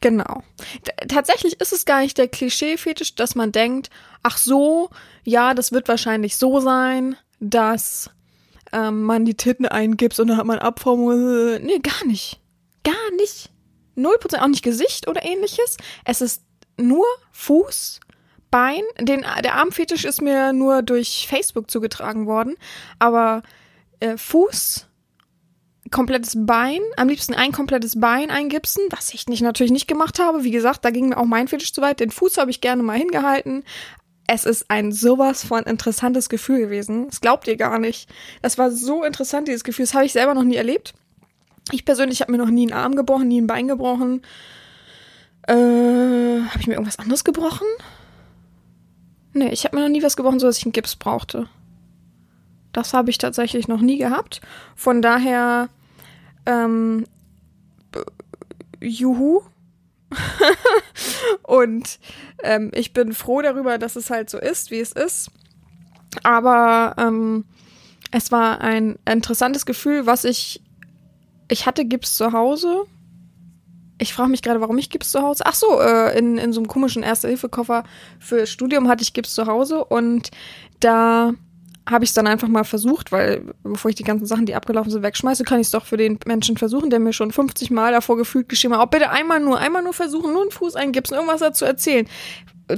Genau. 0.00 0.42
T 0.84 0.92
tatsächlich 1.08 1.60
ist 1.60 1.72
es 1.72 1.84
gar 1.84 2.00
nicht 2.00 2.16
der 2.16 2.28
Klischee-Fetisch, 2.28 3.16
dass 3.16 3.34
man 3.34 3.52
denkt, 3.52 3.90
ach 4.22 4.38
so, 4.38 4.90
ja, 5.24 5.54
das 5.54 5.72
wird 5.72 5.88
wahrscheinlich 5.88 6.36
so 6.36 6.60
sein, 6.60 7.16
dass 7.40 8.10
ähm, 8.72 9.02
man 9.02 9.24
die 9.24 9.34
Titten 9.34 9.66
eingipst 9.66 10.20
und 10.20 10.28
dann 10.28 10.36
hat 10.36 10.46
man 10.46 10.60
Abformung. 10.60 11.60
Nee, 11.60 11.80
gar 11.80 12.06
nicht. 12.06 12.40
Gar 12.84 13.16
nicht. 13.16 13.50
Null 13.96 14.16
Prozent, 14.18 14.42
auch 14.42 14.48
nicht 14.48 14.62
Gesicht 14.62 15.08
oder 15.08 15.24
ähnliches. 15.24 15.76
Es 16.04 16.20
ist 16.20 16.44
nur 16.76 17.06
Fuß, 17.32 17.98
Bein. 18.50 18.82
Den, 18.98 19.26
der 19.44 19.56
Armfetisch 19.56 20.04
ist 20.04 20.22
mir 20.22 20.52
nur 20.52 20.82
durch 20.82 21.26
Facebook 21.28 21.70
zugetragen 21.70 22.26
worden. 22.26 22.56
Aber 22.98 23.42
äh, 24.00 24.16
Fuß, 24.16 24.87
komplettes 25.90 26.34
Bein, 26.36 26.80
am 26.96 27.08
liebsten 27.08 27.34
ein 27.34 27.52
komplettes 27.52 27.98
Bein 28.00 28.30
eingipsen, 28.30 28.82
was 28.90 29.12
ich 29.14 29.26
nicht, 29.26 29.42
natürlich 29.42 29.72
nicht 29.72 29.88
gemacht 29.88 30.18
habe. 30.18 30.44
Wie 30.44 30.50
gesagt, 30.50 30.84
da 30.84 30.90
ging 30.90 31.10
mir 31.10 31.18
auch 31.18 31.24
mein 31.24 31.48
Fetisch 31.48 31.72
zu 31.72 31.80
weit. 31.80 32.00
Den 32.00 32.10
Fuß 32.10 32.38
habe 32.38 32.50
ich 32.50 32.60
gerne 32.60 32.82
mal 32.82 32.98
hingehalten. 32.98 33.64
Es 34.26 34.44
ist 34.44 34.66
ein 34.68 34.92
sowas 34.92 35.44
von 35.44 35.64
interessantes 35.64 36.28
Gefühl 36.28 36.60
gewesen. 36.60 37.08
Das 37.08 37.20
glaubt 37.20 37.48
ihr 37.48 37.56
gar 37.56 37.78
nicht. 37.78 38.10
Das 38.42 38.58
war 38.58 38.70
so 38.70 39.02
interessant, 39.02 39.48
dieses 39.48 39.64
Gefühl. 39.64 39.86
Das 39.86 39.94
habe 39.94 40.04
ich 40.04 40.12
selber 40.12 40.34
noch 40.34 40.44
nie 40.44 40.56
erlebt. 40.56 40.94
Ich 41.72 41.84
persönlich 41.84 42.20
habe 42.20 42.32
mir 42.32 42.38
noch 42.38 42.50
nie 42.50 42.70
einen 42.70 42.78
Arm 42.78 42.94
gebrochen, 42.94 43.28
nie 43.28 43.40
ein 43.40 43.46
Bein 43.46 43.68
gebrochen. 43.68 44.22
Äh, 45.46 45.54
habe 45.54 46.60
ich 46.60 46.66
mir 46.66 46.74
irgendwas 46.74 46.98
anderes 46.98 47.24
gebrochen? 47.24 47.66
Nee, 49.32 49.50
ich 49.50 49.64
habe 49.64 49.76
mir 49.76 49.82
noch 49.82 49.88
nie 49.88 50.02
was 50.02 50.16
gebrochen, 50.16 50.40
so 50.40 50.46
dass 50.46 50.58
ich 50.58 50.64
einen 50.64 50.72
Gips 50.72 50.96
brauchte. 50.96 51.48
Das 52.72 52.92
habe 52.92 53.10
ich 53.10 53.18
tatsächlich 53.18 53.68
noch 53.68 53.80
nie 53.80 53.98
gehabt. 53.98 54.40
Von 54.74 55.00
daher, 55.00 55.68
ähm, 56.48 57.04
äh, 57.94 58.86
juhu. 58.86 59.42
Und 61.42 61.98
ähm, 62.42 62.70
ich 62.74 62.92
bin 62.94 63.12
froh 63.12 63.42
darüber, 63.42 63.78
dass 63.78 63.94
es 63.94 64.10
halt 64.10 64.30
so 64.30 64.38
ist, 64.38 64.70
wie 64.70 64.80
es 64.80 64.92
ist. 64.92 65.30
Aber 66.22 66.94
ähm, 66.96 67.44
es 68.10 68.32
war 68.32 68.62
ein 68.62 68.98
interessantes 69.06 69.66
Gefühl, 69.66 70.06
was 70.06 70.24
ich. 70.24 70.62
Ich 71.50 71.66
hatte 71.66 71.84
Gips 71.84 72.16
zu 72.16 72.32
Hause. 72.32 72.84
Ich 73.98 74.12
frage 74.12 74.30
mich 74.30 74.42
gerade, 74.42 74.60
warum 74.60 74.78
ich 74.78 74.90
Gips 74.90 75.10
zu 75.10 75.22
Hause. 75.22 75.44
Ach 75.46 75.54
so, 75.54 75.80
äh, 75.80 76.16
in, 76.18 76.38
in 76.38 76.52
so 76.52 76.60
einem 76.60 76.68
komischen 76.68 77.02
Erste-Hilfe-Koffer 77.02 77.84
für 78.18 78.46
Studium 78.46 78.88
hatte 78.88 79.02
ich 79.02 79.12
Gips 79.12 79.34
zu 79.34 79.46
Hause 79.46 79.84
und 79.84 80.30
da 80.80 81.32
habe 81.88 82.04
ich 82.04 82.10
es 82.10 82.14
dann 82.14 82.26
einfach 82.26 82.48
mal 82.48 82.64
versucht, 82.64 83.12
weil 83.12 83.42
bevor 83.62 83.88
ich 83.88 83.96
die 83.96 84.04
ganzen 84.04 84.26
Sachen, 84.26 84.46
die 84.46 84.54
abgelaufen 84.54 84.90
sind, 84.90 85.02
wegschmeiße, 85.02 85.44
kann 85.44 85.60
ich 85.60 85.68
es 85.68 85.70
doch 85.70 85.86
für 85.86 85.96
den 85.96 86.18
Menschen 86.26 86.56
versuchen, 86.56 86.90
der 86.90 87.00
mir 87.00 87.12
schon 87.12 87.32
50 87.32 87.70
Mal 87.70 87.92
davor 87.92 88.16
gefühlt 88.16 88.48
geschrieben 88.48 88.74
hat, 88.74 88.80
auch 88.80 88.90
bitte 88.90 89.10
einmal 89.10 89.40
nur, 89.40 89.58
einmal 89.58 89.82
nur 89.82 89.94
versuchen, 89.94 90.32
nur 90.32 90.42
einen 90.42 90.50
Fuß 90.50 90.76
eingibsen, 90.76 91.16
irgendwas 91.16 91.40
dazu 91.40 91.64
erzählen. 91.64 92.06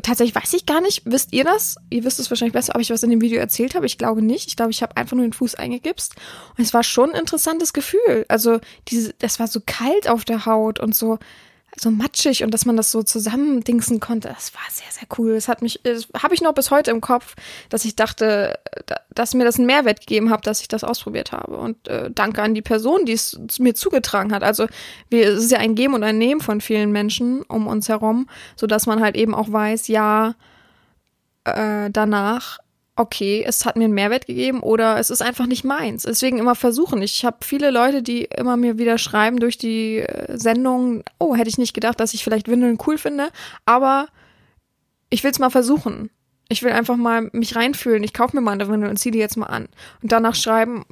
Tatsächlich 0.03 0.37
weiß 0.37 0.53
ich 0.53 0.67
gar 0.67 0.81
nicht, 0.81 1.03
wisst 1.05 1.33
ihr 1.33 1.43
das? 1.43 1.75
Ihr 1.91 2.05
wisst 2.05 2.21
es 2.21 2.31
wahrscheinlich 2.31 2.53
besser, 2.53 2.77
ob 2.77 2.81
ich 2.81 2.91
was 2.91 3.03
in 3.03 3.11
dem 3.11 3.21
Video 3.21 3.41
erzählt 3.41 3.75
habe. 3.75 3.87
Ich 3.87 3.99
glaube 3.99 4.23
nicht. 4.23 4.47
Ich 4.47 4.55
glaube, 4.55 4.71
ich 4.71 4.83
habe 4.83 4.97
einfach 4.97 5.17
nur 5.17 5.27
den 5.27 5.33
Fuß 5.33 5.57
eingegipst. 5.57 6.15
Und 6.57 6.63
es 6.63 6.73
war 6.73 6.85
schon 6.85 7.11
ein 7.11 7.19
interessantes 7.19 7.73
Gefühl. 7.73 8.25
Also, 8.29 8.61
diese, 8.87 9.13
das 9.15 9.41
war 9.41 9.49
so 9.49 9.61
kalt 9.67 10.09
auf 10.09 10.25
der 10.25 10.47
Haut 10.47 10.79
und 10.79 10.95
so, 10.95 11.19
so 11.81 11.91
matschig 11.91 12.45
und 12.45 12.53
dass 12.53 12.67
man 12.67 12.77
das 12.77 12.91
so 12.91 13.03
zusammendingsen 13.03 14.01
konnte, 14.01 14.29
das 14.29 14.53
war 14.55 14.63
sehr, 14.71 14.91
sehr 14.91 15.09
cool. 15.19 15.35
Das 15.35 15.49
hat 15.49 15.63
mich, 15.63 15.81
habe 16.15 16.35
ich 16.35 16.43
noch 16.43 16.53
bis 16.53 16.71
heute 16.71 16.91
im 16.91 17.01
Kopf, 17.01 17.35
dass 17.71 17.85
ich 17.85 17.97
dachte, 17.97 18.59
dass 19.15 19.35
mir 19.35 19.45
das 19.45 19.57
einen 19.57 19.67
Mehrwert 19.67 20.01
gegeben 20.01 20.31
hat, 20.31 20.47
dass 20.47 20.61
ich 20.61 20.69
das 20.69 20.85
ausprobiert 20.85 21.33
habe. 21.33 21.57
Und 21.57 21.89
äh, 21.89 22.11
danke 22.11 22.43
an 22.43 22.55
die 22.55 22.63
Person, 22.63 23.07
die 23.07 23.13
es 23.13 23.39
mir 23.59 23.75
zugetragen 23.75 24.33
hat. 24.35 24.43
Also 24.43 24.67
wir, 25.09 25.29
es 25.29 25.45
ist 25.45 25.53
ja 25.53 25.59
ein 25.59 25.75
Geben 25.75 25.95
und 25.95 26.03
ein 26.03 26.19
Nehmen 26.19 26.41
von 26.41 26.61
vielen 26.61 26.93
Menschen 26.93 27.43
um 27.43 27.67
uns 27.67 27.89
herum, 27.89 28.29
so 28.57 28.67
dass 28.67 28.87
man 28.87 29.01
halt 29.01 29.17
eben 29.17 29.35
auch 29.35 29.51
weiß, 29.51 29.89
ja, 29.89 30.35
äh, 31.45 31.89
danach 31.91 32.59
okay, 33.01 33.43
es 33.47 33.65
hat 33.65 33.77
mir 33.77 33.85
einen 33.85 33.95
Mehrwert 33.95 34.27
gegeben 34.27 34.61
oder 34.61 34.99
es 34.99 35.09
ist 35.09 35.23
einfach 35.23 35.47
nicht 35.47 35.65
meins. 35.65 36.03
Deswegen 36.03 36.39
immer 36.39 36.55
versuchen. 36.55 37.01
Ich 37.01 37.25
habe 37.25 37.39
viele 37.41 37.71
Leute, 37.71 38.03
die 38.03 38.25
immer 38.25 38.59
mir 38.59 38.77
wieder 38.77 38.99
schreiben 38.99 39.41
durch 39.41 39.57
die 39.57 40.01
äh, 40.01 40.37
Sendung, 40.37 41.03
oh, 41.19 41.35
hätte 41.35 41.49
ich 41.49 41.57
nicht 41.57 41.73
gedacht, 41.73 41.99
dass 41.99 42.13
ich 42.13 42.23
vielleicht 42.23 42.49
Windeln 42.49 42.77
cool 42.87 42.99
finde, 42.99 43.31
aber 43.65 44.09
ich 45.09 45.25
will 45.25 45.31
es 45.31 45.39
mal 45.39 45.49
versuchen. 45.49 46.11
Ich 46.51 46.63
will 46.63 46.73
einfach 46.73 46.97
mal 46.97 47.31
mich 47.33 47.57
reinfühlen. 47.57 48.03
Ich 48.03 48.13
kaufe 48.13 48.37
mir 48.37 48.43
mal 48.43 48.53
eine 48.53 48.69
Windel 48.69 48.91
und 48.91 48.99
ziehe 48.99 49.13
die 49.13 49.19
jetzt 49.19 49.39
mal 49.39 49.47
an. 49.47 49.69
Und 50.03 50.13
danach 50.13 50.35
schreiben, 50.35 50.85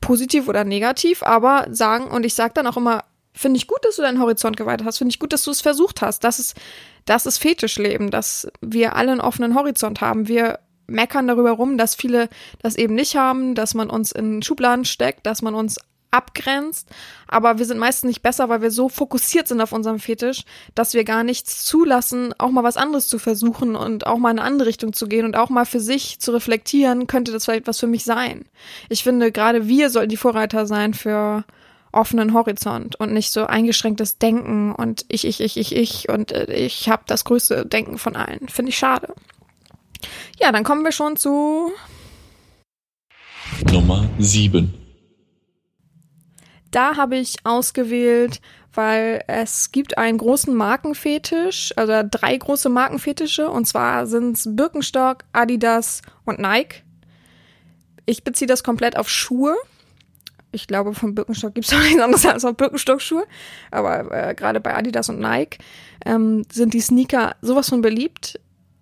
positiv 0.00 0.48
oder 0.48 0.64
negativ, 0.64 1.22
aber 1.22 1.66
sagen, 1.70 2.06
und 2.06 2.24
ich 2.24 2.32
sage 2.32 2.54
dann 2.54 2.68
auch 2.68 2.78
immer, 2.78 3.04
finde 3.34 3.58
ich 3.58 3.66
gut, 3.66 3.84
dass 3.84 3.96
du 3.96 4.02
deinen 4.02 4.20
Horizont 4.20 4.56
geweitet 4.56 4.86
hast, 4.86 4.98
finde 4.98 5.10
ich 5.10 5.18
gut, 5.18 5.34
dass 5.34 5.44
du 5.44 5.50
es 5.50 5.60
versucht 5.60 6.00
hast. 6.00 6.24
Das 6.24 6.38
ist, 6.38 6.56
das 7.04 7.26
ist 7.26 7.36
Fetischleben, 7.36 8.10
dass 8.10 8.48
wir 8.62 8.96
alle 8.96 9.12
einen 9.12 9.20
offenen 9.20 9.54
Horizont 9.54 10.00
haben. 10.00 10.26
Wir 10.26 10.58
meckern 10.90 11.26
darüber 11.26 11.52
rum, 11.52 11.78
dass 11.78 11.94
viele 11.94 12.28
das 12.62 12.76
eben 12.76 12.94
nicht 12.94 13.16
haben, 13.16 13.54
dass 13.54 13.74
man 13.74 13.90
uns 13.90 14.12
in 14.12 14.42
Schubladen 14.42 14.84
steckt, 14.84 15.26
dass 15.26 15.42
man 15.42 15.54
uns 15.54 15.78
abgrenzt, 16.10 16.88
aber 17.28 17.58
wir 17.58 17.66
sind 17.66 17.78
meistens 17.78 18.08
nicht 18.08 18.22
besser, 18.22 18.48
weil 18.48 18.62
wir 18.62 18.70
so 18.70 18.88
fokussiert 18.88 19.46
sind 19.46 19.60
auf 19.60 19.72
unserem 19.72 20.00
Fetisch, 20.00 20.44
dass 20.74 20.94
wir 20.94 21.04
gar 21.04 21.22
nichts 21.22 21.64
zulassen, 21.64 22.34
auch 22.38 22.50
mal 22.50 22.64
was 22.64 22.76
anderes 22.76 23.06
zu 23.06 23.18
versuchen 23.18 23.76
und 23.76 24.06
auch 24.06 24.18
mal 24.18 24.32
in 24.32 24.38
eine 24.38 24.46
andere 24.46 24.68
Richtung 24.68 24.92
zu 24.92 25.06
gehen 25.06 25.24
und 25.24 25.36
auch 25.36 25.50
mal 25.50 25.66
für 25.66 25.80
sich 25.80 26.18
zu 26.18 26.32
reflektieren, 26.32 27.06
könnte 27.06 27.32
das 27.32 27.44
vielleicht 27.44 27.68
was 27.68 27.78
für 27.78 27.86
mich 27.86 28.04
sein. 28.04 28.44
Ich 28.88 29.04
finde, 29.04 29.30
gerade 29.30 29.68
wir 29.68 29.90
sollten 29.90 30.10
die 30.10 30.16
Vorreiter 30.16 30.66
sein 30.66 30.94
für 30.94 31.44
offenen 31.92 32.34
Horizont 32.34 32.96
und 32.96 33.12
nicht 33.12 33.32
so 33.32 33.46
eingeschränktes 33.46 34.18
Denken 34.18 34.72
und 34.72 35.04
ich, 35.08 35.26
ich, 35.26 35.40
ich, 35.40 35.56
ich, 35.56 35.74
ich 35.74 36.08
und 36.08 36.32
äh, 36.32 36.52
ich 36.52 36.88
habe 36.88 37.02
das 37.06 37.24
größte 37.24 37.66
Denken 37.66 37.98
von 37.98 38.16
allen. 38.16 38.48
Finde 38.48 38.70
ich 38.70 38.78
schade. 38.78 39.14
Ja, 40.38 40.52
dann 40.52 40.64
kommen 40.64 40.84
wir 40.84 40.92
schon 40.92 41.16
zu. 41.16 41.72
Nummer 43.72 44.08
7. 44.18 44.74
Da 46.70 46.96
habe 46.96 47.16
ich 47.16 47.36
ausgewählt, 47.44 48.40
weil 48.72 49.24
es 49.26 49.72
gibt 49.72 49.98
einen 49.98 50.18
großen 50.18 50.54
Markenfetisch, 50.54 51.72
also 51.76 52.06
drei 52.08 52.36
große 52.36 52.68
Markenfetische, 52.68 53.50
und 53.50 53.66
zwar 53.66 54.06
sind 54.06 54.36
es 54.36 54.48
Birkenstock, 54.48 55.24
Adidas 55.32 56.02
und 56.24 56.38
Nike. 56.38 56.82
Ich 58.06 58.22
beziehe 58.24 58.46
das 58.46 58.62
komplett 58.62 58.96
auf 58.96 59.08
Schuhe. 59.08 59.56
Ich 60.52 60.66
glaube, 60.66 60.94
von 60.94 61.14
Birkenstock 61.14 61.54
gibt 61.54 61.66
es 61.66 61.72
auch 61.72 61.82
nichts 61.82 62.00
anderes 62.00 62.26
als 62.26 62.44
auf 62.44 62.56
Birkenstock-Schuhe. 62.56 63.24
Aber 63.70 64.10
äh, 64.12 64.34
gerade 64.34 64.60
bei 64.60 64.74
Adidas 64.74 65.08
und 65.08 65.20
Nike 65.20 65.58
ähm, 66.04 66.44
sind 66.50 66.74
die 66.74 66.80
Sneaker 66.80 67.36
sowas 67.40 67.68
von 67.68 67.82
beliebt 67.82 68.38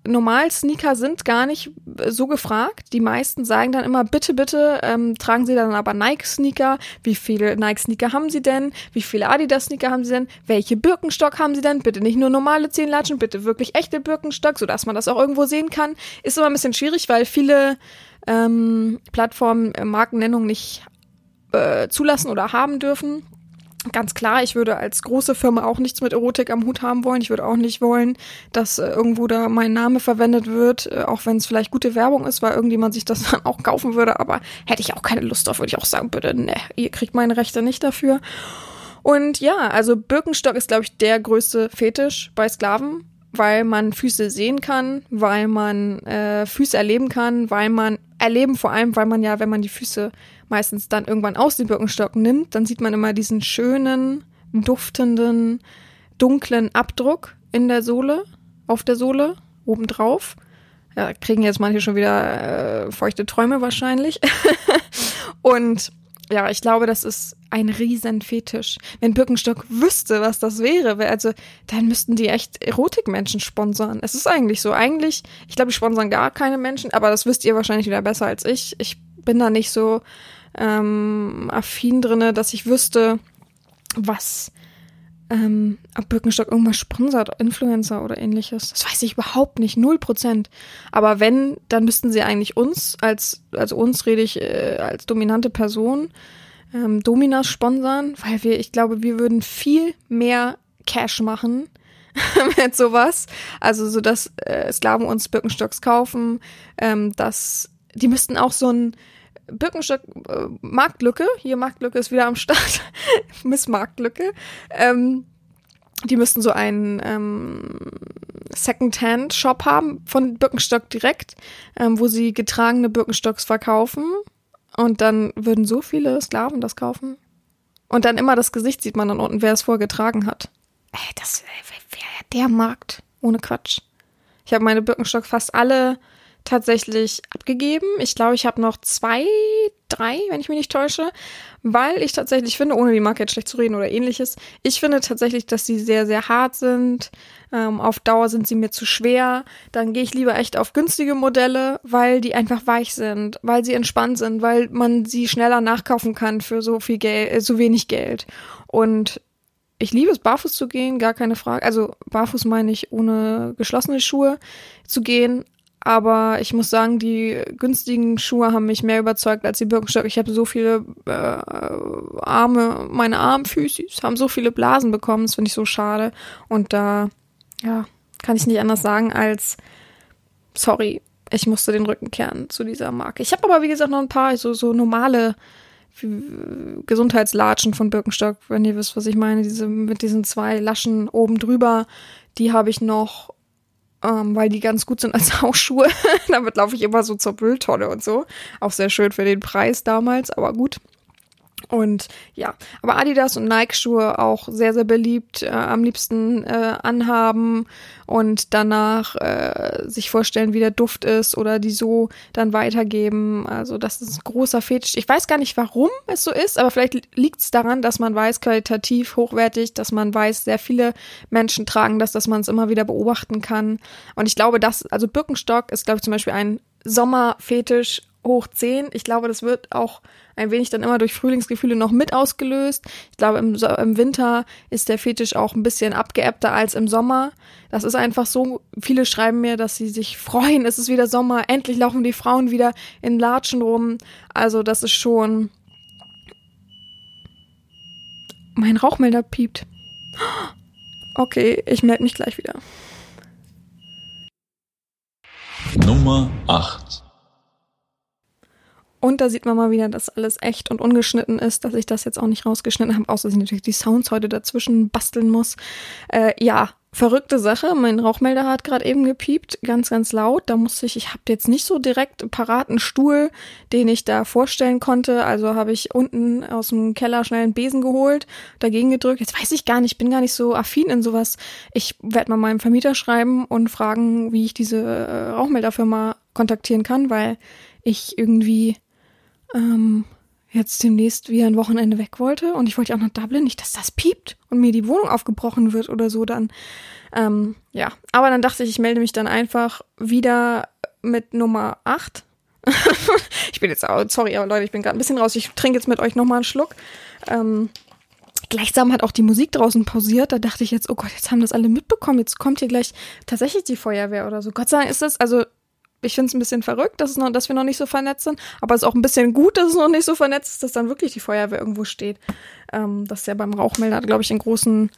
normal 0.07 0.51
Sneaker 0.51 0.97
sind 0.97 1.25
gar 1.25 1.47
nicht 1.47 1.71
so 2.07 2.27
gefragt. 2.27 2.93
Die 2.93 3.01
meisten 3.01 3.45
sagen 3.45 3.73
dann 3.73 3.85
immer, 3.85 4.05
bitte, 4.05 4.35
bitte, 4.35 4.81
ähm, 4.83 5.17
tragen 5.17 5.47
Sie 5.47 5.55
dann 5.55 5.73
aber 5.73 5.95
Nike-Sneaker. 5.95 6.79
Wie 7.03 7.15
viele 7.15 7.57
Nike-Sneaker 7.57 8.13
haben 8.13 8.31
Sie 8.31 8.43
denn? 8.43 8.73
Wie 8.93 9.03
viele 9.03 9.29
Adidas-Sneaker 9.29 9.91
haben 9.91 10.05
Sie 10.05 10.13
denn? 10.13 10.29
Welche 10.47 10.77
Birkenstock 10.77 11.39
haben 11.39 11.55
Sie 11.55 11.61
denn? 11.61 11.81
Bitte 11.81 12.01
nicht 12.01 12.17
nur 12.17 12.31
normale 12.31 12.71
Zehenlatschen, 12.71 13.19
bitte 13.19 13.45
wirklich 13.45 13.75
echte 13.75 14.01
Birkenstock, 14.01 14.59
sodass 14.59 14.87
man 14.87 14.95
das 14.95 15.09
auch 15.09 15.19
irgendwo 15.19 15.45
sehen 15.45 15.71
kann. 15.71 15.95
Ist 16.23 16.39
immer 16.39 16.47
ein 16.47 16.53
bisschen 16.53 16.73
schwierig, 16.73 17.09
weil 17.09 17.25
viele 17.25 17.79
ähm, 18.27 19.01
Plattformen 19.13 19.75
äh, 19.75 19.85
Markennennung 19.85 20.47
nicht 20.47 20.83
äh, 21.53 21.89
zulassen 21.89 22.31
oder 22.31 22.53
haben 22.53 22.79
dürfen. 22.79 23.23
Ganz 23.93 24.15
klar, 24.15 24.43
ich 24.43 24.55
würde 24.55 24.77
als 24.77 25.03
große 25.03 25.35
Firma 25.35 25.65
auch 25.65 25.79
nichts 25.79 26.01
mit 26.01 26.13
Erotik 26.13 26.51
am 26.51 26.65
Hut 26.65 26.83
haben 26.83 27.05
wollen. 27.05 27.21
Ich 27.21 27.31
würde 27.31 27.45
auch 27.45 27.57
nicht 27.57 27.81
wollen, 27.81 28.17
dass 28.53 28.79
äh, 28.79 28.89
irgendwo 28.89 29.27
da 29.27 29.49
mein 29.49 29.73
Name 29.73 30.01
verwendet 30.01 30.47
wird, 30.47 30.91
äh, 30.91 31.03
auch 31.03 31.27
wenn 31.27 31.37
es 31.37 31.47
vielleicht 31.47 31.71
gute 31.71 31.95
Werbung 31.95 32.27
ist, 32.27 32.43
weil 32.43 32.55
irgendjemand 32.55 32.95
sich 32.95 33.05
das 33.05 33.23
dann 33.31 33.45
auch 33.45 33.63
kaufen 33.63 33.95
würde. 33.95 34.21
Aber 34.21 34.41
hätte 34.67 34.81
ich 34.83 34.95
auch 34.95 35.03
keine 35.03 35.23
Lust 35.23 35.47
drauf, 35.47 35.59
würde 35.59 35.69
ich 35.69 35.79
auch 35.79 35.85
sagen, 35.85 36.11
bitte, 36.11 36.35
ne, 36.35 36.55
ihr 36.77 36.91
kriegt 36.91 37.15
meine 37.15 37.37
Rechte 37.37 37.63
nicht 37.63 37.83
dafür. 37.83 38.21
Und 39.03 39.41
ja, 39.41 39.57
also 39.57 39.97
Birkenstock 39.97 40.57
ist, 40.57 40.69
glaube 40.69 40.85
ich, 40.85 40.97
der 40.99 41.21
größte 41.21 41.71
Fetisch 41.71 42.31
bei 42.35 42.49
Sklaven, 42.49 43.05
weil 43.33 43.65
man 43.65 43.93
Füße 43.93 44.31
sehen 44.31 44.61
kann, 44.61 45.03
weil 45.11 45.49
man 45.49 46.01
äh, 46.01 46.47
Füße 46.47 46.77
erleben 46.77 47.09
kann, 47.09 47.51
weil 47.51 47.71
man 47.71 47.99
erleben 48.19 48.57
vor 48.57 48.71
allem, 48.71 48.97
weil 48.97 49.07
man 49.07 49.23
ja, 49.23 49.39
wenn 49.39 49.49
man 49.49 49.63
die 49.63 49.69
Füße 49.69 50.11
meistens 50.49 50.89
dann 50.89 51.05
irgendwann 51.05 51.37
aus 51.37 51.57
dem 51.57 51.67
Birkenstock 51.67 52.17
nimmt, 52.17 52.55
dann 52.55 52.67
sieht 52.67 52.81
man 52.81 52.95
immer 52.95 53.13
diesen 53.13 53.41
schönen, 53.43 54.25
duftenden, 54.53 55.61
dunklen 56.19 56.75
Abdruck 56.75 57.37
in 57.53 57.69
der 57.69 57.83
Sohle, 57.83 58.25
auf 58.67 58.83
der 58.83 58.97
Sohle, 58.97 59.37
obendrauf. 59.65 60.37
Ja, 60.97 61.13
kriegen 61.13 61.43
jetzt 61.43 61.61
manche 61.61 61.81
schon 61.81 61.95
wieder 61.95 62.87
äh, 62.87 62.93
feuchte 62.93 63.25
Träume 63.27 63.61
wahrscheinlich. 63.61 64.21
Und 65.43 65.93
ja, 66.31 66.51
ich 66.51 66.61
glaube, 66.61 66.87
das 66.87 67.05
ist 67.05 67.37
ein 67.51 67.69
riesen 67.71 68.21
Fetisch. 68.21 68.77
Wenn 69.01 69.15
Birkenstock 69.15 69.65
wüsste, 69.71 70.21
was 70.21 70.39
das 70.39 70.59
wäre, 70.59 70.99
wär- 70.99 71.11
also 71.11 71.33
dann 71.69 71.89
müssten 71.89 72.17
die 72.17 72.29
echt 72.29 72.63
Erotikmenschen 72.63 73.41
sponsern. 73.41 74.01
Es 74.03 74.15
ist 74.15 74.27
eigentlich 74.27 74.61
so. 74.61 74.73
Eigentlich, 74.73 75.23
ich 75.49 75.57
glaube, 75.57 75.71
die 75.71 75.75
sponsern 75.75 76.11
gar 76.11 76.31
keine 76.31 76.59
Menschen, 76.59 76.93
aber 76.93 77.11
das 77.11 77.25
wisst 77.25 77.45
ihr 77.47 77.55
wahrscheinlich 77.55 77.87
wieder 77.87 78.03
besser 78.03 78.27
als 78.27 78.45
ich. 78.45 78.75
Ich 78.79 78.99
bin 79.25 79.39
da 79.39 79.49
nicht 79.49 79.71
so 79.71 80.03
ähm, 80.59 81.49
affin 81.53 82.03
drinne, 82.03 82.33
dass 82.33 82.53
ich 82.53 82.67
wüsste, 82.67 83.19
was 83.97 84.53
ähm, 85.31 85.79
ob 85.97 86.09
Birkenstock 86.09 86.51
irgendwas 86.51 86.77
sponsert, 86.77 87.31
Influencer 87.39 88.03
oder 88.03 88.19
ähnliches. 88.19 88.71
Das 88.71 88.87
weiß 88.87 89.03
ich 89.03 89.13
überhaupt 89.13 89.59
nicht, 89.59 89.77
null 89.77 89.99
Prozent. 89.99 90.49
Aber 90.91 91.21
wenn, 91.21 91.59
dann 91.69 91.85
müssten 91.85 92.11
sie 92.13 92.23
eigentlich 92.23 92.57
uns 92.57 92.97
als, 93.01 93.43
also 93.53 93.77
uns 93.77 94.07
rede 94.07 94.23
ich 94.23 94.41
äh, 94.41 94.79
als 94.81 95.07
dominante 95.07 95.51
Person, 95.51 96.11
ähm, 96.73 97.03
Dominas 97.03 97.47
sponsern, 97.47 98.15
weil 98.25 98.43
wir, 98.43 98.59
ich 98.59 98.73
glaube, 98.73 99.03
wir 99.03 99.19
würden 99.19 99.43
viel 99.43 99.95
mehr 100.09 100.59
Cash 100.87 101.21
machen 101.21 101.69
mit 102.57 102.75
sowas. 102.75 103.27
Also 103.61 103.89
so, 103.89 104.01
dass 104.01 104.33
äh, 104.37 104.73
Sklaven 104.73 105.07
uns 105.07 105.29
Birkenstocks 105.29 105.83
kaufen, 105.83 106.41
ähm, 106.79 107.15
dass 107.17 107.71
die 107.95 108.09
müssten 108.09 108.37
auch 108.37 108.53
so 108.53 108.71
ein 108.71 108.97
Birkenstock 109.51 110.01
äh, 110.29 110.47
Marktlücke, 110.61 111.27
hier 111.39 111.57
Marktlücke 111.57 111.99
ist 111.99 112.11
wieder 112.11 112.27
am 112.27 112.37
Start, 112.37 112.83
Miss 113.45 113.69
Marktlücke. 113.69 114.33
Ähm, 114.71 115.27
die 116.05 116.17
müssten 116.17 116.43
so 116.43 116.51
einen 116.51 117.01
ähm, 117.05 117.79
Second-Hand-Shop 118.55 119.65
haben 119.65 120.03
von 120.07 120.39
Birkenstock 120.39 120.89
direkt, 120.91 121.35
ähm, 121.77 121.99
wo 121.99 122.07
sie 122.07 122.33
getragene 122.33 122.89
Birkenstocks 122.89 123.45
verkaufen. 123.45 124.05
Und 124.77 125.01
dann 125.01 125.33
würden 125.35 125.65
so 125.65 125.83
viele 125.83 126.21
Sklaven 126.21 126.61
das 126.61 126.77
kaufen. 126.77 127.17
Und 127.89 128.05
dann 128.05 128.19
immer 128.19 128.37
das 128.37 128.53
Gesicht 128.53 128.83
sieht 128.83 128.97
man 128.97 129.09
dann 129.09 129.19
unten, 129.19 129.43
wer 129.43 129.53
es 129.53 129.63
vorgetragen 129.63 130.27
hat. 130.27 130.51
Ey, 130.93 131.15
das 131.17 131.43
wäre 131.43 131.59
der 132.33 132.49
Markt. 132.49 133.03
Ohne 133.21 133.39
Quatsch. 133.39 133.81
Ich 134.45 134.55
habe 134.55 134.65
meine 134.65 134.83
Birkenstock 134.83 135.27
fast 135.27 135.55
alle 135.55 135.99
tatsächlich 136.49 137.23
abgegeben. 137.31 137.87
Ich 137.99 138.15
glaube, 138.15 138.35
ich 138.35 138.47
habe 138.47 138.61
noch 138.61 138.77
zwei, 138.79 139.25
drei, 139.89 140.19
wenn 140.31 140.41
ich 140.41 140.49
mich 140.49 140.59
nicht 140.59 140.73
täusche, 140.73 141.11
weil 141.63 142.03
ich 142.03 142.13
tatsächlich 142.13 142.57
finde, 142.57 142.77
ohne 142.77 142.93
die 142.93 143.01
Marke 143.01 143.23
jetzt 143.23 143.33
schlecht 143.33 143.49
zu 143.49 143.59
reden 143.59 143.75
oder 143.75 143.91
ähnliches, 143.91 144.37
ich 144.63 144.81
finde 144.81 145.01
tatsächlich, 145.01 145.47
dass 145.47 145.67
sie 145.67 145.79
sehr, 145.79 146.07
sehr 146.07 146.29
hart 146.29 146.55
sind. 146.55 147.11
Ähm, 147.53 147.81
auf 147.81 148.01
Dauer 148.01 148.29
sind 148.29 148.47
sie 148.47 148.55
mir 148.55 148.71
zu 148.71 148.87
schwer. 148.87 149.45
Dann 149.73 149.93
gehe 149.93 150.03
ich 150.03 150.15
lieber 150.15 150.37
echt 150.37 150.57
auf 150.57 150.73
günstige 150.73 151.15
Modelle, 151.15 151.81
weil 151.83 152.21
die 152.21 152.35
einfach 152.35 152.67
weich 152.67 152.95
sind, 152.95 153.39
weil 153.43 153.65
sie 153.65 153.75
entspannt 153.75 154.19
sind, 154.19 154.43
weil 154.43 154.69
man 154.71 155.05
sie 155.05 155.29
schneller 155.29 155.61
nachkaufen 155.61 156.15
kann 156.15 156.41
für 156.41 156.63
so 156.63 156.81
viel 156.81 156.99
Geld, 156.99 157.33
äh, 157.33 157.41
so 157.41 157.59
wenig 157.59 157.89
Geld. 157.89 158.27
Und 158.67 159.21
ich 159.79 159.93
liebe 159.93 160.11
es, 160.11 160.19
barfuß 160.19 160.53
zu 160.53 160.67
gehen, 160.67 160.99
gar 160.99 161.15
keine 161.15 161.37
Frage. 161.37 161.65
Also 161.65 161.95
barfuß 162.07 162.45
meine 162.47 162.73
ich 162.73 162.93
ohne 162.93 163.55
geschlossene 163.57 164.01
Schuhe 164.01 164.39
zu 164.87 165.03
gehen. 165.03 165.45
Aber 165.81 166.41
ich 166.41 166.53
muss 166.53 166.71
sagen, 166.71 166.99
die 166.99 167.41
günstigen 167.57 168.19
Schuhe 168.19 168.53
haben 168.53 168.67
mich 168.67 168.83
mehr 168.83 168.99
überzeugt 168.99 169.45
als 169.45 169.59
die 169.59 169.65
Birkenstock. 169.65 170.05
Ich 170.05 170.19
habe 170.19 170.33
so 170.33 170.45
viele 170.45 170.85
äh, 171.07 171.13
Arme, 171.13 172.89
meine 172.91 173.19
Armfüßis 173.19 174.03
haben 174.03 174.17
so 174.17 174.29
viele 174.29 174.51
Blasen 174.53 174.91
bekommen. 174.91 175.27
Das 175.27 175.37
finde 175.37 175.49
ich 175.49 175.55
so 175.55 175.65
schade. 175.65 176.13
Und 176.49 176.73
da, 176.73 177.09
ja, 177.63 177.87
kann 178.23 178.37
ich 178.37 178.47
nicht 178.47 178.61
anders 178.61 178.83
sagen 178.83 179.13
als, 179.13 179.57
sorry, 180.55 181.01
ich 181.31 181.47
musste 181.47 181.73
den 181.73 181.87
Rücken 181.87 182.11
kehren 182.11 182.51
zu 182.51 182.65
dieser 182.65 182.91
Marke. 182.91 183.23
Ich 183.23 183.33
habe 183.33 183.45
aber, 183.45 183.63
wie 183.63 183.69
gesagt, 183.69 183.91
noch 183.91 183.99
ein 183.99 184.09
paar 184.09 184.37
so, 184.37 184.55
so 184.55 184.73
normale 184.73 185.37
Gesundheitslatschen 186.87 187.75
von 187.75 187.91
Birkenstock, 187.91 188.37
wenn 188.49 188.65
ihr 188.65 188.77
wisst, 188.77 188.97
was 188.97 189.07
ich 189.07 189.17
meine. 189.17 189.43
Diese 189.43 189.67
mit 189.67 190.03
diesen 190.03 190.25
zwei 190.25 190.61
Laschen 190.61 191.09
oben 191.09 191.39
drüber, 191.39 191.87
die 192.39 192.53
habe 192.53 192.71
ich 192.71 192.81
noch, 192.81 193.35
ähm, 194.03 194.35
weil 194.35 194.49
die 194.49 194.61
ganz 194.61 194.87
gut 194.87 195.01
sind 195.01 195.15
als 195.15 195.43
Hausschuhe. 195.43 195.89
Damit 196.29 196.57
laufe 196.57 196.77
ich 196.77 196.83
immer 196.83 197.03
so 197.03 197.15
zur 197.15 197.35
Mülltonne 197.41 197.89
und 197.89 198.03
so. 198.03 198.27
Auch 198.61 198.73
sehr 198.73 198.91
schön 198.91 199.13
für 199.13 199.25
den 199.25 199.41
Preis 199.41 199.85
damals, 199.85 200.31
aber 200.31 200.53
gut. 200.53 200.79
Und 201.69 202.09
ja, 202.35 202.55
aber 202.83 202.97
Adidas 202.97 203.37
und 203.37 203.45
Nike-Schuhe 203.45 204.19
auch 204.19 204.49
sehr, 204.51 204.73
sehr 204.73 204.85
beliebt, 204.85 205.43
äh, 205.43 205.49
am 205.49 205.85
liebsten 205.85 206.45
äh, 206.45 206.77
anhaben 206.83 207.67
und 208.07 208.55
danach 208.55 209.17
äh, 209.17 209.83
sich 209.87 210.11
vorstellen, 210.11 210.55
wie 210.55 210.61
der 210.61 210.71
Duft 210.71 211.05
ist 211.05 211.37
oder 211.37 211.59
die 211.59 211.71
so 211.71 212.09
dann 212.33 212.53
weitergeben. 212.53 213.47
Also 213.47 213.77
das 213.77 214.01
ist 214.01 214.19
ein 214.19 214.25
großer 214.25 214.63
Fetisch. 214.63 214.97
Ich 214.97 215.09
weiß 215.09 215.27
gar 215.27 215.39
nicht, 215.39 215.57
warum 215.57 215.91
es 216.07 216.25
so 216.25 216.33
ist, 216.33 216.59
aber 216.59 216.71
vielleicht 216.71 217.17
liegt 217.17 217.41
es 217.41 217.51
daran, 217.51 217.83
dass 217.83 217.99
man 217.99 218.15
weiß, 218.15 218.41
qualitativ 218.41 219.17
hochwertig, 219.17 219.75
dass 219.75 219.93
man 219.93 220.15
weiß, 220.15 220.45
sehr 220.45 220.59
viele 220.59 220.95
Menschen 221.31 221.67
tragen 221.67 221.99
das, 221.99 222.13
dass 222.13 222.29
man 222.29 222.41
es 222.41 222.49
immer 222.49 222.69
wieder 222.69 222.85
beobachten 222.85 223.43
kann. 223.43 223.79
Und 224.15 224.27
ich 224.27 224.37
glaube, 224.37 224.59
dass, 224.61 224.87
also 224.87 225.07
Birkenstock 225.07 225.71
ist, 225.73 225.85
glaube 225.85 225.99
ich, 225.99 226.03
zum 226.03 226.13
Beispiel 226.13 226.33
ein 226.33 226.61
Sommerfetisch 226.85 228.03
hoch 228.27 228.47
10. 228.47 228.91
Ich 228.93 229.05
glaube, 229.05 229.29
das 229.29 229.43
wird 229.43 229.73
auch 229.73 230.01
ein 230.39 230.51
wenig 230.51 230.71
dann 230.71 230.83
immer 230.83 230.99
durch 230.99 231.13
Frühlingsgefühle 231.13 231.77
noch 231.77 231.91
mit 231.91 232.13
ausgelöst. 232.13 232.85
Ich 233.11 233.17
glaube, 233.17 233.39
im, 233.39 233.55
im 233.55 233.97
Winter 233.97 234.47
ist 234.71 234.89
der 234.89 234.99
Fetisch 234.99 235.37
auch 235.37 235.55
ein 235.55 235.63
bisschen 235.63 235.93
abgeebbter 235.93 236.53
als 236.53 236.75
im 236.75 236.89
Sommer. 236.89 237.33
Das 237.71 237.85
ist 237.85 237.95
einfach 237.95 238.27
so. 238.27 238.61
Viele 238.81 239.05
schreiben 239.05 239.41
mir, 239.41 239.57
dass 239.57 239.77
sie 239.77 239.89
sich 239.89 240.17
freuen, 240.17 240.65
es 240.65 240.79
ist 240.79 240.89
wieder 240.89 241.07
Sommer, 241.07 241.45
endlich 241.49 241.77
laufen 241.77 242.05
die 242.05 242.13
Frauen 242.13 242.51
wieder 242.51 242.73
in 243.03 243.19
Latschen 243.19 243.63
rum. 243.63 243.99
Also, 244.33 244.63
das 244.63 244.83
ist 244.83 244.93
schon. 244.93 245.51
Mein 248.55 248.77
Rauchmelder 248.77 249.23
piept. 249.23 249.67
Okay, 251.15 251.63
ich 251.67 251.83
melde 251.83 252.03
mich 252.03 252.15
gleich 252.15 252.39
wieder. 252.39 252.55
Nummer 255.85 256.31
8. 256.47 257.08
Und 259.01 259.21
da 259.21 259.31
sieht 259.31 259.47
man 259.47 259.57
mal 259.57 259.71
wieder, 259.71 259.89
dass 259.89 260.09
alles 260.09 260.37
echt 260.41 260.71
und 260.71 260.81
ungeschnitten 260.81 261.39
ist, 261.39 261.65
dass 261.65 261.75
ich 261.75 261.87
das 261.87 262.05
jetzt 262.05 262.19
auch 262.19 262.27
nicht 262.27 262.47
rausgeschnitten 262.47 262.95
habe, 262.95 263.09
außer 263.09 263.29
dass 263.29 263.35
ich 263.35 263.41
natürlich 263.41 263.63
die 263.63 263.73
Sounds 263.73 264.11
heute 264.11 264.29
dazwischen 264.29 264.91
basteln 264.91 265.31
muss. 265.31 265.57
Äh, 266.09 266.33
ja, 266.43 266.71
verrückte 266.93 267.39
Sache. 267.39 267.75
Mein 267.75 268.01
Rauchmelder 268.01 268.45
hat 268.47 268.65
gerade 268.65 268.85
eben 268.85 269.05
gepiept, 269.05 269.59
ganz, 269.65 269.91
ganz 269.91 270.13
laut. 270.13 270.45
Da 270.47 270.57
musste 270.57 270.87
ich, 270.87 270.97
ich 270.97 271.09
habe 271.11 271.21
jetzt 271.29 271.47
nicht 271.47 271.65
so 271.65 271.79
direkt 271.79 272.29
paraten 272.31 272.79
Stuhl, 272.79 273.31
den 273.73 273.89
ich 273.89 274.05
da 274.05 274.25
vorstellen 274.25 274.81
konnte. 274.81 275.25
Also 275.25 275.55
habe 275.55 275.73
ich 275.73 275.95
unten 275.95 276.45
aus 276.45 276.69
dem 276.69 276.95
Keller 276.95 277.25
schnell 277.25 277.43
einen 277.43 277.53
Besen 277.53 277.83
geholt, 277.83 278.27
dagegen 278.59 278.91
gedrückt. 278.91 279.21
Jetzt 279.21 279.39
weiß 279.39 279.53
ich 279.53 279.65
gar 279.65 279.81
nicht, 279.81 279.93
ich 279.93 279.99
bin 279.99 280.11
gar 280.11 280.21
nicht 280.21 280.33
so 280.33 280.55
affin 280.55 280.91
in 280.91 281.03
sowas. 281.03 281.37
Ich 281.73 281.95
werde 282.03 282.31
mal 282.31 282.37
meinem 282.37 282.61
Vermieter 282.61 282.95
schreiben 282.95 283.45
und 283.45 283.69
fragen, 283.69 284.33
wie 284.33 284.47
ich 284.47 284.55
diese 284.55 284.83
äh, 284.83 285.31
Rauchmelderfirma 285.31 286.17
kontaktieren 286.35 286.83
kann, 286.83 287.11
weil 287.11 287.37
ich 287.83 288.19
irgendwie 288.19 288.77
ähm, 289.55 290.05
jetzt 290.51 290.83
demnächst 290.83 291.29
wieder 291.29 291.47
ein 291.47 291.57
Wochenende 291.57 291.99
weg 291.99 292.19
wollte 292.19 292.55
und 292.55 292.69
ich 292.69 292.79
wollte 292.79 292.95
auch 292.95 292.99
nach 292.99 293.11
Dublin, 293.11 293.45
nicht, 293.45 293.61
dass 293.61 293.73
das 293.73 293.91
piept 293.91 294.37
und 294.51 294.61
mir 294.61 294.73
die 294.73 294.87
Wohnung 294.87 295.09
aufgebrochen 295.09 295.73
wird 295.73 295.89
oder 295.89 296.11
so 296.11 296.25
dann. 296.25 296.51
Ähm, 297.15 297.55
ja, 297.73 297.93
aber 298.13 298.31
dann 298.31 298.43
dachte 298.43 298.65
ich, 298.65 298.71
ich 298.71 298.79
melde 298.79 299.01
mich 299.01 299.13
dann 299.13 299.27
einfach 299.27 299.83
wieder 299.99 300.69
mit 301.03 301.35
Nummer 301.35 301.79
8. 301.85 302.25
ich 303.53 303.61
bin 303.61 303.71
jetzt, 303.71 303.87
sorry, 304.09 304.37
aber 304.37 304.47
Leute, 304.47 304.65
ich 304.65 304.71
bin 304.71 304.83
gerade 304.83 304.97
ein 304.97 304.99
bisschen 304.99 305.19
raus. 305.19 305.37
Ich 305.37 305.51
trinke 305.51 305.79
jetzt 305.79 305.89
mit 305.89 306.01
euch 306.01 306.17
nochmal 306.17 306.39
einen 306.39 306.45
Schluck. 306.45 306.75
Ähm, 307.27 307.71
Gleichsam 308.51 308.93
hat 308.93 309.03
auch 309.03 309.11
die 309.11 309.23
Musik 309.23 309.53
draußen 309.53 309.85
pausiert. 309.85 310.33
Da 310.33 310.39
dachte 310.39 310.65
ich 310.65 310.71
jetzt, 310.71 310.89
oh 310.89 310.95
Gott, 310.95 311.11
jetzt 311.15 311.31
haben 311.31 311.41
das 311.41 311.53
alle 311.53 311.69
mitbekommen. 311.69 312.19
Jetzt 312.19 312.39
kommt 312.39 312.61
hier 312.61 312.69
gleich 312.69 312.93
tatsächlich 313.27 313.65
die 313.65 313.77
Feuerwehr 313.77 314.27
oder 314.27 314.41
so. 314.41 314.53
Gott 314.53 314.69
sei 314.71 314.79
Dank 314.79 314.91
ist 314.91 315.03
das, 315.03 315.21
also 315.21 315.45
ich 316.03 316.15
finde 316.15 316.29
es 316.29 316.35
ein 316.35 316.39
bisschen 316.39 316.63
verrückt, 316.63 317.01
dass, 317.01 317.17
noch, 317.17 317.31
dass 317.31 317.49
wir 317.49 317.57
noch 317.57 317.65
nicht 317.65 317.77
so 317.77 317.87
vernetzt 317.87 318.25
sind, 318.25 318.41
aber 318.61 318.75
es 318.75 318.83
ist 318.83 318.89
auch 318.89 318.95
ein 318.95 319.03
bisschen 319.03 319.33
gut, 319.33 319.57
dass 319.57 319.71
es 319.71 319.75
noch 319.75 319.89
nicht 319.89 320.05
so 320.05 320.15
vernetzt 320.15 320.55
ist, 320.55 320.63
dass 320.63 320.73
dann 320.73 320.89
wirklich 320.89 321.13
die 321.13 321.21
Feuerwehr 321.21 321.59
irgendwo 321.59 321.85
steht. 321.85 322.19
Ähm, 322.73 323.07
das 323.07 323.21
ist 323.21 323.27
ja 323.27 323.35
beim 323.35 323.55
Rauchmelder, 323.55 324.01
glaube 324.01 324.23
ich, 324.23 324.31
in 324.31 324.39
großen 324.39 324.91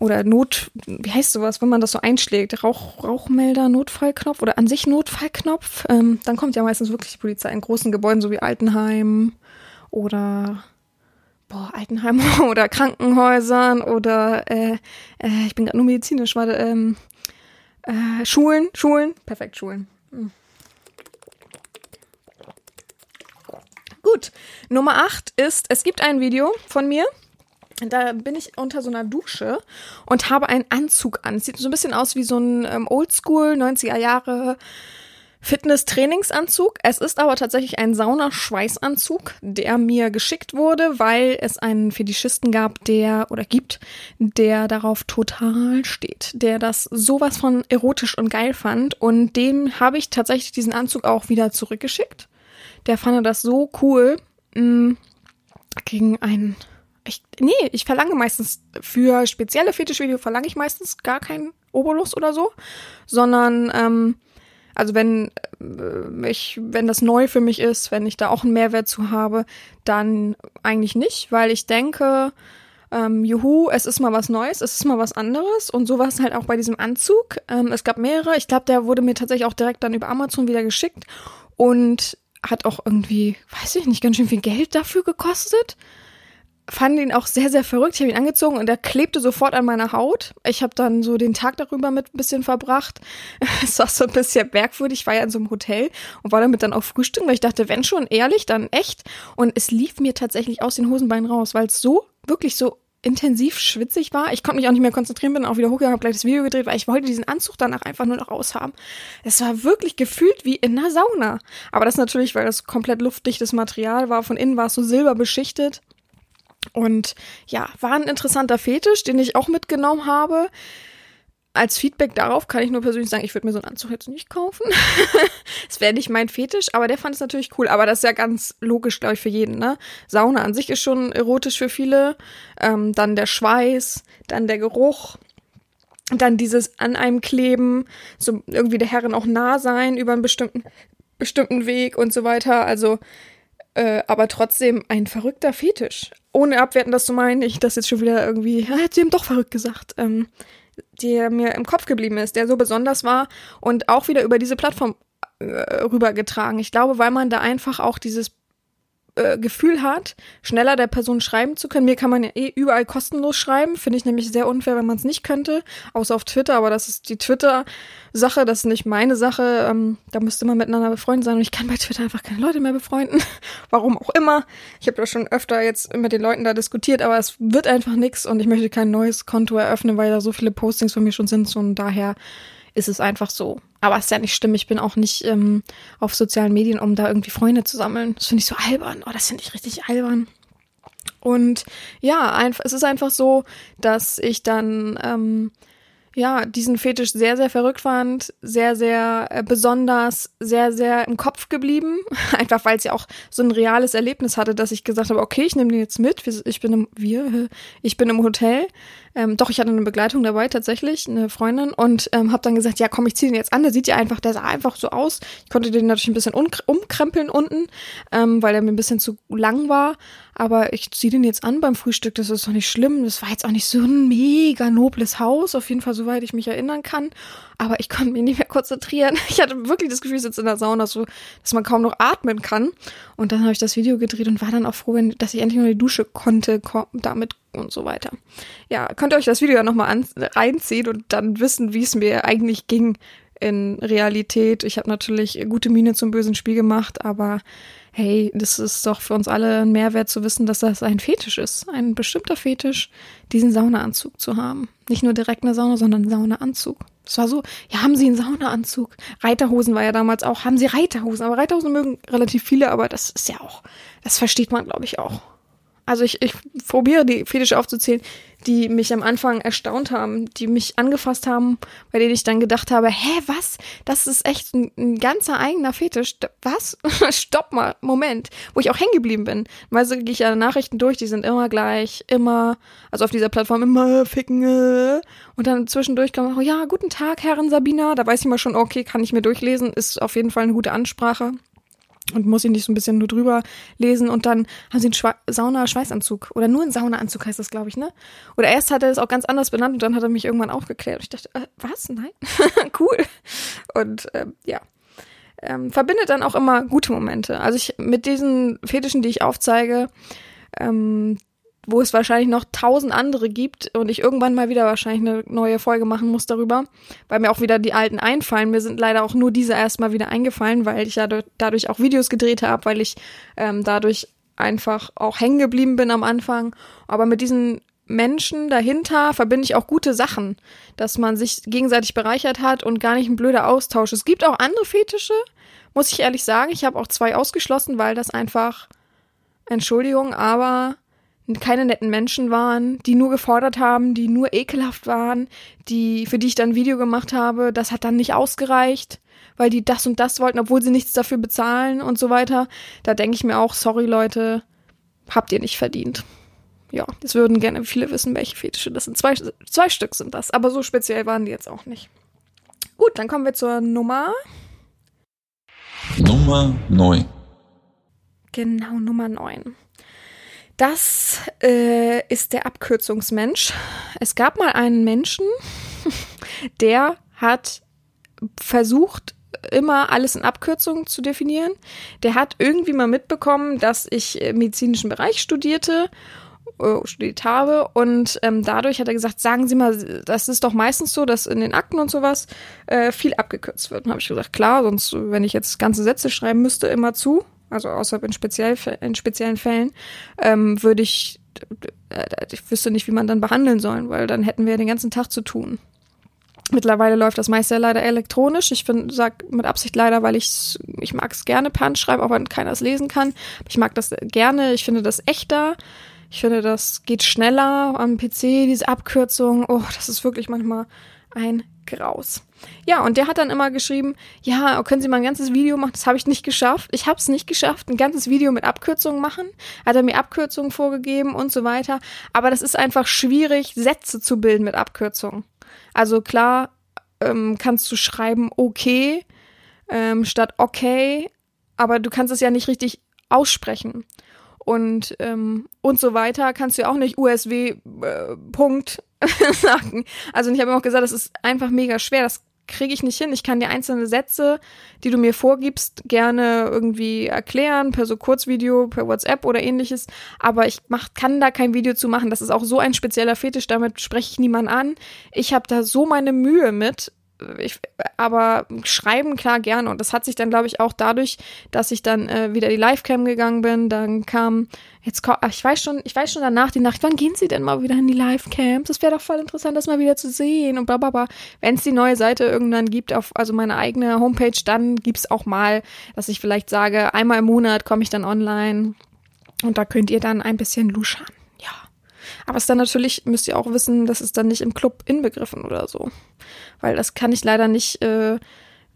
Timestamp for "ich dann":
194.18-194.98, 272.12-272.40, 346.28-346.50, 471.72-472.08, 487.82-488.04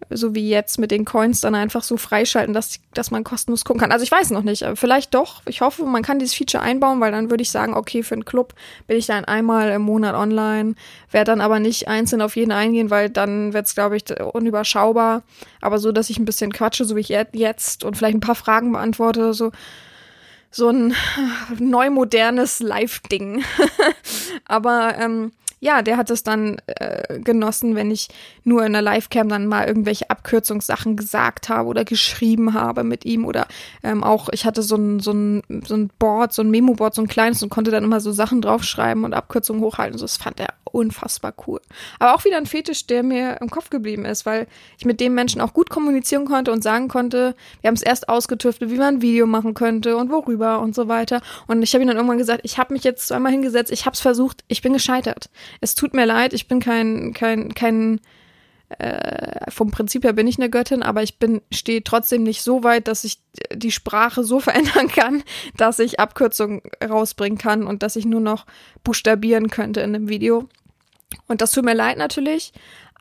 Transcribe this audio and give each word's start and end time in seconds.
so 0.08 0.34
wie 0.34 0.48
jetzt 0.48 0.78
mit 0.78 0.90
den 0.90 1.04
Coins, 1.04 1.42
dann 1.42 1.54
einfach 1.54 1.82
so 1.82 1.98
freischalten, 1.98 2.54
dass, 2.54 2.80
dass 2.94 3.10
man 3.10 3.24
kostenlos 3.24 3.66
gucken 3.66 3.80
kann. 3.82 3.92
Also 3.92 4.04
ich 4.04 4.10
weiß 4.10 4.30
noch 4.30 4.42
nicht, 4.42 4.64
vielleicht 4.74 5.12
doch. 5.14 5.42
Ich 5.46 5.60
hoffe, 5.60 5.84
man 5.84 6.02
kann 6.02 6.18
dieses 6.18 6.34
Feature 6.34 6.62
einbauen, 6.62 6.98
weil 7.00 7.12
dann 7.12 7.28
würde 7.30 7.42
ich 7.42 7.50
sagen, 7.50 7.74
okay, 7.74 8.02
für 8.02 8.14
einen 8.14 8.24
Club 8.24 8.54
bin 8.86 8.96
ich 8.96 9.06
dann 9.06 9.26
einmal 9.26 9.68
im 9.70 9.82
Monat 9.82 10.14
online, 10.14 10.74
werde 11.10 11.30
dann 11.32 11.42
aber 11.42 11.60
nicht 11.60 11.88
einzeln 11.88 12.22
auf 12.22 12.36
jeden 12.36 12.52
eingehen, 12.52 12.88
weil 12.88 13.10
dann 13.10 13.52
wird 13.52 13.66
es, 13.66 13.74
glaube 13.74 13.96
ich, 13.98 14.04
unüberschaubar. 14.18 15.22
Aber 15.60 15.78
so, 15.78 15.92
dass 15.92 16.08
ich 16.08 16.18
ein 16.18 16.24
bisschen 16.24 16.52
quatsche, 16.54 16.86
so 16.86 16.96
wie 16.96 17.00
ich 17.00 17.10
je- 17.10 17.26
jetzt 17.32 17.84
und 17.84 17.98
vielleicht 17.98 18.16
ein 18.16 18.20
paar 18.20 18.34
Fragen 18.34 18.72
beantworte, 18.72 19.34
so 19.34 19.52
so 20.52 20.68
ein 20.68 20.94
neu 21.58 21.90
modernes 21.90 22.60
Live-Ding. 22.60 23.42
Aber 24.44 24.96
ähm, 24.98 25.32
ja, 25.62 25.80
der 25.80 25.96
hat 25.96 26.10
es 26.10 26.24
dann 26.24 26.56
äh, 26.66 27.20
genossen, 27.20 27.76
wenn 27.76 27.92
ich 27.92 28.08
nur 28.42 28.66
in 28.66 28.72
der 28.72 28.82
Livecam 28.82 29.28
dann 29.28 29.46
mal 29.46 29.68
irgendwelche 29.68 30.10
Abkürzungssachen 30.10 30.96
gesagt 30.96 31.48
habe 31.48 31.68
oder 31.68 31.84
geschrieben 31.84 32.52
habe 32.52 32.82
mit 32.82 33.04
ihm 33.04 33.24
oder 33.24 33.46
ähm, 33.84 34.02
auch 34.02 34.28
ich 34.32 34.44
hatte 34.44 34.62
so 34.62 34.74
ein 34.74 34.98
so 34.98 35.12
ein 35.12 35.42
so 35.64 35.76
ein 35.76 35.88
Board, 36.00 36.32
so 36.32 36.42
ein 36.42 36.50
Memo-Board, 36.50 36.96
so 36.96 37.02
ein 37.02 37.06
kleines 37.06 37.44
und 37.44 37.50
konnte 37.50 37.70
dann 37.70 37.84
immer 37.84 38.00
so 38.00 38.10
Sachen 38.10 38.42
draufschreiben 38.42 39.04
und 39.04 39.14
Abkürzungen 39.14 39.62
hochhalten. 39.62 39.96
So, 39.98 40.04
das 40.04 40.16
fand 40.16 40.40
er 40.40 40.48
unfassbar 40.64 41.34
cool. 41.46 41.60
Aber 41.98 42.14
auch 42.14 42.24
wieder 42.24 42.38
ein 42.38 42.46
Fetisch, 42.46 42.86
der 42.86 43.02
mir 43.02 43.38
im 43.40 43.50
Kopf 43.50 43.70
geblieben 43.70 44.04
ist, 44.04 44.26
weil 44.26 44.46
ich 44.78 44.84
mit 44.84 45.00
dem 45.00 45.14
Menschen 45.14 45.40
auch 45.40 45.52
gut 45.52 45.70
kommunizieren 45.70 46.24
konnte 46.24 46.50
und 46.50 46.62
sagen 46.62 46.88
konnte, 46.88 47.34
wir 47.60 47.68
haben 47.68 47.74
es 47.74 47.82
erst 47.82 48.08
ausgetüftelt, 48.08 48.70
wie 48.70 48.76
man 48.76 48.96
ein 48.96 49.02
Video 49.02 49.26
machen 49.26 49.54
könnte 49.54 49.96
und 49.96 50.10
worüber 50.10 50.60
und 50.60 50.74
so 50.74 50.88
weiter. 50.88 51.20
Und 51.46 51.62
ich 51.62 51.72
habe 51.74 51.84
ihm 51.84 51.88
dann 51.88 51.96
irgendwann 51.96 52.18
gesagt, 52.18 52.40
ich 52.44 52.58
habe 52.58 52.72
mich 52.72 52.82
jetzt 52.84 53.06
zweimal 53.06 53.32
hingesetzt, 53.32 53.70
ich 53.70 53.86
habe 53.86 53.94
es 53.94 54.00
versucht, 54.00 54.42
ich 54.48 54.62
bin 54.62 54.72
gescheitert. 54.72 55.30
Es 55.60 55.74
tut 55.74 55.94
mir 55.94 56.06
leid, 56.06 56.32
ich 56.32 56.48
bin 56.48 56.60
kein 56.60 57.12
kein 57.12 57.54
kein 57.54 58.00
äh, 58.78 59.50
vom 59.50 59.70
Prinzip 59.70 60.04
her 60.04 60.12
bin 60.12 60.26
ich 60.26 60.38
eine 60.38 60.50
Göttin, 60.50 60.82
aber 60.82 61.02
ich 61.02 61.18
bin 61.18 61.42
stehe 61.52 61.84
trotzdem 61.84 62.22
nicht 62.22 62.42
so 62.42 62.64
weit, 62.64 62.88
dass 62.88 63.04
ich 63.04 63.18
die 63.52 63.70
Sprache 63.70 64.24
so 64.24 64.40
verändern 64.40 64.88
kann, 64.88 65.22
dass 65.56 65.78
ich 65.78 66.00
Abkürzungen 66.00 66.62
rausbringen 66.82 67.38
kann 67.38 67.66
und 67.66 67.82
dass 67.82 67.96
ich 67.96 68.04
nur 68.04 68.20
noch 68.20 68.46
buchstabieren 68.84 69.50
könnte 69.50 69.80
in 69.80 69.92
dem 69.92 70.08
Video. 70.08 70.48
Und 71.28 71.42
das 71.42 71.50
tut 71.50 71.64
mir 71.64 71.74
leid 71.74 71.98
natürlich, 71.98 72.52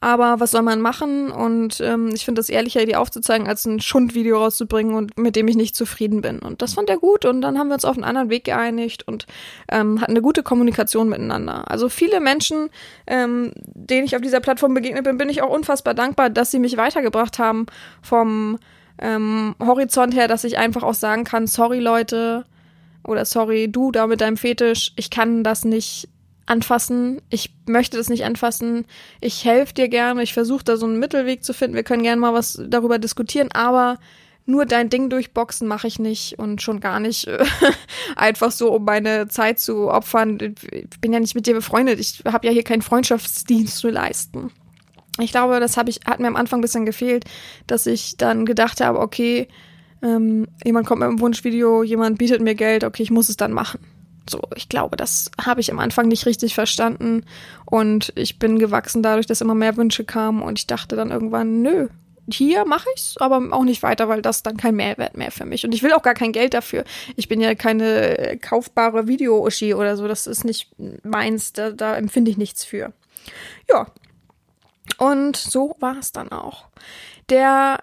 aber 0.02 0.39
was 0.39 0.49
soll 0.49 0.64
man 0.64 0.82
machen? 0.82 1.32
Und 1.32 1.80
ähm, 1.80 2.10
ich 2.14 2.26
finde 2.26 2.41
es 2.41 2.49
ehrlicher, 2.49 2.86
die 2.86 2.95
aufzuzeigen, 2.95 3.47
als 3.47 3.66
ein 3.66 3.80
Schundvideo 3.80 4.39
rauszubringen 4.39 4.95
und 4.95 5.18
mit 5.18 5.36
dem 5.36 5.47
ich 5.47 5.56
nicht 5.56 5.76
zufrieden 5.76 6.22
bin. 6.22 6.39
Und 6.39 6.64
das 6.64 6.74
fand 6.74 6.89
er 6.89 6.97
gut 6.97 7.24
und 7.24 7.41
dann 7.41 7.60
haben 7.60 7.68
wir 7.68 7.76
uns 7.76 7.86
auf 7.86 7.95
einen 7.95 8.04
anderen 8.04 8.32
Weg 8.32 8.45
geeinigt 8.45 9.08
und 9.08 9.28
ähm, 9.70 10.02
hatten 10.02 10.14
eine 10.14 10.24
gute 10.24 10.41
Kommunikation 10.41 11.08
miteinander. 11.08 11.70
Also 11.70 11.88
viele 11.88 12.20
Menschen, 12.20 12.70
ähm, 13.06 13.52
denen 13.56 14.06
ich 14.06 14.16
auf 14.16 14.24
dieser 14.24 14.39
Plattform 14.39 14.74
begegnet 14.74 15.04
bin, 15.04 15.20
bin 15.20 15.30
ich 15.30 15.43
auch 15.43 15.54
unfassbar 15.54 15.93
dankbar, 15.93 16.32
dass 16.32 16.49
sie 16.49 16.60
mich 16.60 16.78
weitergebracht 16.78 17.38
haben 17.38 17.68
vom 18.02 18.58
ähm, 18.97 19.56
Horizont 19.60 20.16
her, 20.16 20.28
dass 20.28 20.43
ich 20.43 20.58
einfach 20.58 20.82
auch 20.82 20.95
sagen 20.95 21.26
kann, 21.26 21.45
sorry 21.45 21.80
Leute 21.80 22.45
oder 23.04 23.24
sorry 23.26 23.72
du 23.72 23.91
da 23.91 24.08
mit 24.08 24.22
deinem 24.22 24.38
Fetisch, 24.38 24.93
ich 24.95 25.12
kann 25.12 25.43
das 25.43 25.64
nicht 25.64 26.08
anfassen. 26.46 27.22
Ich 27.30 27.54
möchte 27.68 27.98
das 27.98 28.10
nicht 28.10 28.26
anfassen. 28.26 28.86
Ich 29.20 29.46
helfe 29.46 29.74
dir 29.74 29.88
gerne. 29.88 30.24
Ich 30.24 30.34
versuche 30.34 30.64
da 30.64 30.78
so 30.78 30.86
einen 30.86 31.00
Mittelweg 31.00 31.44
zu 31.44 31.54
finden. 31.54 31.76
Wir 31.76 31.84
können 31.84 32.04
gerne 32.04 32.20
mal 32.20 32.34
was 32.34 32.62
darüber 32.68 33.00
diskutieren, 33.00 33.50
aber 33.52 34.00
nur 34.46 34.66
dein 34.66 34.89
Ding 34.89 35.10
durchboxen 35.10 35.68
mache 35.68 35.88
ich 35.88 36.00
nicht 36.00 36.39
und 36.39 36.62
schon 36.62 36.80
gar 36.80 37.00
nicht 37.00 37.28
äh, 37.28 37.44
einfach 38.16 38.52
so, 38.52 38.74
um 38.74 38.86
meine 38.86 39.28
Zeit 39.28 39.60
zu 39.60 39.89
opfern. 39.89 40.38
Ich 40.72 41.00
bin 41.00 41.14
ja 41.14 41.20
nicht 41.20 41.36
mit 41.36 41.46
dir 41.48 41.54
befreundet. 41.54 42.00
Ich 42.00 42.24
habe 42.26 42.48
ja 42.48 42.54
hier 42.54 42.64
keinen 42.64 42.82
Freundschaftsdienst 42.82 43.78
zu 43.78 43.89
leisten. 43.89 44.52
Ich 45.20 45.32
glaube, 45.32 45.60
das 45.60 45.78
habe 45.78 45.89
ich 45.89 46.02
hat 46.06 46.20
mir 46.20 46.28
am 46.28 46.36
Anfang 46.36 46.60
ein 46.60 46.64
bisschen 46.64 46.86
gefehlt, 46.86 47.26
dass 47.68 47.86
ich 47.86 48.18
dann 48.18 48.46
gedacht 48.46 48.82
habe, 48.82 49.00
okay, 49.00 49.48
ähm, 50.02 50.48
jemand 50.64 50.88
kommt 50.88 51.02
mit 51.02 51.10
einem 51.10 51.20
Wunschvideo, 51.20 51.84
jemand 51.84 52.18
bietet 52.18 52.42
mir 52.42 52.56
Geld, 52.56 52.84
okay, 52.84 53.04
ich 53.04 53.12
muss 53.12 53.30
es 53.30 53.38
dann 53.38 53.52
machen. 53.52 53.80
So, 54.32 54.42
ich 54.56 54.70
glaube, 54.70 54.96
das 54.96 55.30
habe 55.44 55.60
ich 55.60 55.72
am 55.72 55.80
Anfang 55.80 56.08
nicht 56.08 56.26
richtig 56.26 56.56
verstanden 56.56 57.26
und 57.66 58.14
ich 58.16 58.40
bin 58.40 58.60
gewachsen 58.60 59.04
dadurch, 59.04 59.26
dass 59.28 59.42
immer 59.42 59.56
mehr 59.56 59.76
Wünsche 59.76 60.06
kamen 60.06 60.42
und 60.42 60.58
ich 60.58 60.68
dachte 60.68 60.96
dann 60.96 61.12
irgendwann, 61.12 61.62
nö, 61.62 61.90
hier 62.32 62.64
mache 62.66 62.88
ich's, 62.96 63.18
aber 63.18 63.42
auch 63.52 63.66
nicht 63.66 63.84
weiter, 63.84 64.08
weil 64.08 64.22
das 64.22 64.42
dann 64.42 64.56
kein 64.56 64.76
Mehrwert 64.76 65.18
mehr 65.18 65.32
für 65.32 65.44
mich 65.46 65.66
und 65.66 65.74
ich 65.74 65.84
will 65.84 65.92
auch 65.92 66.02
gar 66.02 66.14
kein 66.14 66.32
Geld 66.32 66.54
dafür. 66.54 66.86
Ich 67.18 67.28
bin 67.28 67.42
ja 67.42 67.54
keine 67.56 68.40
kaufbare 68.42 69.08
Video-Uschi 69.08 69.74
oder 69.74 69.98
so, 69.98 70.08
das 70.08 70.28
ist 70.28 70.46
nicht 70.46 70.70
meins, 71.04 71.52
da, 71.52 71.72
da 71.72 71.98
empfinde 71.98 72.32
ich 72.32 72.38
nichts 72.38 72.64
für. 72.64 72.94
Ja. 73.70 73.88
Und 74.98 75.36
so 75.36 75.76
war 75.80 75.98
es 75.98 76.14
dann 76.14 76.32
auch. 76.32 76.66
Der 77.30 77.80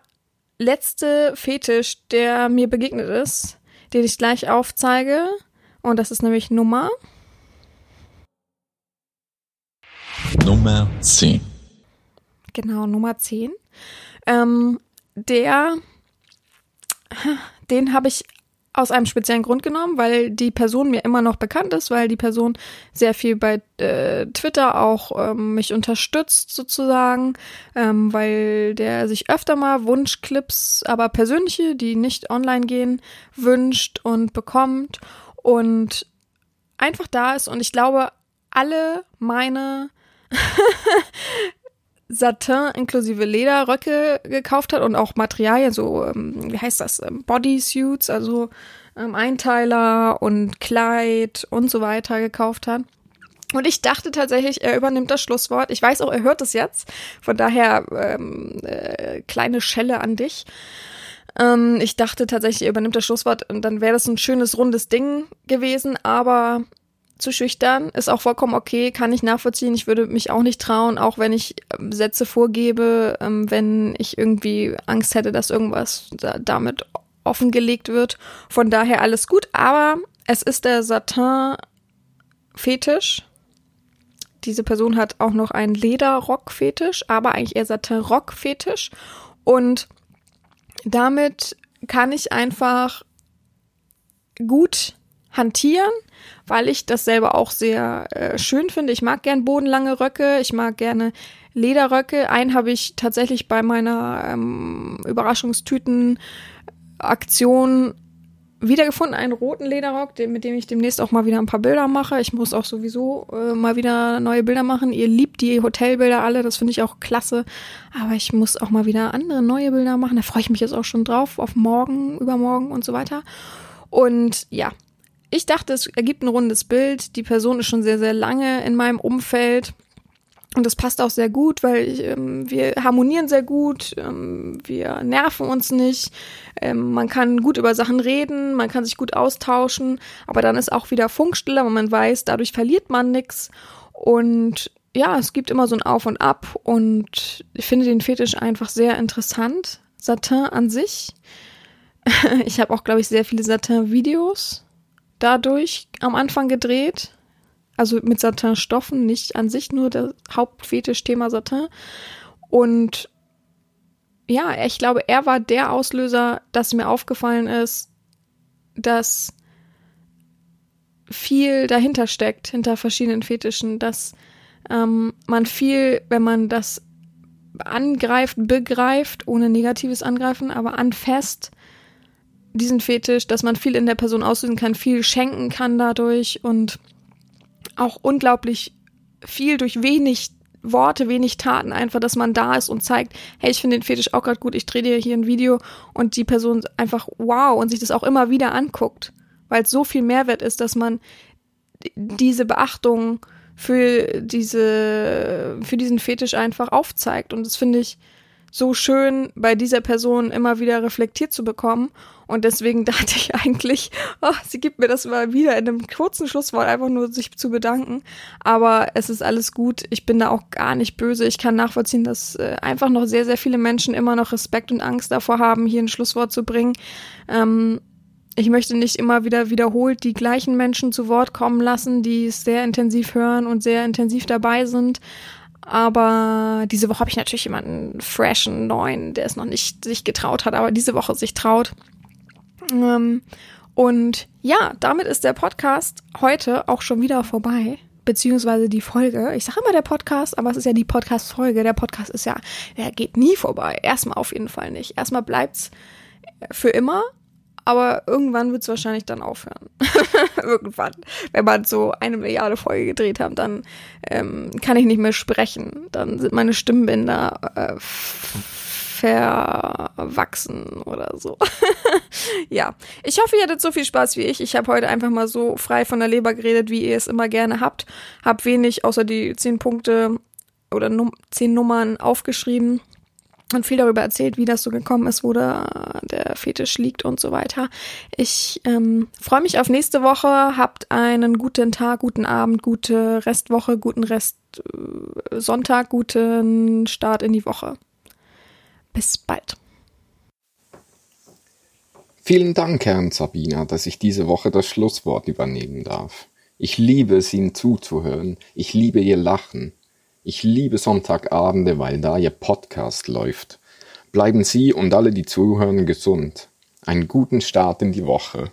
letzte 0.58 1.32
Fetisch, 1.36 2.06
der 2.10 2.48
mir 2.48 2.68
begegnet 2.68 3.08
ist, 3.08 3.58
den 3.92 4.04
ich 4.04 4.18
gleich 4.18 4.48
aufzeige, 4.50 5.28
und 5.88 5.98
das 5.98 6.10
ist 6.10 6.22
nämlich 6.22 6.50
Nummer 6.50 6.90
Nummer 10.44 10.88
10. 11.00 11.40
Genau, 12.52 12.86
Nummer 12.86 13.18
10. 13.18 13.52
Ähm, 14.26 14.80
der, 15.14 15.76
den 17.70 17.92
habe 17.92 18.08
ich 18.08 18.24
aus 18.72 18.90
einem 18.90 19.06
speziellen 19.06 19.42
Grund 19.42 19.62
genommen, 19.62 19.98
weil 19.98 20.30
die 20.30 20.50
Person 20.50 20.90
mir 20.90 21.04
immer 21.04 21.20
noch 21.20 21.36
bekannt 21.36 21.74
ist, 21.74 21.90
weil 21.90 22.06
die 22.06 22.16
Person 22.16 22.56
sehr 22.92 23.12
viel 23.12 23.34
bei 23.34 23.60
äh, 23.78 24.26
Twitter 24.26 24.80
auch 24.80 25.30
ähm, 25.30 25.54
mich 25.54 25.72
unterstützt 25.72 26.54
sozusagen, 26.54 27.34
ähm, 27.74 28.12
weil 28.12 28.74
der 28.74 29.08
sich 29.08 29.30
öfter 29.30 29.56
mal 29.56 29.84
Wunschclips, 29.84 30.84
aber 30.84 31.08
persönliche, 31.08 31.74
die 31.74 31.96
nicht 31.96 32.30
online 32.30 32.66
gehen, 32.66 33.02
wünscht 33.34 34.00
und 34.04 34.32
bekommt 34.32 35.00
und 35.48 36.04
einfach 36.76 37.06
da 37.06 37.34
ist 37.34 37.48
und 37.48 37.60
ich 37.60 37.72
glaube, 37.72 38.12
alle 38.50 39.04
meine 39.18 39.88
Satin 42.10 42.72
inklusive 42.74 43.24
Lederröcke 43.24 44.20
gekauft 44.24 44.74
hat 44.74 44.82
und 44.82 44.94
auch 44.94 45.16
Materialien, 45.16 45.72
so, 45.72 46.04
ähm, 46.04 46.52
wie 46.52 46.58
heißt 46.58 46.80
das, 46.80 47.00
ähm, 47.00 47.24
Bodysuits, 47.24 48.10
also 48.10 48.50
ähm, 48.94 49.14
Einteiler 49.14 50.20
und 50.20 50.60
Kleid 50.60 51.46
und 51.48 51.70
so 51.70 51.80
weiter 51.80 52.20
gekauft 52.20 52.66
hat. 52.66 52.82
Und 53.54 53.66
ich 53.66 53.80
dachte 53.80 54.10
tatsächlich, 54.10 54.62
er 54.62 54.76
übernimmt 54.76 55.10
das 55.10 55.22
Schlusswort. 55.22 55.70
Ich 55.70 55.80
weiß 55.80 56.02
auch, 56.02 56.12
er 56.12 56.22
hört 56.22 56.42
es 56.42 56.52
jetzt. 56.52 56.92
Von 57.22 57.38
daher 57.38 57.86
ähm, 57.90 58.60
äh, 58.64 59.22
kleine 59.22 59.62
Schelle 59.62 60.02
an 60.02 60.16
dich. 60.16 60.44
Ähm, 61.38 61.78
ich 61.80 61.96
dachte 61.96 62.26
tatsächlich, 62.26 62.62
er 62.62 62.70
übernimmt 62.70 62.96
das 62.96 63.04
Schlusswort 63.04 63.48
und 63.50 63.62
dann 63.62 63.80
wäre 63.80 63.92
das 63.92 64.06
ein 64.06 64.18
schönes, 64.18 64.56
rundes 64.56 64.88
Ding 64.88 65.24
gewesen, 65.46 65.98
aber 66.02 66.64
zu 67.18 67.32
schüchtern 67.32 67.88
ist 67.90 68.08
auch 68.08 68.20
vollkommen 68.20 68.54
okay, 68.54 68.92
kann 68.92 69.12
ich 69.12 69.24
nachvollziehen. 69.24 69.74
Ich 69.74 69.88
würde 69.88 70.06
mich 70.06 70.30
auch 70.30 70.42
nicht 70.42 70.60
trauen, 70.60 70.98
auch 70.98 71.18
wenn 71.18 71.32
ich 71.32 71.56
ähm, 71.78 71.92
Sätze 71.92 72.26
vorgebe, 72.26 73.16
ähm, 73.20 73.50
wenn 73.50 73.94
ich 73.98 74.16
irgendwie 74.16 74.76
Angst 74.86 75.14
hätte, 75.14 75.32
dass 75.32 75.50
irgendwas 75.50 76.08
da, 76.12 76.38
damit 76.38 76.86
offengelegt 77.24 77.88
wird. 77.88 78.18
Von 78.48 78.70
daher 78.70 79.02
alles 79.02 79.26
gut, 79.26 79.48
aber 79.52 79.96
es 80.26 80.40
ist 80.42 80.64
der 80.64 80.82
Satin-Fetisch. 80.82 83.24
Diese 84.44 84.62
Person 84.62 84.96
hat 84.96 85.16
auch 85.18 85.32
noch 85.32 85.50
einen 85.50 85.74
Lederrock-Fetisch, 85.74 87.04
aber 87.08 87.34
eigentlich 87.34 87.56
eher 87.56 87.66
Satin-Rock-Fetisch. 87.66 88.92
Und 89.42 89.88
damit 90.84 91.56
kann 91.86 92.12
ich 92.12 92.32
einfach 92.32 93.02
gut 94.46 94.94
hantieren, 95.30 95.90
weil 96.46 96.68
ich 96.68 96.86
das 96.86 97.04
selber 97.04 97.34
auch 97.34 97.50
sehr 97.50 98.06
äh, 98.10 98.38
schön 98.38 98.70
finde. 98.70 98.92
Ich 98.92 99.02
mag 99.02 99.22
gern 99.22 99.44
bodenlange 99.44 100.00
Röcke, 100.00 100.38
ich 100.40 100.52
mag 100.52 100.76
gerne 100.76 101.12
Lederröcke. 101.54 102.30
Einen 102.30 102.54
habe 102.54 102.70
ich 102.70 102.94
tatsächlich 102.96 103.48
bei 103.48 103.62
meiner 103.62 104.24
ähm, 104.26 104.98
Überraschungstüten-Aktion 105.06 107.94
wiedergefunden, 108.60 109.14
einen 109.14 109.32
roten 109.32 109.64
Lederrock, 109.64 110.14
den, 110.14 110.32
mit 110.32 110.44
dem 110.44 110.54
ich 110.54 110.66
demnächst 110.66 111.00
auch 111.00 111.10
mal 111.10 111.26
wieder 111.26 111.38
ein 111.38 111.46
paar 111.46 111.60
Bilder 111.60 111.86
mache. 111.86 112.20
Ich 112.20 112.32
muss 112.32 112.52
auch 112.52 112.64
sowieso 112.64 113.26
äh, 113.32 113.54
mal 113.54 113.76
wieder 113.76 114.20
neue 114.20 114.42
Bilder 114.42 114.62
machen. 114.62 114.92
Ihr 114.92 115.08
liebt 115.08 115.40
die 115.40 115.62
Hotelbilder 115.62 116.22
alle, 116.22 116.42
das 116.42 116.56
finde 116.56 116.72
ich 116.72 116.82
auch 116.82 116.98
klasse. 117.00 117.44
Aber 118.00 118.14
ich 118.14 118.32
muss 118.32 118.56
auch 118.56 118.70
mal 118.70 118.84
wieder 118.84 119.14
andere 119.14 119.42
neue 119.42 119.70
Bilder 119.70 119.96
machen. 119.96 120.16
Da 120.16 120.22
freue 120.22 120.40
ich 120.40 120.50
mich 120.50 120.60
jetzt 120.60 120.74
auch 120.74 120.84
schon 120.84 121.04
drauf, 121.04 121.38
auf 121.38 121.54
morgen, 121.54 122.18
übermorgen 122.18 122.72
und 122.72 122.84
so 122.84 122.92
weiter. 122.92 123.22
Und 123.90 124.46
ja, 124.50 124.72
ich 125.30 125.46
dachte, 125.46 125.72
es 125.72 125.86
ergibt 125.86 126.22
ein 126.22 126.28
rundes 126.28 126.64
Bild. 126.64 127.16
Die 127.16 127.22
Person 127.22 127.60
ist 127.60 127.66
schon 127.66 127.82
sehr, 127.82 127.98
sehr 127.98 128.14
lange 128.14 128.64
in 128.64 128.74
meinem 128.74 128.98
Umfeld. 128.98 129.74
Und 130.56 130.64
das 130.64 130.76
passt 130.76 131.00
auch 131.00 131.10
sehr 131.10 131.28
gut, 131.28 131.62
weil 131.62 131.86
ich, 131.86 132.02
ähm, 132.02 132.50
wir 132.50 132.72
harmonieren 132.82 133.28
sehr 133.28 133.42
gut, 133.42 133.94
ähm, 133.98 134.58
wir 134.64 135.02
nerven 135.02 135.46
uns 135.46 135.70
nicht, 135.70 136.10
ähm, 136.60 136.92
man 136.92 137.08
kann 137.08 137.42
gut 137.42 137.58
über 137.58 137.74
Sachen 137.74 138.00
reden, 138.00 138.54
man 138.54 138.68
kann 138.68 138.84
sich 138.84 138.96
gut 138.96 139.14
austauschen, 139.14 140.00
aber 140.26 140.40
dann 140.40 140.56
ist 140.56 140.72
auch 140.72 140.90
wieder 140.90 141.10
Funkstille, 141.10 141.62
weil 141.62 141.70
man 141.70 141.90
weiß, 141.90 142.24
dadurch 142.24 142.52
verliert 142.52 142.88
man 142.88 143.10
nichts. 143.10 143.50
Und 143.92 144.70
ja, 144.96 145.18
es 145.18 145.34
gibt 145.34 145.50
immer 145.50 145.68
so 145.68 145.76
ein 145.76 145.82
Auf 145.82 146.06
und 146.06 146.20
Ab 146.20 146.58
und 146.62 147.44
ich 147.52 147.66
finde 147.66 147.84
den 147.84 148.00
Fetisch 148.00 148.36
einfach 148.36 148.70
sehr 148.70 148.96
interessant. 148.96 149.80
Satin 149.96 150.46
an 150.46 150.70
sich. 150.70 151.14
Ich 152.46 152.58
habe 152.58 152.72
auch, 152.72 152.84
glaube 152.84 153.00
ich, 153.00 153.08
sehr 153.08 153.24
viele 153.24 153.42
Satin-Videos 153.42 154.64
dadurch 155.18 155.88
am 156.00 156.14
Anfang 156.14 156.48
gedreht 156.48 157.12
also 157.78 158.00
mit 158.02 158.20
Satin-Stoffen, 158.20 159.06
nicht 159.06 159.36
an 159.36 159.48
sich 159.48 159.72
nur 159.72 159.88
das 159.88 160.14
Hauptfetischthema 160.32 161.30
Satin. 161.30 161.68
Und 162.50 163.08
ja, 164.28 164.64
ich 164.64 164.78
glaube, 164.78 165.08
er 165.08 165.26
war 165.26 165.40
der 165.40 165.72
Auslöser, 165.72 166.42
dass 166.52 166.74
mir 166.74 166.88
aufgefallen 166.88 167.46
ist, 167.46 167.90
dass 168.74 169.32
viel 171.10 171.66
dahinter 171.66 172.06
steckt, 172.06 172.48
hinter 172.48 172.76
verschiedenen 172.76 173.22
Fetischen, 173.22 173.78
dass 173.78 174.12
ähm, 174.68 175.14
man 175.26 175.46
viel, 175.46 176.02
wenn 176.08 176.22
man 176.22 176.48
das 176.48 176.82
angreift, 177.58 178.36
begreift, 178.38 179.26
ohne 179.26 179.48
negatives 179.48 180.02
Angreifen, 180.02 180.50
aber 180.50 180.78
anfasst, 180.78 181.50
diesen 182.52 182.80
Fetisch, 182.80 183.26
dass 183.26 183.42
man 183.42 183.56
viel 183.56 183.76
in 183.76 183.86
der 183.86 183.94
Person 183.94 184.22
auslösen 184.22 184.56
kann, 184.56 184.74
viel 184.74 185.02
schenken 185.02 185.48
kann 185.48 185.78
dadurch 185.78 186.40
und 186.42 186.78
auch 187.78 187.98
unglaublich 188.02 188.74
viel 189.24 189.56
durch 189.56 189.82
wenig 189.82 190.30
Worte, 190.62 191.08
wenig 191.08 191.36
Taten, 191.36 191.72
einfach, 191.72 192.00
dass 192.00 192.16
man 192.16 192.34
da 192.34 192.56
ist 192.56 192.68
und 192.68 192.82
zeigt, 192.82 193.14
hey, 193.38 193.50
ich 193.50 193.60
finde 193.60 193.76
den 193.76 193.82
Fetisch 193.82 194.12
auch 194.12 194.22
gerade 194.22 194.40
gut, 194.40 194.54
ich 194.54 194.66
drehe 194.66 194.82
dir 194.82 194.96
hier 194.96 195.16
ein 195.16 195.26
Video 195.26 195.58
und 195.94 196.16
die 196.16 196.24
Person 196.24 196.62
einfach 196.76 197.08
wow 197.18 197.58
und 197.58 197.68
sich 197.70 197.80
das 197.80 197.90
auch 197.90 198.02
immer 198.02 198.30
wieder 198.30 198.54
anguckt, 198.54 199.12
weil 199.48 199.62
es 199.62 199.70
so 199.70 199.84
viel 199.84 200.02
Mehrwert 200.02 200.42
ist, 200.42 200.60
dass 200.60 200.74
man 200.74 201.00
diese 201.94 202.44
Beachtung 202.44 203.24
für 203.54 204.20
diese, 204.20 205.58
für 205.62 205.76
diesen 205.76 205.98
Fetisch 205.98 206.34
einfach 206.34 206.68
aufzeigt. 206.68 207.32
Und 207.32 207.44
das 207.44 207.56
finde 207.56 207.78
ich 207.78 207.98
so 208.50 208.74
schön 208.74 209.30
bei 209.34 209.54
dieser 209.54 209.80
Person 209.80 210.30
immer 210.30 210.58
wieder 210.58 210.82
reflektiert 210.82 211.32
zu 211.32 211.44
bekommen. 211.44 211.90
Und 212.26 212.44
deswegen 212.44 212.84
dachte 212.84 213.16
ich 213.16 213.34
eigentlich, 213.34 213.90
oh, 214.20 214.34
sie 214.46 214.60
gibt 214.60 214.78
mir 214.78 214.88
das 214.88 215.04
mal 215.06 215.32
wieder 215.32 215.56
in 215.58 215.68
einem 215.68 215.86
kurzen 215.86 216.28
Schlusswort, 216.28 216.66
einfach 216.66 216.88
nur 216.88 217.12
sich 217.12 217.36
zu 217.36 217.50
bedanken. 217.50 218.02
Aber 218.40 218.88
es 218.94 219.10
ist 219.10 219.22
alles 219.22 219.52
gut. 219.52 219.82
Ich 219.90 220.06
bin 220.06 220.18
da 220.18 220.28
auch 220.28 220.50
gar 220.50 220.74
nicht 220.74 220.96
böse. 220.96 221.24
Ich 221.24 221.38
kann 221.38 221.56
nachvollziehen, 221.56 222.04
dass 222.04 222.36
äh, 222.36 222.56
einfach 222.60 222.88
noch 222.90 223.06
sehr, 223.06 223.24
sehr 223.24 223.38
viele 223.38 223.58
Menschen 223.58 223.94
immer 223.94 224.14
noch 224.14 224.32
Respekt 224.32 224.70
und 224.70 224.80
Angst 224.80 225.10
davor 225.10 225.38
haben, 225.38 225.66
hier 225.66 225.82
ein 225.82 225.88
Schlusswort 225.88 226.30
zu 226.30 226.44
bringen. 226.44 226.74
Ähm, 227.28 227.80
ich 228.38 228.50
möchte 228.50 228.76
nicht 228.76 228.96
immer 228.96 229.24
wieder 229.24 229.50
wiederholt 229.50 230.04
die 230.04 230.12
gleichen 230.12 230.56
Menschen 230.56 230.92
zu 230.92 231.08
Wort 231.08 231.32
kommen 231.32 231.60
lassen, 231.60 232.04
die 232.04 232.26
es 232.26 232.44
sehr 232.44 232.62
intensiv 232.62 233.16
hören 233.16 233.48
und 233.48 233.64
sehr 233.64 233.84
intensiv 233.84 234.26
dabei 234.26 234.64
sind. 234.64 235.00
Aber 235.70 236.64
diese 236.66 236.88
Woche 236.88 237.00
habe 237.00 237.10
ich 237.10 237.16
natürlich 237.16 237.44
jemanden 237.44 238.00
freshen, 238.00 238.66
neuen, 238.66 239.12
der 239.12 239.26
es 239.26 239.36
noch 239.36 239.44
nicht 239.44 239.84
sich 239.84 240.02
getraut 240.02 240.46
hat, 240.46 240.54
aber 240.54 240.70
diese 240.70 240.94
Woche 240.94 241.14
sich 241.14 241.34
traut. 241.34 241.72
Ähm, 242.72 243.20
und 243.74 244.28
ja, 244.40 244.72
damit 244.80 245.06
ist 245.06 245.24
der 245.24 245.34
Podcast 245.34 246.02
heute 246.22 246.68
auch 246.68 246.80
schon 246.80 247.02
wieder 247.02 247.22
vorbei. 247.22 247.78
Beziehungsweise 248.06 248.70
die 248.70 248.80
Folge. 248.80 249.34
Ich 249.36 249.44
sage 249.44 249.60
immer 249.60 249.72
der 249.72 249.82
Podcast, 249.82 250.38
aber 250.38 250.50
es 250.50 250.56
ist 250.56 250.64
ja 250.64 250.72
die 250.72 250.86
Podcast-Folge. 250.86 251.62
Der 251.62 251.74
Podcast 251.74 252.08
ist 252.08 252.24
ja, 252.24 252.36
der 252.78 252.90
geht 252.90 253.18
nie 253.18 253.36
vorbei. 253.36 253.78
Erstmal 253.82 254.16
auf 254.16 254.32
jeden 254.32 254.48
Fall 254.48 254.70
nicht. 254.70 254.96
Erstmal 254.96 255.22
bleibt's 255.22 255.70
für 256.50 256.70
immer 256.70 257.02
aber 257.68 258.04
irgendwann 258.06 258.50
wird 258.50 258.62
es 258.62 258.68
wahrscheinlich 258.68 259.04
dann 259.04 259.20
aufhören. 259.20 259.68
irgendwann. 260.42 260.92
Wenn 261.32 261.44
man 261.44 261.64
so 261.64 261.92
eine 262.00 262.16
Milliarde 262.16 262.56
Folge 262.56 262.86
gedreht 262.86 263.20
hat, 263.20 263.38
dann 263.38 263.62
ähm, 264.08 264.50
kann 264.62 264.78
ich 264.78 264.86
nicht 264.86 264.96
mehr 264.96 265.12
sprechen. 265.12 265.86
Dann 265.92 266.18
sind 266.18 266.32
meine 266.32 266.54
Stimmbänder 266.54 267.38
äh, 267.56 267.74
verwachsen 268.98 270.80
oder 270.86 271.12
so. 271.18 271.36
ja, 272.48 272.74
ich 273.02 273.20
hoffe, 273.20 273.36
ihr 273.36 273.42
hattet 273.42 273.60
so 273.60 273.70
viel 273.70 273.84
Spaß 273.84 274.16
wie 274.16 274.22
ich. 274.22 274.40
Ich 274.40 274.56
habe 274.56 274.72
heute 274.72 274.88
einfach 274.88 275.10
mal 275.10 275.28
so 275.28 275.58
frei 275.58 275.84
von 275.84 275.98
der 275.98 276.08
Leber 276.08 276.32
geredet, 276.32 276.70
wie 276.70 276.86
ihr 276.86 276.96
es 276.96 277.06
immer 277.06 277.28
gerne 277.28 277.60
habt. 277.60 277.84
Hab 278.24 278.46
wenig 278.46 278.86
außer 278.86 279.04
die 279.04 279.36
zehn 279.36 279.58
Punkte 279.58 280.16
oder 280.70 280.88
num 280.88 281.12
zehn 281.30 281.52
Nummern 281.52 281.98
aufgeschrieben 281.98 282.80
und 283.54 283.66
viel 283.66 283.78
darüber 283.78 284.02
erzählt, 284.02 284.36
wie 284.36 284.44
das 284.44 284.62
so 284.62 284.70
gekommen 284.70 285.06
ist, 285.06 285.24
wo 285.24 285.32
der, 285.32 286.00
der 286.02 286.36
Fetisch 286.36 286.78
liegt 286.78 287.04
und 287.04 287.18
so 287.18 287.32
weiter. 287.32 287.70
Ich 288.16 288.60
ähm, 288.64 289.08
freue 289.18 289.40
mich 289.40 289.58
auf 289.58 289.68
nächste 289.68 290.02
Woche. 290.02 290.28
Habt 290.28 290.90
einen 290.90 291.38
guten 291.38 291.72
Tag, 291.72 292.00
guten 292.00 292.26
Abend, 292.26 292.62
gute 292.62 293.24
Restwoche, 293.24 293.78
guten 293.78 294.04
Rest 294.04 294.36
äh, 294.58 295.40
Sonntag, 295.40 295.88
guten 295.88 296.86
Start 296.86 297.22
in 297.22 297.32
die 297.32 297.46
Woche. 297.46 297.74
Bis 298.92 299.16
bald. 299.16 299.56
Vielen 302.22 302.52
Dank, 302.52 302.84
Herrn 302.84 303.10
Sabina, 303.10 303.64
dass 303.64 303.86
ich 303.86 303.98
diese 303.98 304.26
Woche 304.26 304.50
das 304.50 304.66
Schlusswort 304.66 305.28
übernehmen 305.28 305.84
darf. 305.84 306.28
Ich 306.58 306.76
liebe 306.76 307.16
es, 307.16 307.32
Ihnen 307.32 307.54
zuzuhören. 307.54 308.36
Ich 308.54 308.74
liebe 308.74 309.00
Ihr 309.00 309.16
Lachen. 309.16 309.72
Ich 310.24 310.42
liebe 310.42 310.78
Sonntagabende, 310.78 311.78
weil 311.78 312.00
da 312.00 312.18
Ihr 312.18 312.30
Podcast 312.30 313.06
läuft. 313.06 313.60
Bleiben 314.10 314.42
Sie 314.42 314.72
und 314.72 314.92
alle, 314.92 315.12
die 315.12 315.24
zuhören, 315.24 315.86
gesund. 315.86 316.48
Einen 316.84 317.06
guten 317.06 317.40
Start 317.40 317.82
in 317.82 317.92
die 317.92 318.04
Woche. 318.04 318.50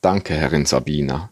Danke, 0.00 0.34
Herrin 0.34 0.66
Sabina. 0.66 1.30